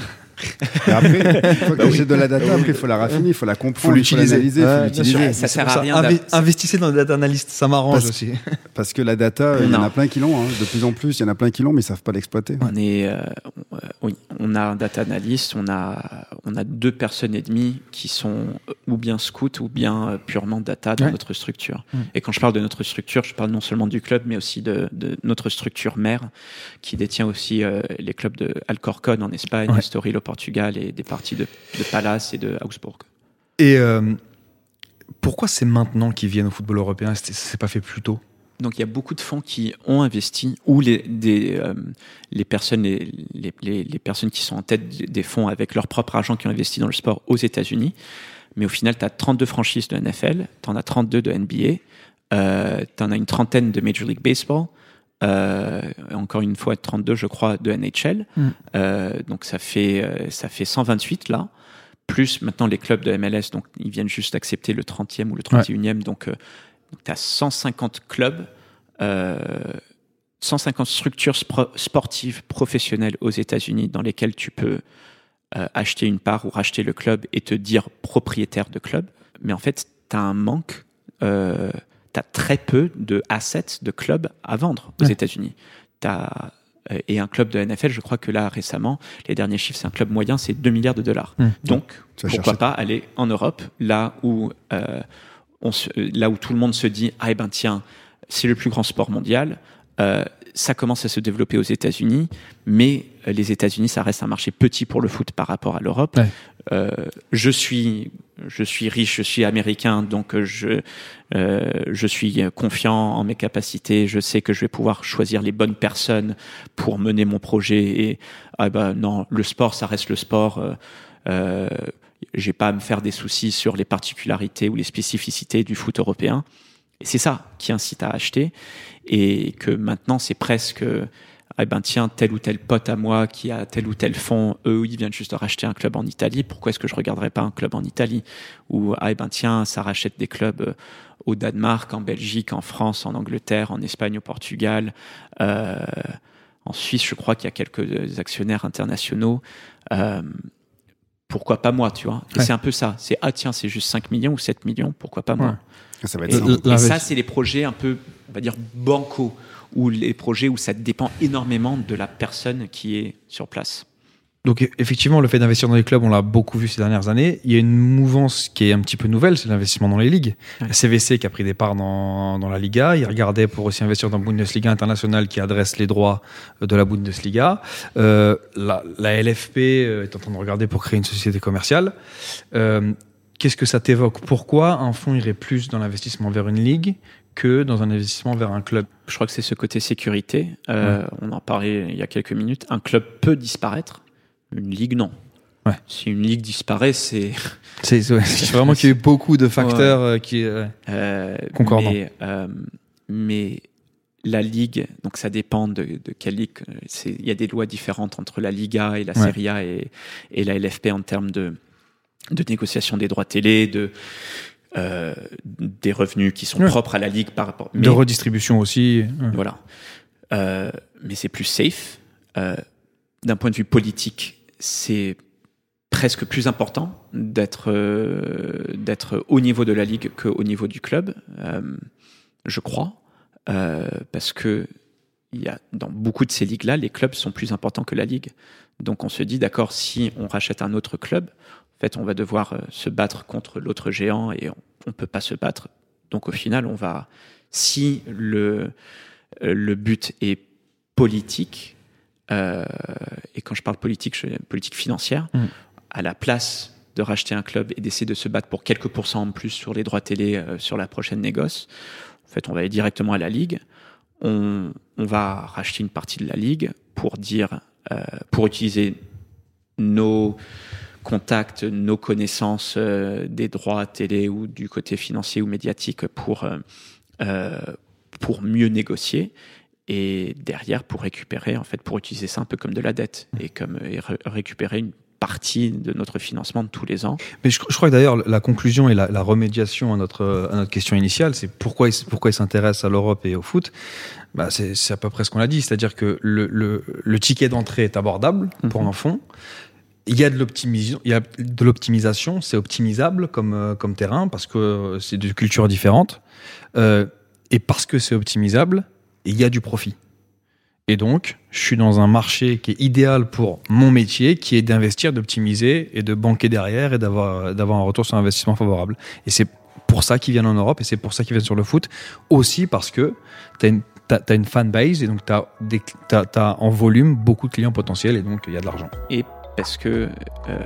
Et 0.88 0.92
après, 0.92 1.50
une 1.52 1.56
fois 1.68 1.76
que 1.78 1.92
j'ai 1.92 2.06
de 2.06 2.16
la 2.16 2.28
data, 2.28 2.54
après, 2.54 2.68
il 2.70 2.74
faut 2.74 2.88
la 2.88 2.98
raffiner, 2.98 3.30
il 3.30 3.34
faut 3.34 3.46
la 3.46 3.56
comprendre, 3.56 3.98
il 3.98 4.04
faut 4.06 4.16
l'utiliser. 4.16 4.36
l'analyser, 4.36 4.62
il 4.62 4.66
Ouais, 4.66 4.70
faut 4.74 4.80
bien 4.80 5.04
l'utiliser. 5.04 5.34
sûr. 5.34 5.34
Ça 5.36 5.48
sert 5.48 5.70
à 5.78 5.80
rien 5.82 6.04
Investissez 6.32 6.78
dans 6.78 6.88
le 6.90 6.94
data 6.96 7.14
analyst, 7.14 7.50
ça 7.50 7.68
m'arrange 7.68 7.96
Parce- 8.00 8.10
aussi. 8.10 8.30
Parce 8.74 8.94
que 8.94 9.02
la 9.02 9.16
data, 9.16 9.58
il 9.62 9.72
y 9.72 9.76
en 9.76 9.84
a 9.84 9.90
plein 9.90 10.08
qui 10.08 10.20
l'ont, 10.20 10.38
hein. 10.42 10.46
de 10.60 10.66
plus 10.66 10.84
en 10.84 10.92
plus, 10.92 11.20
il 11.20 11.24
y 11.24 11.26
en 11.26 11.30
a 11.30 11.36
plein 11.36 11.50
qui 11.52 11.64
l'ont, 11.64 11.72
mais 11.74 11.82
ils 11.82 11.86
savent 11.86 12.04
pas 12.04 12.12
l'exploiter. 12.12 12.58
On 12.62 12.76
est, 12.76 13.08
euh, 13.08 13.20
on- 13.72 13.76
euh, 13.78 13.80
oui, 14.02 14.16
on 14.40 14.56
a 14.56 14.62
un 14.62 14.76
data 14.76 15.02
analyst, 15.02 15.56
on 15.56 15.66
a, 15.70 16.28
on 16.46 16.56
a 16.56 16.64
deux 16.64 16.92
personnes 16.92 17.36
et 17.36 17.42
demie 17.42 17.80
qui 17.92 18.08
sont 18.08 18.48
euh, 18.70 18.74
ou 18.88 18.98
bien 18.98 19.18
scouts 19.18 19.50
ou 19.62 19.70
bien 19.70 20.20
purement 20.26 20.60
data 20.62 20.96
dans 20.96 21.06
Ouais. 21.06 21.12
notre 21.12 21.34
structure. 21.34 21.86
Mm. 21.94 21.98
Et 22.16 22.22
quand 22.22 22.32
je 22.32 22.40
parle 22.40 22.54
de 22.54 22.60
notre 22.60 22.84
structure, 22.84 23.24
je 23.24 23.34
parle 23.34 23.52
non 23.52 23.62
seulement 23.62 23.88
du 23.88 24.02
club, 24.02 24.24
mais 24.26 24.36
aussi 24.38 24.62
de, 24.62 24.90
de 24.92 25.18
notre 25.24 25.50
structure 25.50 25.98
mère, 25.98 26.22
qui 26.82 26.98
détient 26.98 27.26
aussi 27.26 27.64
euh, 27.64 27.82
les 28.00 28.14
clubs 28.14 28.36
de 28.38 28.54
Alcorcon 28.68 29.18
en 29.22 29.32
Espagne, 29.32 29.70
Ouais. 29.72 29.80
Estoril 29.80 30.18
au 30.18 30.22
Portugal 30.26 30.78
et 30.78 30.92
des 30.92 31.04
parties 31.04 31.36
de, 31.38 31.46
de 31.78 31.84
Palace 31.92 32.34
et 32.34 32.38
de 32.38 32.58
Augsbourg. 32.62 32.98
Et 33.60 33.78
euh, 33.78 34.02
pourquoi 35.22 35.48
c'est 35.48 35.66
maintenant 35.66 36.12
qu'ils 36.12 36.30
viennent 36.30 36.48
au 36.48 36.52
football 36.52 36.78
européen? 36.80 37.16
S'est 37.16 37.58
pas 37.58 37.68
fait 37.70 37.80
plus 37.82 38.02
tôt? 38.02 38.20
Donc 38.62 38.78
il 38.78 38.80
y 38.80 38.84
a 38.84 38.88
beaucoup 38.88 39.16
de 39.16 39.22
fonds 39.22 39.42
qui 39.42 39.74
ont 39.86 40.02
investi 40.02 40.56
ou 40.66 40.80
les, 40.82 41.00
des, 41.00 41.58
euh, 41.58 41.74
les, 42.32 42.46
personnes, 42.46 42.84
les, 42.84 43.12
les, 43.34 43.54
les- 43.62 43.84
les 43.84 44.00
personnes 44.00 44.32
qui 44.32 44.42
sont 44.44 44.56
en 44.56 44.62
tête 44.62 44.88
des 45.12 45.24
fonds 45.24 45.48
avec 45.50 45.76
leur 45.76 45.88
propre 45.88 46.16
argent 46.16 46.36
qui 46.38 46.48
ont 46.48 46.52
investi 46.52 46.80
dans 46.80 46.88
le 46.88 46.94
sport 46.94 47.22
aux 47.28 47.36
États-Unis. 47.38 47.94
Mais 48.56 48.66
au 48.66 48.70
final, 48.70 48.98
tu 48.98 49.04
as 49.04 49.10
32 49.10 49.46
franchises 49.46 49.90
de 49.90 49.98
NFL, 49.98 50.48
tu 50.62 50.70
en 50.70 50.78
as 50.78 50.84
32 50.84 51.22
de 51.22 51.32
NBA, 51.34 51.80
euh, 52.34 52.82
tu 52.96 53.04
en 53.04 53.12
as 53.12 53.18
une 53.18 53.26
trentaine 53.26 53.72
de 53.72 53.82
Major 53.82 54.08
League 54.08 54.22
Baseball, 54.22 54.68
euh, 55.24 55.82
encore 56.14 56.42
une 56.42 56.56
fois 56.56 56.76
32 56.76 57.16
je 57.16 57.28
crois 57.28 57.58
de 57.58 57.72
NHL. 57.72 58.26
Mm. 58.36 58.48
Euh, 58.76 59.14
donc 59.28 59.46
ça 59.46 59.60
fait, 59.60 60.04
euh, 60.04 60.30
ça 60.30 60.50
fait 60.50 60.66
128 60.66 61.30
là. 61.30 61.48
Plus 62.08 62.42
maintenant 62.42 62.68
les 62.68 62.78
clubs 62.78 63.02
de 63.02 63.16
MLS, 63.18 63.50
donc 63.52 63.66
ils 63.78 63.90
viennent 63.90 64.10
juste 64.10 64.34
d'accepter 64.34 64.74
le 64.74 64.84
30e 64.84 65.30
ou 65.32 65.36
le 65.36 65.42
31e. 65.42 66.04
Donc, 66.04 66.28
euh, 66.28 66.36
tu 67.04 67.12
as 67.12 67.16
150 67.16 68.02
clubs, 68.08 68.46
euh, 69.02 69.40
150 70.40 70.86
structures 70.86 71.34
spro- 71.34 71.70
sportives 71.76 72.44
professionnelles 72.44 73.18
aux 73.22 73.32
États-Unis 73.32 73.88
dans 73.88 74.04
lesquelles 74.04 74.36
tu 74.36 74.52
peux 74.52 74.82
acheter 75.74 76.06
une 76.06 76.20
part 76.20 76.46
ou 76.46 76.50
racheter 76.50 76.84
le 76.84 76.92
club 76.92 77.26
et 77.32 77.40
te 77.40 77.56
dire 77.56 77.90
propriétaire 78.02 78.70
de 78.70 78.78
club. 78.78 79.08
Mais 79.42 79.54
en 79.54 79.58
fait, 79.58 79.88
tu 80.10 80.16
as 80.16 80.20
un 80.20 80.34
manque, 80.34 80.84
tu 82.16 82.20
as 82.20 82.24
très 82.24 82.58
peu 82.58 82.90
de 82.96 83.22
assets 83.30 83.80
de 83.82 83.92
clubs 83.92 84.28
à 84.44 84.56
vendre 84.58 84.92
aux 85.00 85.06
Ouais. 85.06 85.12
États-Unis. 85.12 85.54
T'as, 86.00 86.52
euh, 86.92 87.00
et 87.08 87.20
un 87.20 87.28
club 87.28 87.50
de 87.50 87.60
NFL, 87.60 87.90
je 87.90 88.02
crois 88.02 88.18
que 88.18 88.32
là 88.32 88.48
récemment, 88.50 89.00
les 89.28 89.36
derniers 89.36 89.58
chiffres, 89.58 89.80
c'est 89.80 89.88
un 89.88 89.92
club 89.92 90.12
moyen, 90.12 90.38
c'est 90.38 90.54
2 90.54 90.70
milliards 90.70 90.96
de 90.96 91.02
dollars. 91.02 91.36
Hmm. 91.38 91.50
Donc, 91.64 92.02
pourquoi 92.18 92.30
chercher. 92.44 92.58
pas 92.58 92.70
aller 92.70 93.04
en 93.16 93.28
Europe, 93.28 93.62
là 93.80 94.16
où, 94.24 94.52
euh, 94.74 95.02
on 95.62 95.72
se- 95.72 95.90
là 96.18 96.30
où 96.30 96.38
tout 96.38 96.54
le 96.54 96.60
monde 96.60 96.74
se 96.74 96.88
dit 96.88 97.12
Ah, 97.20 97.32
eh 97.32 97.36
ben 97.36 97.50
tiens, 97.50 97.82
c'est 98.30 98.48
le 98.48 98.56
plus 98.56 98.70
grand 98.70 98.84
sport 98.84 99.10
mondial. 99.12 99.58
Euh, 100.00 100.24
ça 100.54 100.74
commence 100.74 101.04
à 101.06 101.10
se 101.10 101.20
développer 101.20 101.58
aux 101.58 101.64
États-Unis, 101.64 102.30
mais 102.66 103.06
euh, 103.28 103.34
les 103.34 103.52
États-Unis, 103.52 103.90
ça 103.90 104.04
reste 104.04 104.24
un 104.24 104.28
marché 104.28 104.52
petit 104.52 104.86
pour 104.86 105.02
le 105.02 105.08
foot 105.08 105.32
par 105.32 105.48
rapport 105.48 105.76
à 105.76 105.80
l'Europe. 105.82 106.18
Ouais. 106.18 106.28
Euh, 106.72 106.90
je 107.32 107.50
suis, 107.50 108.12
je 108.48 108.64
suis 108.64 108.90
riche, 108.90 109.18
je 109.18 109.22
suis 109.22 109.44
américain, 109.44 110.02
donc 110.02 110.34
euh, 110.34 110.46
je, 110.46 110.82
euh, 111.36 111.72
je 111.88 112.08
suis 112.08 112.42
confiant 112.56 112.94
en 112.94 113.24
mes 113.24 113.36
capacités. 113.36 114.08
Je 114.08 114.20
sais 114.20 114.42
que 114.42 114.54
je 114.54 114.62
vais 114.62 114.68
pouvoir 114.68 115.04
choisir 115.04 115.42
les 115.42 115.52
bonnes 115.52 115.76
personnes 115.76 116.36
pour 116.76 116.98
mener 116.98 117.26
mon 117.26 117.40
projet. 117.40 117.84
Et 117.84 118.20
ah 118.58 118.70
ben 118.70 118.94
non, 118.94 119.26
le 119.30 119.44
sport, 119.44 119.74
ça 119.74 119.86
reste 119.86 120.10
le 120.10 120.16
sport. 120.16 120.64
Euh, 121.28 121.70
j'ai 122.34 122.54
pas 122.54 122.70
à 122.70 122.72
me 122.72 122.80
faire 122.80 123.02
des 123.02 123.12
soucis 123.12 123.52
sur 123.52 123.76
les 123.76 123.86
particularités 123.86 124.70
ou 124.70 124.76
les 124.76 124.84
spécificités 124.84 125.64
du 125.64 125.76
foot 125.76 126.00
européen. 126.00 126.44
Et 127.02 127.06
c'est 127.06 127.18
ça 127.18 127.52
qui 127.58 127.72
incite 127.72 128.04
à 128.04 128.10
acheter. 128.10 128.54
Et 129.06 129.52
que 129.54 129.72
maintenant, 129.72 130.20
c'est 130.20 130.34
presque, 130.34 130.84
ah 131.58 131.66
ben 131.66 131.82
tiens, 131.82 132.10
tel 132.10 132.32
ou 132.34 132.40
tel 132.40 132.60
pote 132.60 132.90
à 132.90 132.96
moi 132.96 133.28
qui 133.28 133.52
a 133.52 133.66
tel 133.66 133.88
ou 133.88 133.94
tel 133.94 134.14
fonds, 134.14 134.58
eux, 134.66 134.86
ils 134.86 134.98
viennent 134.98 135.14
juste 135.14 135.32
de 135.32 135.36
racheter 135.36 135.68
un 135.68 135.74
club 135.74 135.96
en 135.96 136.06
Italie. 136.06 136.44
Pourquoi 136.44 136.72
est-ce 136.72 136.80
que 136.80 136.88
je 136.88 136.96
regarderais 136.96 137.30
pas 137.30 137.42
un 137.42 137.52
club 137.52 137.76
en 137.76 137.84
Italie? 137.84 138.24
Ou, 138.70 138.96
ah 138.98 139.14
ben 139.14 139.30
tiens, 139.30 139.66
ça 139.66 139.82
rachète 139.82 140.18
des 140.18 140.28
clubs 140.28 140.62
euh, 140.62 140.74
au 141.26 141.36
Danemark, 141.36 141.94
en 141.94 142.02
Belgique, 142.02 142.54
en 142.54 142.62
France, 142.62 143.06
en 143.06 143.16
Angleterre, 143.16 143.72
en 143.72 143.82
Espagne, 143.82 144.18
au 144.18 144.22
Portugal. 144.22 144.94
Euh, 145.42 145.78
en 146.66 146.74
Suisse, 146.74 147.06
je 147.06 147.16
crois 147.16 147.36
qu'il 147.36 147.46
y 147.46 147.48
a 147.48 147.52
quelques 147.52 148.20
actionnaires 148.20 148.66
internationaux. 148.66 149.42
Euh, 149.94 150.22
pourquoi 151.36 151.62
pas 151.62 151.74
moi, 151.74 151.92
tu 151.92 152.08
vois 152.08 152.24
Et 152.34 152.40
Ouais. 152.40 152.46
c'est 152.46 152.54
un 152.54 152.58
peu 152.58 152.72
ça. 152.72 152.96
C'est, 152.98 153.18
ah 153.22 153.34
tiens, 153.34 153.52
c'est 153.52 153.68
juste 153.68 153.90
5 153.90 154.10
millions 154.10 154.32
ou 154.32 154.38
7 154.38 154.64
millions, 154.64 154.94
pourquoi 154.98 155.22
pas 155.22 155.36
moi 155.36 155.58
Ouais. 156.02 156.08
Ça 156.08 156.18
va 156.18 156.26
être 156.28 156.66
et, 156.66 156.78
ça, 156.78 156.98
c'est 156.98 157.14
les 157.14 157.24
projets 157.24 157.66
un 157.66 157.74
peu, 157.74 157.98
on 158.30 158.32
va 158.32 158.40
dire, 158.40 158.54
bancaux, 158.74 159.36
ou 159.76 159.90
les 159.90 160.14
projets 160.14 160.48
où 160.48 160.56
ça 160.56 160.72
dépend 160.74 161.12
énormément 161.20 161.76
de 161.76 161.94
la 161.94 162.08
personne 162.08 162.70
qui 162.70 162.96
est 162.96 163.16
sur 163.28 163.50
place. 163.50 163.86
Donc 164.46 164.62
e- 164.62 164.70
effectivement, 164.78 165.20
le 165.22 165.28
fait 165.28 165.40
d'investir 165.40 165.68
dans 165.68 165.76
les 165.76 165.84
clubs, 165.84 166.04
on 166.04 166.10
l'a 166.10 166.22
beaucoup 166.22 166.58
vu 166.60 166.68
ces 166.68 166.80
dernières 166.80 167.10
années. 167.10 167.40
Il 167.44 167.52
y 167.52 167.56
a 167.56 167.60
une 167.60 167.76
mouvance 167.78 168.50
qui 168.54 168.70
est 168.70 168.74
un 168.74 168.80
petit 168.80 168.96
peu 168.98 169.08
nouvelle, 169.08 169.38
c'est 169.38 169.50
l'investissement 169.50 169.90
dans 169.90 169.98
les 169.98 170.10
ligues. 170.10 170.36
Ouais. 170.62 170.68
La 170.68 170.74
CVC 170.74 171.18
qui 171.20 171.28
a 171.28 171.30
pris 171.30 171.44
des 171.44 171.54
parts 171.54 171.76
dans, 171.76 172.40
dans 172.40 172.50
la 172.50 172.60
Liga, 172.60 172.96
il 172.96 173.06
regardait 173.06 173.48
pour 173.48 173.66
aussi 173.66 173.84
investir 173.84 174.10
dans 174.10 174.20
la 174.20 174.24
Bundesliga 174.26 174.72
internationale 174.72 175.28
qui 175.28 175.40
adresse 175.42 175.78
les 175.78 175.88
droits 175.88 176.22
euh, 176.62 176.68
de 176.68 176.76
la 176.76 176.86
Bundesliga. 176.86 177.62
Euh, 177.98 178.36
la, 178.56 178.84
la 179.00 179.22
LFP 179.22 179.58
euh, 179.58 180.04
est 180.04 180.16
en 180.16 180.20
train 180.20 180.32
de 180.32 180.38
regarder 180.38 180.68
pour 180.68 180.84
créer 180.84 180.98
une 180.98 181.04
société 181.04 181.40
commerciale. 181.40 181.94
Euh, 182.54 182.94
Qu'est-ce 183.38 183.58
que 183.58 183.66
ça 183.66 183.82
t'évoque? 183.82 184.22
Pourquoi 184.22 184.80
un 184.80 184.94
fonds 184.94 185.14
irait 185.14 185.34
plus 185.34 185.68
dans 185.68 185.78
l'investissement 185.78 186.30
vers 186.30 186.48
une 186.48 186.60
ligue 186.64 186.96
que 187.36 187.64
dans 187.64 187.84
un 187.84 187.92
investissement 187.92 188.34
vers 188.34 188.54
un 188.54 188.62
club? 188.62 188.86
Je 189.08 189.16
crois 189.16 189.28
que 189.28 189.34
c'est 189.34 189.42
ce 189.42 189.54
côté 189.56 189.82
sécurité. 189.82 190.52
Euh, 190.70 191.04
On 191.22 191.34
en 191.34 191.42
parlait 191.42 191.88
il 191.90 191.98
y 191.98 192.02
a 192.02 192.08
quelques 192.08 192.32
minutes. 192.32 192.66
Un 192.70 192.80
club 192.80 193.04
peut 193.20 193.36
disparaître, 193.36 194.02
une 194.58 194.70
ligue 194.74 194.96
non. 194.96 195.12
Ouais. 195.66 195.74
Si 195.88 196.12
une 196.12 196.22
ligue 196.22 196.42
disparaît, 196.42 196.94
c'est 196.94 197.32
C'est 197.84 198.02
vraiment 198.54 198.74
qu'il 198.74 198.90
y 198.90 198.92
a 198.94 198.96
eu 198.96 199.00
beaucoup 199.00 199.36
de 199.38 199.48
facteurs 199.48 200.02
euh, 200.02 200.18
qui... 200.20 200.44
euh, 200.44 200.66
Euh, 200.90 201.36
Concordant. 201.54 201.92
Mais, 201.92 202.12
euh, 202.22 202.48
mais 203.10 203.62
la 204.24 204.42
ligue, 204.42 204.88
donc 205.04 205.18
ça 205.18 205.30
dépend 205.30 205.68
de, 205.68 205.84
de 205.84 206.14
quelle 206.18 206.36
ligue. 206.36 206.58
Il 207.06 207.26
y 207.26 207.32
a 207.32 207.36
des 207.36 207.48
lois 207.48 207.66
différentes 207.68 208.20
entre 208.20 208.42
la 208.42 208.50
Liga 208.52 208.98
et 209.00 209.04
la. 209.04 209.14
Serie 209.14 209.48
A 209.50 209.64
et, 209.64 209.90
et 210.32 210.44
la 210.44 210.58
LFP 210.58 210.88
en 210.88 211.02
termes 211.02 211.30
de, 211.32 211.54
de 212.32 212.44
négociation 212.50 212.98
des 212.98 213.08
droits 213.08 213.26
télé, 213.26 213.68
de 213.68 213.92
des 215.60 215.94
revenus 215.94 216.34
qui 216.34 216.46
sont 216.46 216.60
propres 216.60 216.96
à 216.96 217.00
la 217.00 217.08
ligue 217.08 217.30
par 217.30 217.46
rapport. 217.46 217.70
de 217.74 217.90
redistribution 217.90 218.60
aussi. 218.60 219.06
Voilà. 219.34 219.60
Mais 220.32 221.16
c'est 221.16 221.30
plus 221.30 221.44
safe. 221.46 222.00
D'un 222.36 223.36
point 223.38 223.52
de 223.52 223.56
vue 223.56 223.64
politique, 223.64 224.42
c'est 224.60 225.18
presque 225.90 226.26
plus 226.26 226.48
important 226.48 226.94
d'être 227.14 227.72
euh, 227.72 228.64
d'être 228.76 229.26
au 229.28 229.40
niveau 229.40 229.64
de 229.66 229.74
la 229.74 229.86
ligue 229.86 230.12
qu'au 230.16 230.44
niveau 230.44 230.68
du 230.68 230.82
club, 230.82 231.16
euh, 231.40 231.78
je 232.46 232.60
crois, 232.60 232.94
Euh, 233.48 233.88
parce 234.12 234.34
que 234.34 234.68
il 235.32 235.42
y 235.44 235.48
a 235.48 235.60
dans 235.72 235.92
beaucoup 235.92 236.26
de 236.26 236.32
ces 236.32 236.46
ligues-là, 236.46 236.78
les 236.78 236.90
clubs 236.90 237.14
sont 237.14 237.32
plus 237.32 237.52
importants 237.52 237.86
que 237.86 237.96
la 237.96 238.06
ligue. 238.06 238.30
Donc 238.80 239.04
on 239.04 239.10
se 239.10 239.24
dit 239.24 239.38
d'accord, 239.38 239.72
si 239.72 240.12
on 240.18 240.28
rachète 240.28 240.64
un 240.64 240.74
autre 240.74 240.98
club, 240.98 241.30
en 241.76 241.80
fait, 241.80 241.96
on 241.98 242.04
va 242.04 242.16
devoir 242.16 242.58
se 242.70 242.90
battre 242.90 243.26
contre 243.26 243.60
l'autre 243.60 243.92
géant 243.92 244.32
et 244.32 244.50
on, 244.50 244.56
on 244.88 244.94
peut 244.94 245.08
pas 245.08 245.22
se 245.22 245.36
battre. 245.36 245.68
Donc 246.10 246.28
au 246.28 246.32
final, 246.32 246.66
on 246.66 246.76
va 246.76 247.08
si 247.52 248.02
le 248.08 248.72
le 249.42 249.76
but 249.76 250.14
est 250.22 250.40
politique, 250.96 251.75
et 252.30 253.42
quand 253.44 253.56
je 253.56 253.62
parle 253.62 253.78
politique, 253.78 254.16
je 254.16 254.28
politique 254.50 254.76
financière, 254.76 255.28
Mm. 255.34 255.46
à 255.92 256.02
la 256.02 256.16
place 256.16 256.76
de 256.96 257.02
racheter 257.02 257.36
un 257.36 257.42
club 257.42 257.74
et 257.76 257.82
d'essayer 257.82 258.06
de 258.06 258.14
se 258.14 258.30
battre 258.30 258.48
pour 258.48 258.64
quelques 258.64 258.88
pourcents 258.88 259.24
en 259.24 259.32
plus 259.32 259.50
sur 259.50 259.74
les 259.74 259.84
droits 259.84 260.02
télé 260.02 260.36
euh, 260.36 260.58
sur 260.58 260.78
la 260.78 260.88
prochaine 260.88 261.22
négoce, 261.22 261.68
en 262.26 262.34
fait, 262.34 262.50
on 262.50 262.54
va 262.54 262.60
aller 262.62 262.70
directement 262.70 263.14
à 263.14 263.18
la 263.18 263.30
ligue. 263.30 263.60
On, 264.22 264.72
on 264.98 265.06
va 265.06 265.42
racheter 265.42 265.84
une 265.84 265.90
partie 265.90 266.20
de 266.20 266.28
la 266.28 266.36
ligue 266.36 266.72
pour 266.96 267.18
dire, 267.18 267.60
euh, 267.92 268.02
pour 268.32 268.48
utiliser 268.48 268.96
nos 269.78 270.38
contacts, 271.04 271.64
nos 271.64 271.98
connaissances 271.98 272.76
euh, 272.78 273.28
des 273.28 273.48
droits 273.50 273.86
télé 273.86 274.30
ou 274.30 274.48
du 274.48 274.70
côté 274.70 274.98
financier 274.98 275.42
ou 275.42 275.48
médiatique 275.48 276.08
pour 276.08 276.46
euh, 276.46 276.58
euh, 277.22 277.60
pour 278.22 278.42
mieux 278.42 278.68
négocier 278.68 279.34
et 279.88 280.36
derrière 280.44 280.84
pour 280.84 281.02
récupérer 281.02 281.58
en 281.58 281.64
fait 281.64 281.82
pour 281.82 281.98
utiliser 281.98 282.28
ça 282.28 282.42
un 282.42 282.46
peu 282.46 282.58
comme 282.58 282.74
de 282.74 282.82
la 282.82 282.94
dette 282.94 283.28
et 283.40 283.50
comme 283.50 283.78
et 283.84 284.00
récupérer 284.26 284.80
une 284.80 284.92
partie 285.20 285.72
de 285.72 285.94
notre 285.94 286.20
financement 286.20 286.64
de 286.64 286.68
tous 286.68 286.86
les 286.86 287.06
ans. 287.06 287.18
Mais 287.44 287.50
je, 287.50 287.60
je 287.70 287.76
crois 287.76 287.88
que 287.90 287.94
d'ailleurs, 287.94 288.18
la 288.28 288.40
conclusion 288.42 288.90
et 288.90 288.94
la, 288.94 289.08
la 289.08 289.22
remédiation 289.22 289.94
à 289.94 289.98
notre, 289.98 290.50
à 290.52 290.56
notre 290.56 290.70
question 290.70 290.96
initiale, 290.96 291.34
c'est 291.34 291.48
pourquoi, 291.50 291.88
ils- 291.90 292.06
pourquoi 292.10 292.30
ils 292.32 292.34
s'intéressent 292.34 292.84
à 292.86 292.90
l'Europe 292.90 293.26
et 293.26 293.36
au 293.36 293.42
foot? 293.42 293.72
Bah, 294.36 294.50
c'est 294.52 294.92
à 294.92 294.98
peu 294.98 295.10
près 295.10 295.24
ce 295.24 295.32
qu'on 295.32 295.40
a 295.40 295.48
dit. 295.48 295.62
C'est-à-dire 295.62 295.96
que 295.96 296.20
le, 296.22 296.48
le, 296.52 296.84
le 297.04 297.20
ticket 297.20 297.48
d'entrée 297.48 297.86
est 297.86 297.96
abordable 297.96 298.50
pour 298.70 298.82
Mhm. 298.82 298.88
un 298.88 298.92
fonds. 298.92 299.20
il 300.06 300.20
y 300.20 300.26
a 300.26 300.30
de 300.30 300.38
l'optimisation, 300.38 301.00
de 302.38 302.42
c'est 302.42 302.58
optimisable 302.58 303.28
comme, 303.30 303.54
euh, 303.54 303.74
comme 303.74 303.96
terrain 303.96 304.28
parce 304.28 304.46
que 304.48 304.98
c'est 305.00 305.18
deux 305.18 305.32
cultures 305.34 305.68
différentes. 305.70 306.22
Euh, 306.76 307.06
et 307.52 307.60
parce 307.60 307.86
que 307.86 308.00
c'est 308.00 308.16
optimisable, 308.16 308.84
il 309.26 309.38
y 309.40 309.44
a 309.44 309.50
du 309.50 309.62
profit. 309.62 309.96
Et 310.88 310.98
donc, 310.98 311.38
je 311.50 311.60
suis 311.60 311.78
dans 311.78 312.00
un 312.00 312.06
marché 312.08 312.60
qui 312.60 312.72
est 312.72 312.80
idéal 312.80 313.30
pour 313.30 313.60
mon 313.70 313.90
métier, 313.90 314.36
qui 314.38 314.56
est 314.56 314.62
d'investir, 314.62 315.14
d'optimiser 315.14 315.90
et 315.98 316.04
de 316.04 316.14
banquer 316.14 316.48
derrière 316.48 316.94
et 316.94 317.00
d'avoir, 317.00 317.56
d'avoir 317.56 317.80
un 317.80 317.84
retour 317.84 318.06
sur 318.06 318.18
investissement 318.18 318.56
favorable. 318.56 318.96
Et 319.26 319.32
c'est 319.32 319.48
pour 319.88 320.04
ça 320.04 320.20
qu'ils 320.20 320.34
viennent 320.34 320.46
en 320.46 320.54
Europe 320.54 320.82
et 320.82 320.84
c'est 320.84 320.98
pour 320.98 321.14
ça 321.14 321.24
qu'ils 321.24 321.34
viennent 321.34 321.44
sur 321.46 321.56
le 321.56 321.64
foot. 321.64 321.90
Aussi 322.30 322.68
parce 322.68 322.92
que 322.92 323.16
tu 323.60 323.66
as 323.66 323.70
une, 323.70 323.82
t'as- 324.08 324.20
t'as 324.20 324.36
une 324.36 324.46
fanbase 324.46 325.02
et 325.02 325.08
donc 325.08 325.22
tu 325.26 325.34
as, 325.34 326.56
en 326.60 326.70
volume 326.70 327.16
beaucoup 327.16 327.48
de 327.48 327.54
clients 327.54 327.72
potentiels 327.72 328.16
et 328.16 328.22
donc 328.22 328.42
il 328.48 328.54
y 328.54 328.58
a 328.58 328.60
de 328.62 328.66
l'argent. 328.66 328.90
Et 329.10 329.26
parce 329.58 329.78
que 329.78 329.90
euh, 330.50 330.60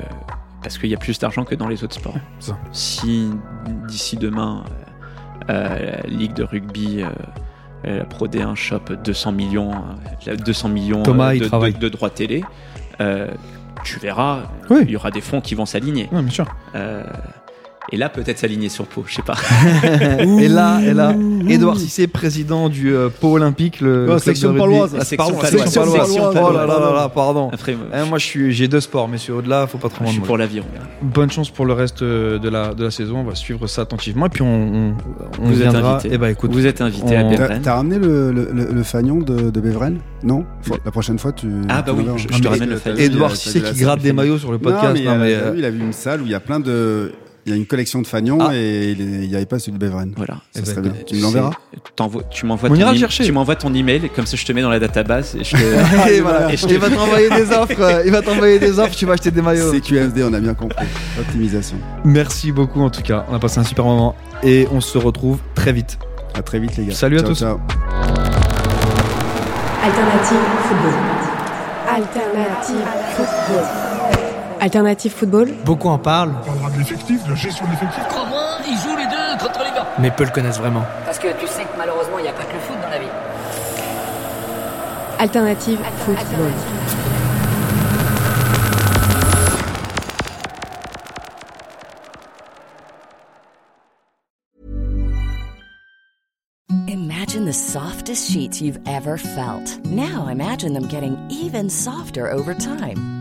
parce 0.61 0.77
qu'il 0.77 0.89
y 0.89 0.93
a 0.95 0.97
plus 0.97 1.17
d'argent 1.17 1.45
que 1.45 1.55
dans 1.55 1.69
les 1.69 1.81
autres 1.85 1.95
sports. 1.95 2.17
Ça. 2.39 2.57
Si 2.73 3.29
d'ici 3.87 4.17
demain, 4.17 4.65
euh, 5.49 5.53
euh, 5.53 6.01
la 6.03 6.09
Ligue 6.09 6.33
de 6.33 6.43
rugby, 6.43 7.01
euh, 7.03 7.09
la 7.83 8.03
Pro 8.05 8.27
D1 8.27 8.55
chope 8.55 8.91
200 9.03 9.31
millions, 9.31 9.71
euh, 10.27 10.35
200 10.35 10.69
millions 10.69 11.03
Thomas, 11.03 11.33
euh, 11.35 11.39
de, 11.39 11.71
de- 11.71 11.77
de 11.77 11.89
droits 11.89 12.09
télé, 12.09 12.43
euh, 13.01 13.27
tu 13.83 13.99
verras, 13.99 14.43
Oui. 14.69 14.79
il 14.83 14.89
y 14.91 14.95
aura 14.95 15.11
des 15.11 15.21
fonds 15.21 15.39
qui 15.41 15.55
vont 15.55 15.65
s'aligner. 15.65 16.09
Ouais, 16.11 16.21
bien 16.21 16.29
sûr. 16.31 16.45
Et 17.91 17.97
là, 17.97 18.07
peut-être 18.09 18.37
s'aligner 18.37 18.69
sur 18.69 18.85
Pau, 18.85 19.03
je 19.07 19.15
sais 19.15 19.21
pas. 19.23 19.33
et 20.39 20.47
là, 20.47 20.79
et 20.83 20.93
là, 20.93 21.13
Edouard 21.47 21.77
Cissé, 21.77 22.05
président 22.07 22.69
du 22.69 22.93
euh, 22.93 23.09
Pau 23.09 23.33
Olympique, 23.35 23.81
le 23.81 24.03
Oh, 24.03 24.07
club 24.09 24.19
section 24.19 24.53
de 24.53 24.59
rugby. 24.59 24.73
paloise. 24.75 24.95
Ah, 24.99 25.03
Section 25.05 25.33
paloise. 25.35 25.51
section 25.65 25.81
paloise. 25.83 26.17
Oh 26.39 26.53
là 26.53 26.65
là 26.67 26.79
là 26.79 26.93
là, 26.95 27.09
pardon. 27.09 27.49
Après, 27.51 27.73
moi, 27.75 27.85
Eh, 27.95 28.07
moi, 28.07 28.17
je 28.19 28.25
suis, 28.25 28.51
j'ai 28.51 28.67
deux 28.67 28.79
sports, 28.79 29.07
messieurs. 29.07 29.33
Au-delà, 29.35 29.65
faut 29.65 29.77
pas 29.79 29.89
trop 29.89 29.99
je 30.01 30.03
m'en 30.03 30.09
suis 30.11 30.19
pour 30.21 30.37
l'aviron. 30.37 30.67
Bonne 31.01 31.31
chance 31.31 31.49
pour 31.49 31.65
le 31.65 31.73
reste 31.73 32.03
euh, 32.03 32.37
de 32.37 32.47
la, 32.49 32.73
de 32.75 32.83
la 32.83 32.91
saison. 32.91 33.17
On 33.19 33.23
va 33.23 33.33
suivre 33.35 33.65
ça 33.67 33.81
attentivement. 33.81 34.27
Et 34.27 34.29
puis, 34.29 34.43
on, 34.43 34.47
on, 34.47 34.93
on 35.41 35.45
Vous 35.45 35.61
êtes 35.61 35.71
viendra. 35.71 35.95
invité. 35.95 36.09
Eh 36.13 36.17
ben, 36.19 36.27
écoute, 36.27 36.51
Vous 36.51 36.65
êtes 36.67 36.81
invité 36.81 37.15
à 37.15 37.21
on- 37.25 37.29
T'as 37.31 37.37
Beveren. 37.37 37.61
t'as 37.63 37.73
ramené 37.75 37.97
le, 37.97 38.31
le, 38.31 38.49
le- 38.53 38.69
le 38.71 38.83
fagnon 38.83 39.17
de, 39.17 39.49
de 39.49 39.59
Beveren? 39.59 39.97
Non? 40.23 40.45
Faut- 40.61 40.77
La 40.85 40.91
prochaine 40.91 41.17
fois, 41.17 41.31
tu. 41.31 41.47
Ah, 41.69 41.81
bah 41.81 41.93
oui, 41.97 42.05
je- 42.17 42.35
je 42.35 42.39
te 42.41 42.47
ramène 42.47 42.69
le 42.69 42.77
fagnon. 42.77 43.25
a- 43.25 43.29
Cissé 43.35 43.61
qui 43.61 43.79
gratte 43.79 44.01
des 44.01 44.13
maillots 44.13 44.37
sur 44.37 44.51
le 44.51 44.59
podcast. 44.59 44.95
euh, 45.03 45.53
il 45.57 45.65
a 45.65 45.69
vu 45.71 45.79
une 45.79 45.93
salle 45.93 46.21
où 46.21 46.25
il 46.25 46.31
y 46.31 46.35
a 46.35 46.39
plein 46.39 46.59
de. 46.59 47.11
Il 47.45 47.51
y 47.51 47.53
a 47.53 47.57
une 47.57 47.65
collection 47.65 48.01
de 48.01 48.07
fagnons 48.07 48.37
Ah. 48.41 48.51
et 48.53 48.91
il 48.91 49.29
n'y 49.29 49.35
avait 49.35 49.45
pas 49.45 49.59
celui 49.59 49.73
de 49.73 49.77
Beveren. 49.77 50.13
Voilà. 50.15 50.35
Ça 50.35 50.41
Eh 50.55 50.59
ben, 50.59 50.65
serait 50.65 50.79
écoute, 50.81 50.91
bien. 50.93 51.03
Tu 51.07 51.15
me 51.15 51.21
l'enverras 51.21 51.51
Tu 52.31 52.45
m'envoies 52.45 52.69
On 52.69 52.75
ton, 52.75 53.33
m'envoies 53.33 53.55
ton 53.55 53.73
email, 53.73 54.09
comme 54.15 54.25
ça 54.25 54.37
je 54.37 54.45
te 54.45 54.51
mets 54.51 54.61
dans 54.61 54.69
la 54.69 54.79
database 54.79 55.35
et 55.39 55.43
je 55.43 55.55
te. 55.55 56.09
et 56.11 56.21
voilà. 56.21 56.51
Et 56.51 56.57
je 56.57 56.67
Il 56.67 56.77
va 56.77 56.89
t'envoyer 56.89 57.29
des 57.29 57.51
offres. 57.51 58.01
Il 58.05 58.11
va 58.11 58.21
t'envoyer 58.21 58.59
des 58.59 58.79
offres. 58.79 58.95
Tu 58.95 59.05
vas 59.05 59.13
acheter 59.13 59.31
des 59.31 59.41
maillots. 59.41 59.71
C'est 59.71 59.81
QFD, 59.81 60.23
on 60.23 60.33
a 60.33 60.39
bien 60.39 60.53
compris. 60.53 60.85
Optimisation. 61.19 61.77
Merci 62.03 62.51
beaucoup 62.51 62.81
en 62.81 62.89
tout 62.89 63.01
cas. 63.01 63.25
On 63.29 63.35
a 63.35 63.39
passé 63.39 63.59
un 63.59 63.63
super 63.63 63.85
moment 63.85 64.15
et 64.43 64.67
on 64.71 64.81
se 64.81 64.97
retrouve 64.97 65.39
très 65.55 65.71
vite. 65.73 65.97
À 66.35 66.41
très 66.41 66.59
vite, 66.59 66.77
les 66.77 66.85
gars. 66.85 66.93
Salut 66.93 67.19
à 67.19 67.23
tous. 67.23 67.39
ciao. 67.39 67.59
Alternative 69.81 70.37
football. 70.67 70.93
Alternative 71.87 72.85
football. 73.15 73.88
Alternative 74.59 75.11
football. 75.13 75.53
Beaucoup 75.65 75.87
en 75.87 75.97
parlent, 75.97 76.33
On 76.41 76.45
parlera 76.45 76.69
de 76.71 76.79
l'effectif, 76.79 77.23
de 77.23 77.29
la 77.29 77.35
gestion 77.35 77.65
de 77.65 77.71
l'effectif. 77.71 78.03
Crois-moi, 78.09 78.43
ils 78.67 78.77
jouent 78.77 78.97
les 78.97 79.05
deux 79.05 79.43
contre 79.45 79.59
les 79.59 79.71
gars. 79.71 79.87
mais 79.99 80.11
peu 80.11 80.25
le 80.25 80.31
connaissent 80.31 80.59
vraiment. 80.59 80.83
Parce 81.05 81.17
que 81.17 81.27
tu 81.39 81.47
sais 81.47 81.63
que 81.63 81.77
malheureusement, 81.77 82.19
il 82.19 82.23
n'y 82.23 82.27
a 82.29 82.33
pas 82.33 82.43
que 82.43 82.53
le 82.53 82.59
foot 82.59 82.77
dans 82.81 82.89
la 82.89 82.99
vie. 82.99 83.07
Alternative 85.19 85.79
football. 86.05 86.51
Imagine 96.87 97.45
the 97.45 97.53
softest 97.53 98.29
sheets 98.31 98.61
you've 98.61 98.79
ever 98.85 99.17
felt. 99.17 99.85
Now 99.85 100.27
imagine 100.27 100.73
them 100.73 100.87
getting 100.87 101.17
even 101.29 101.69
softer 101.69 102.31
over 102.31 102.53
time. 102.53 103.18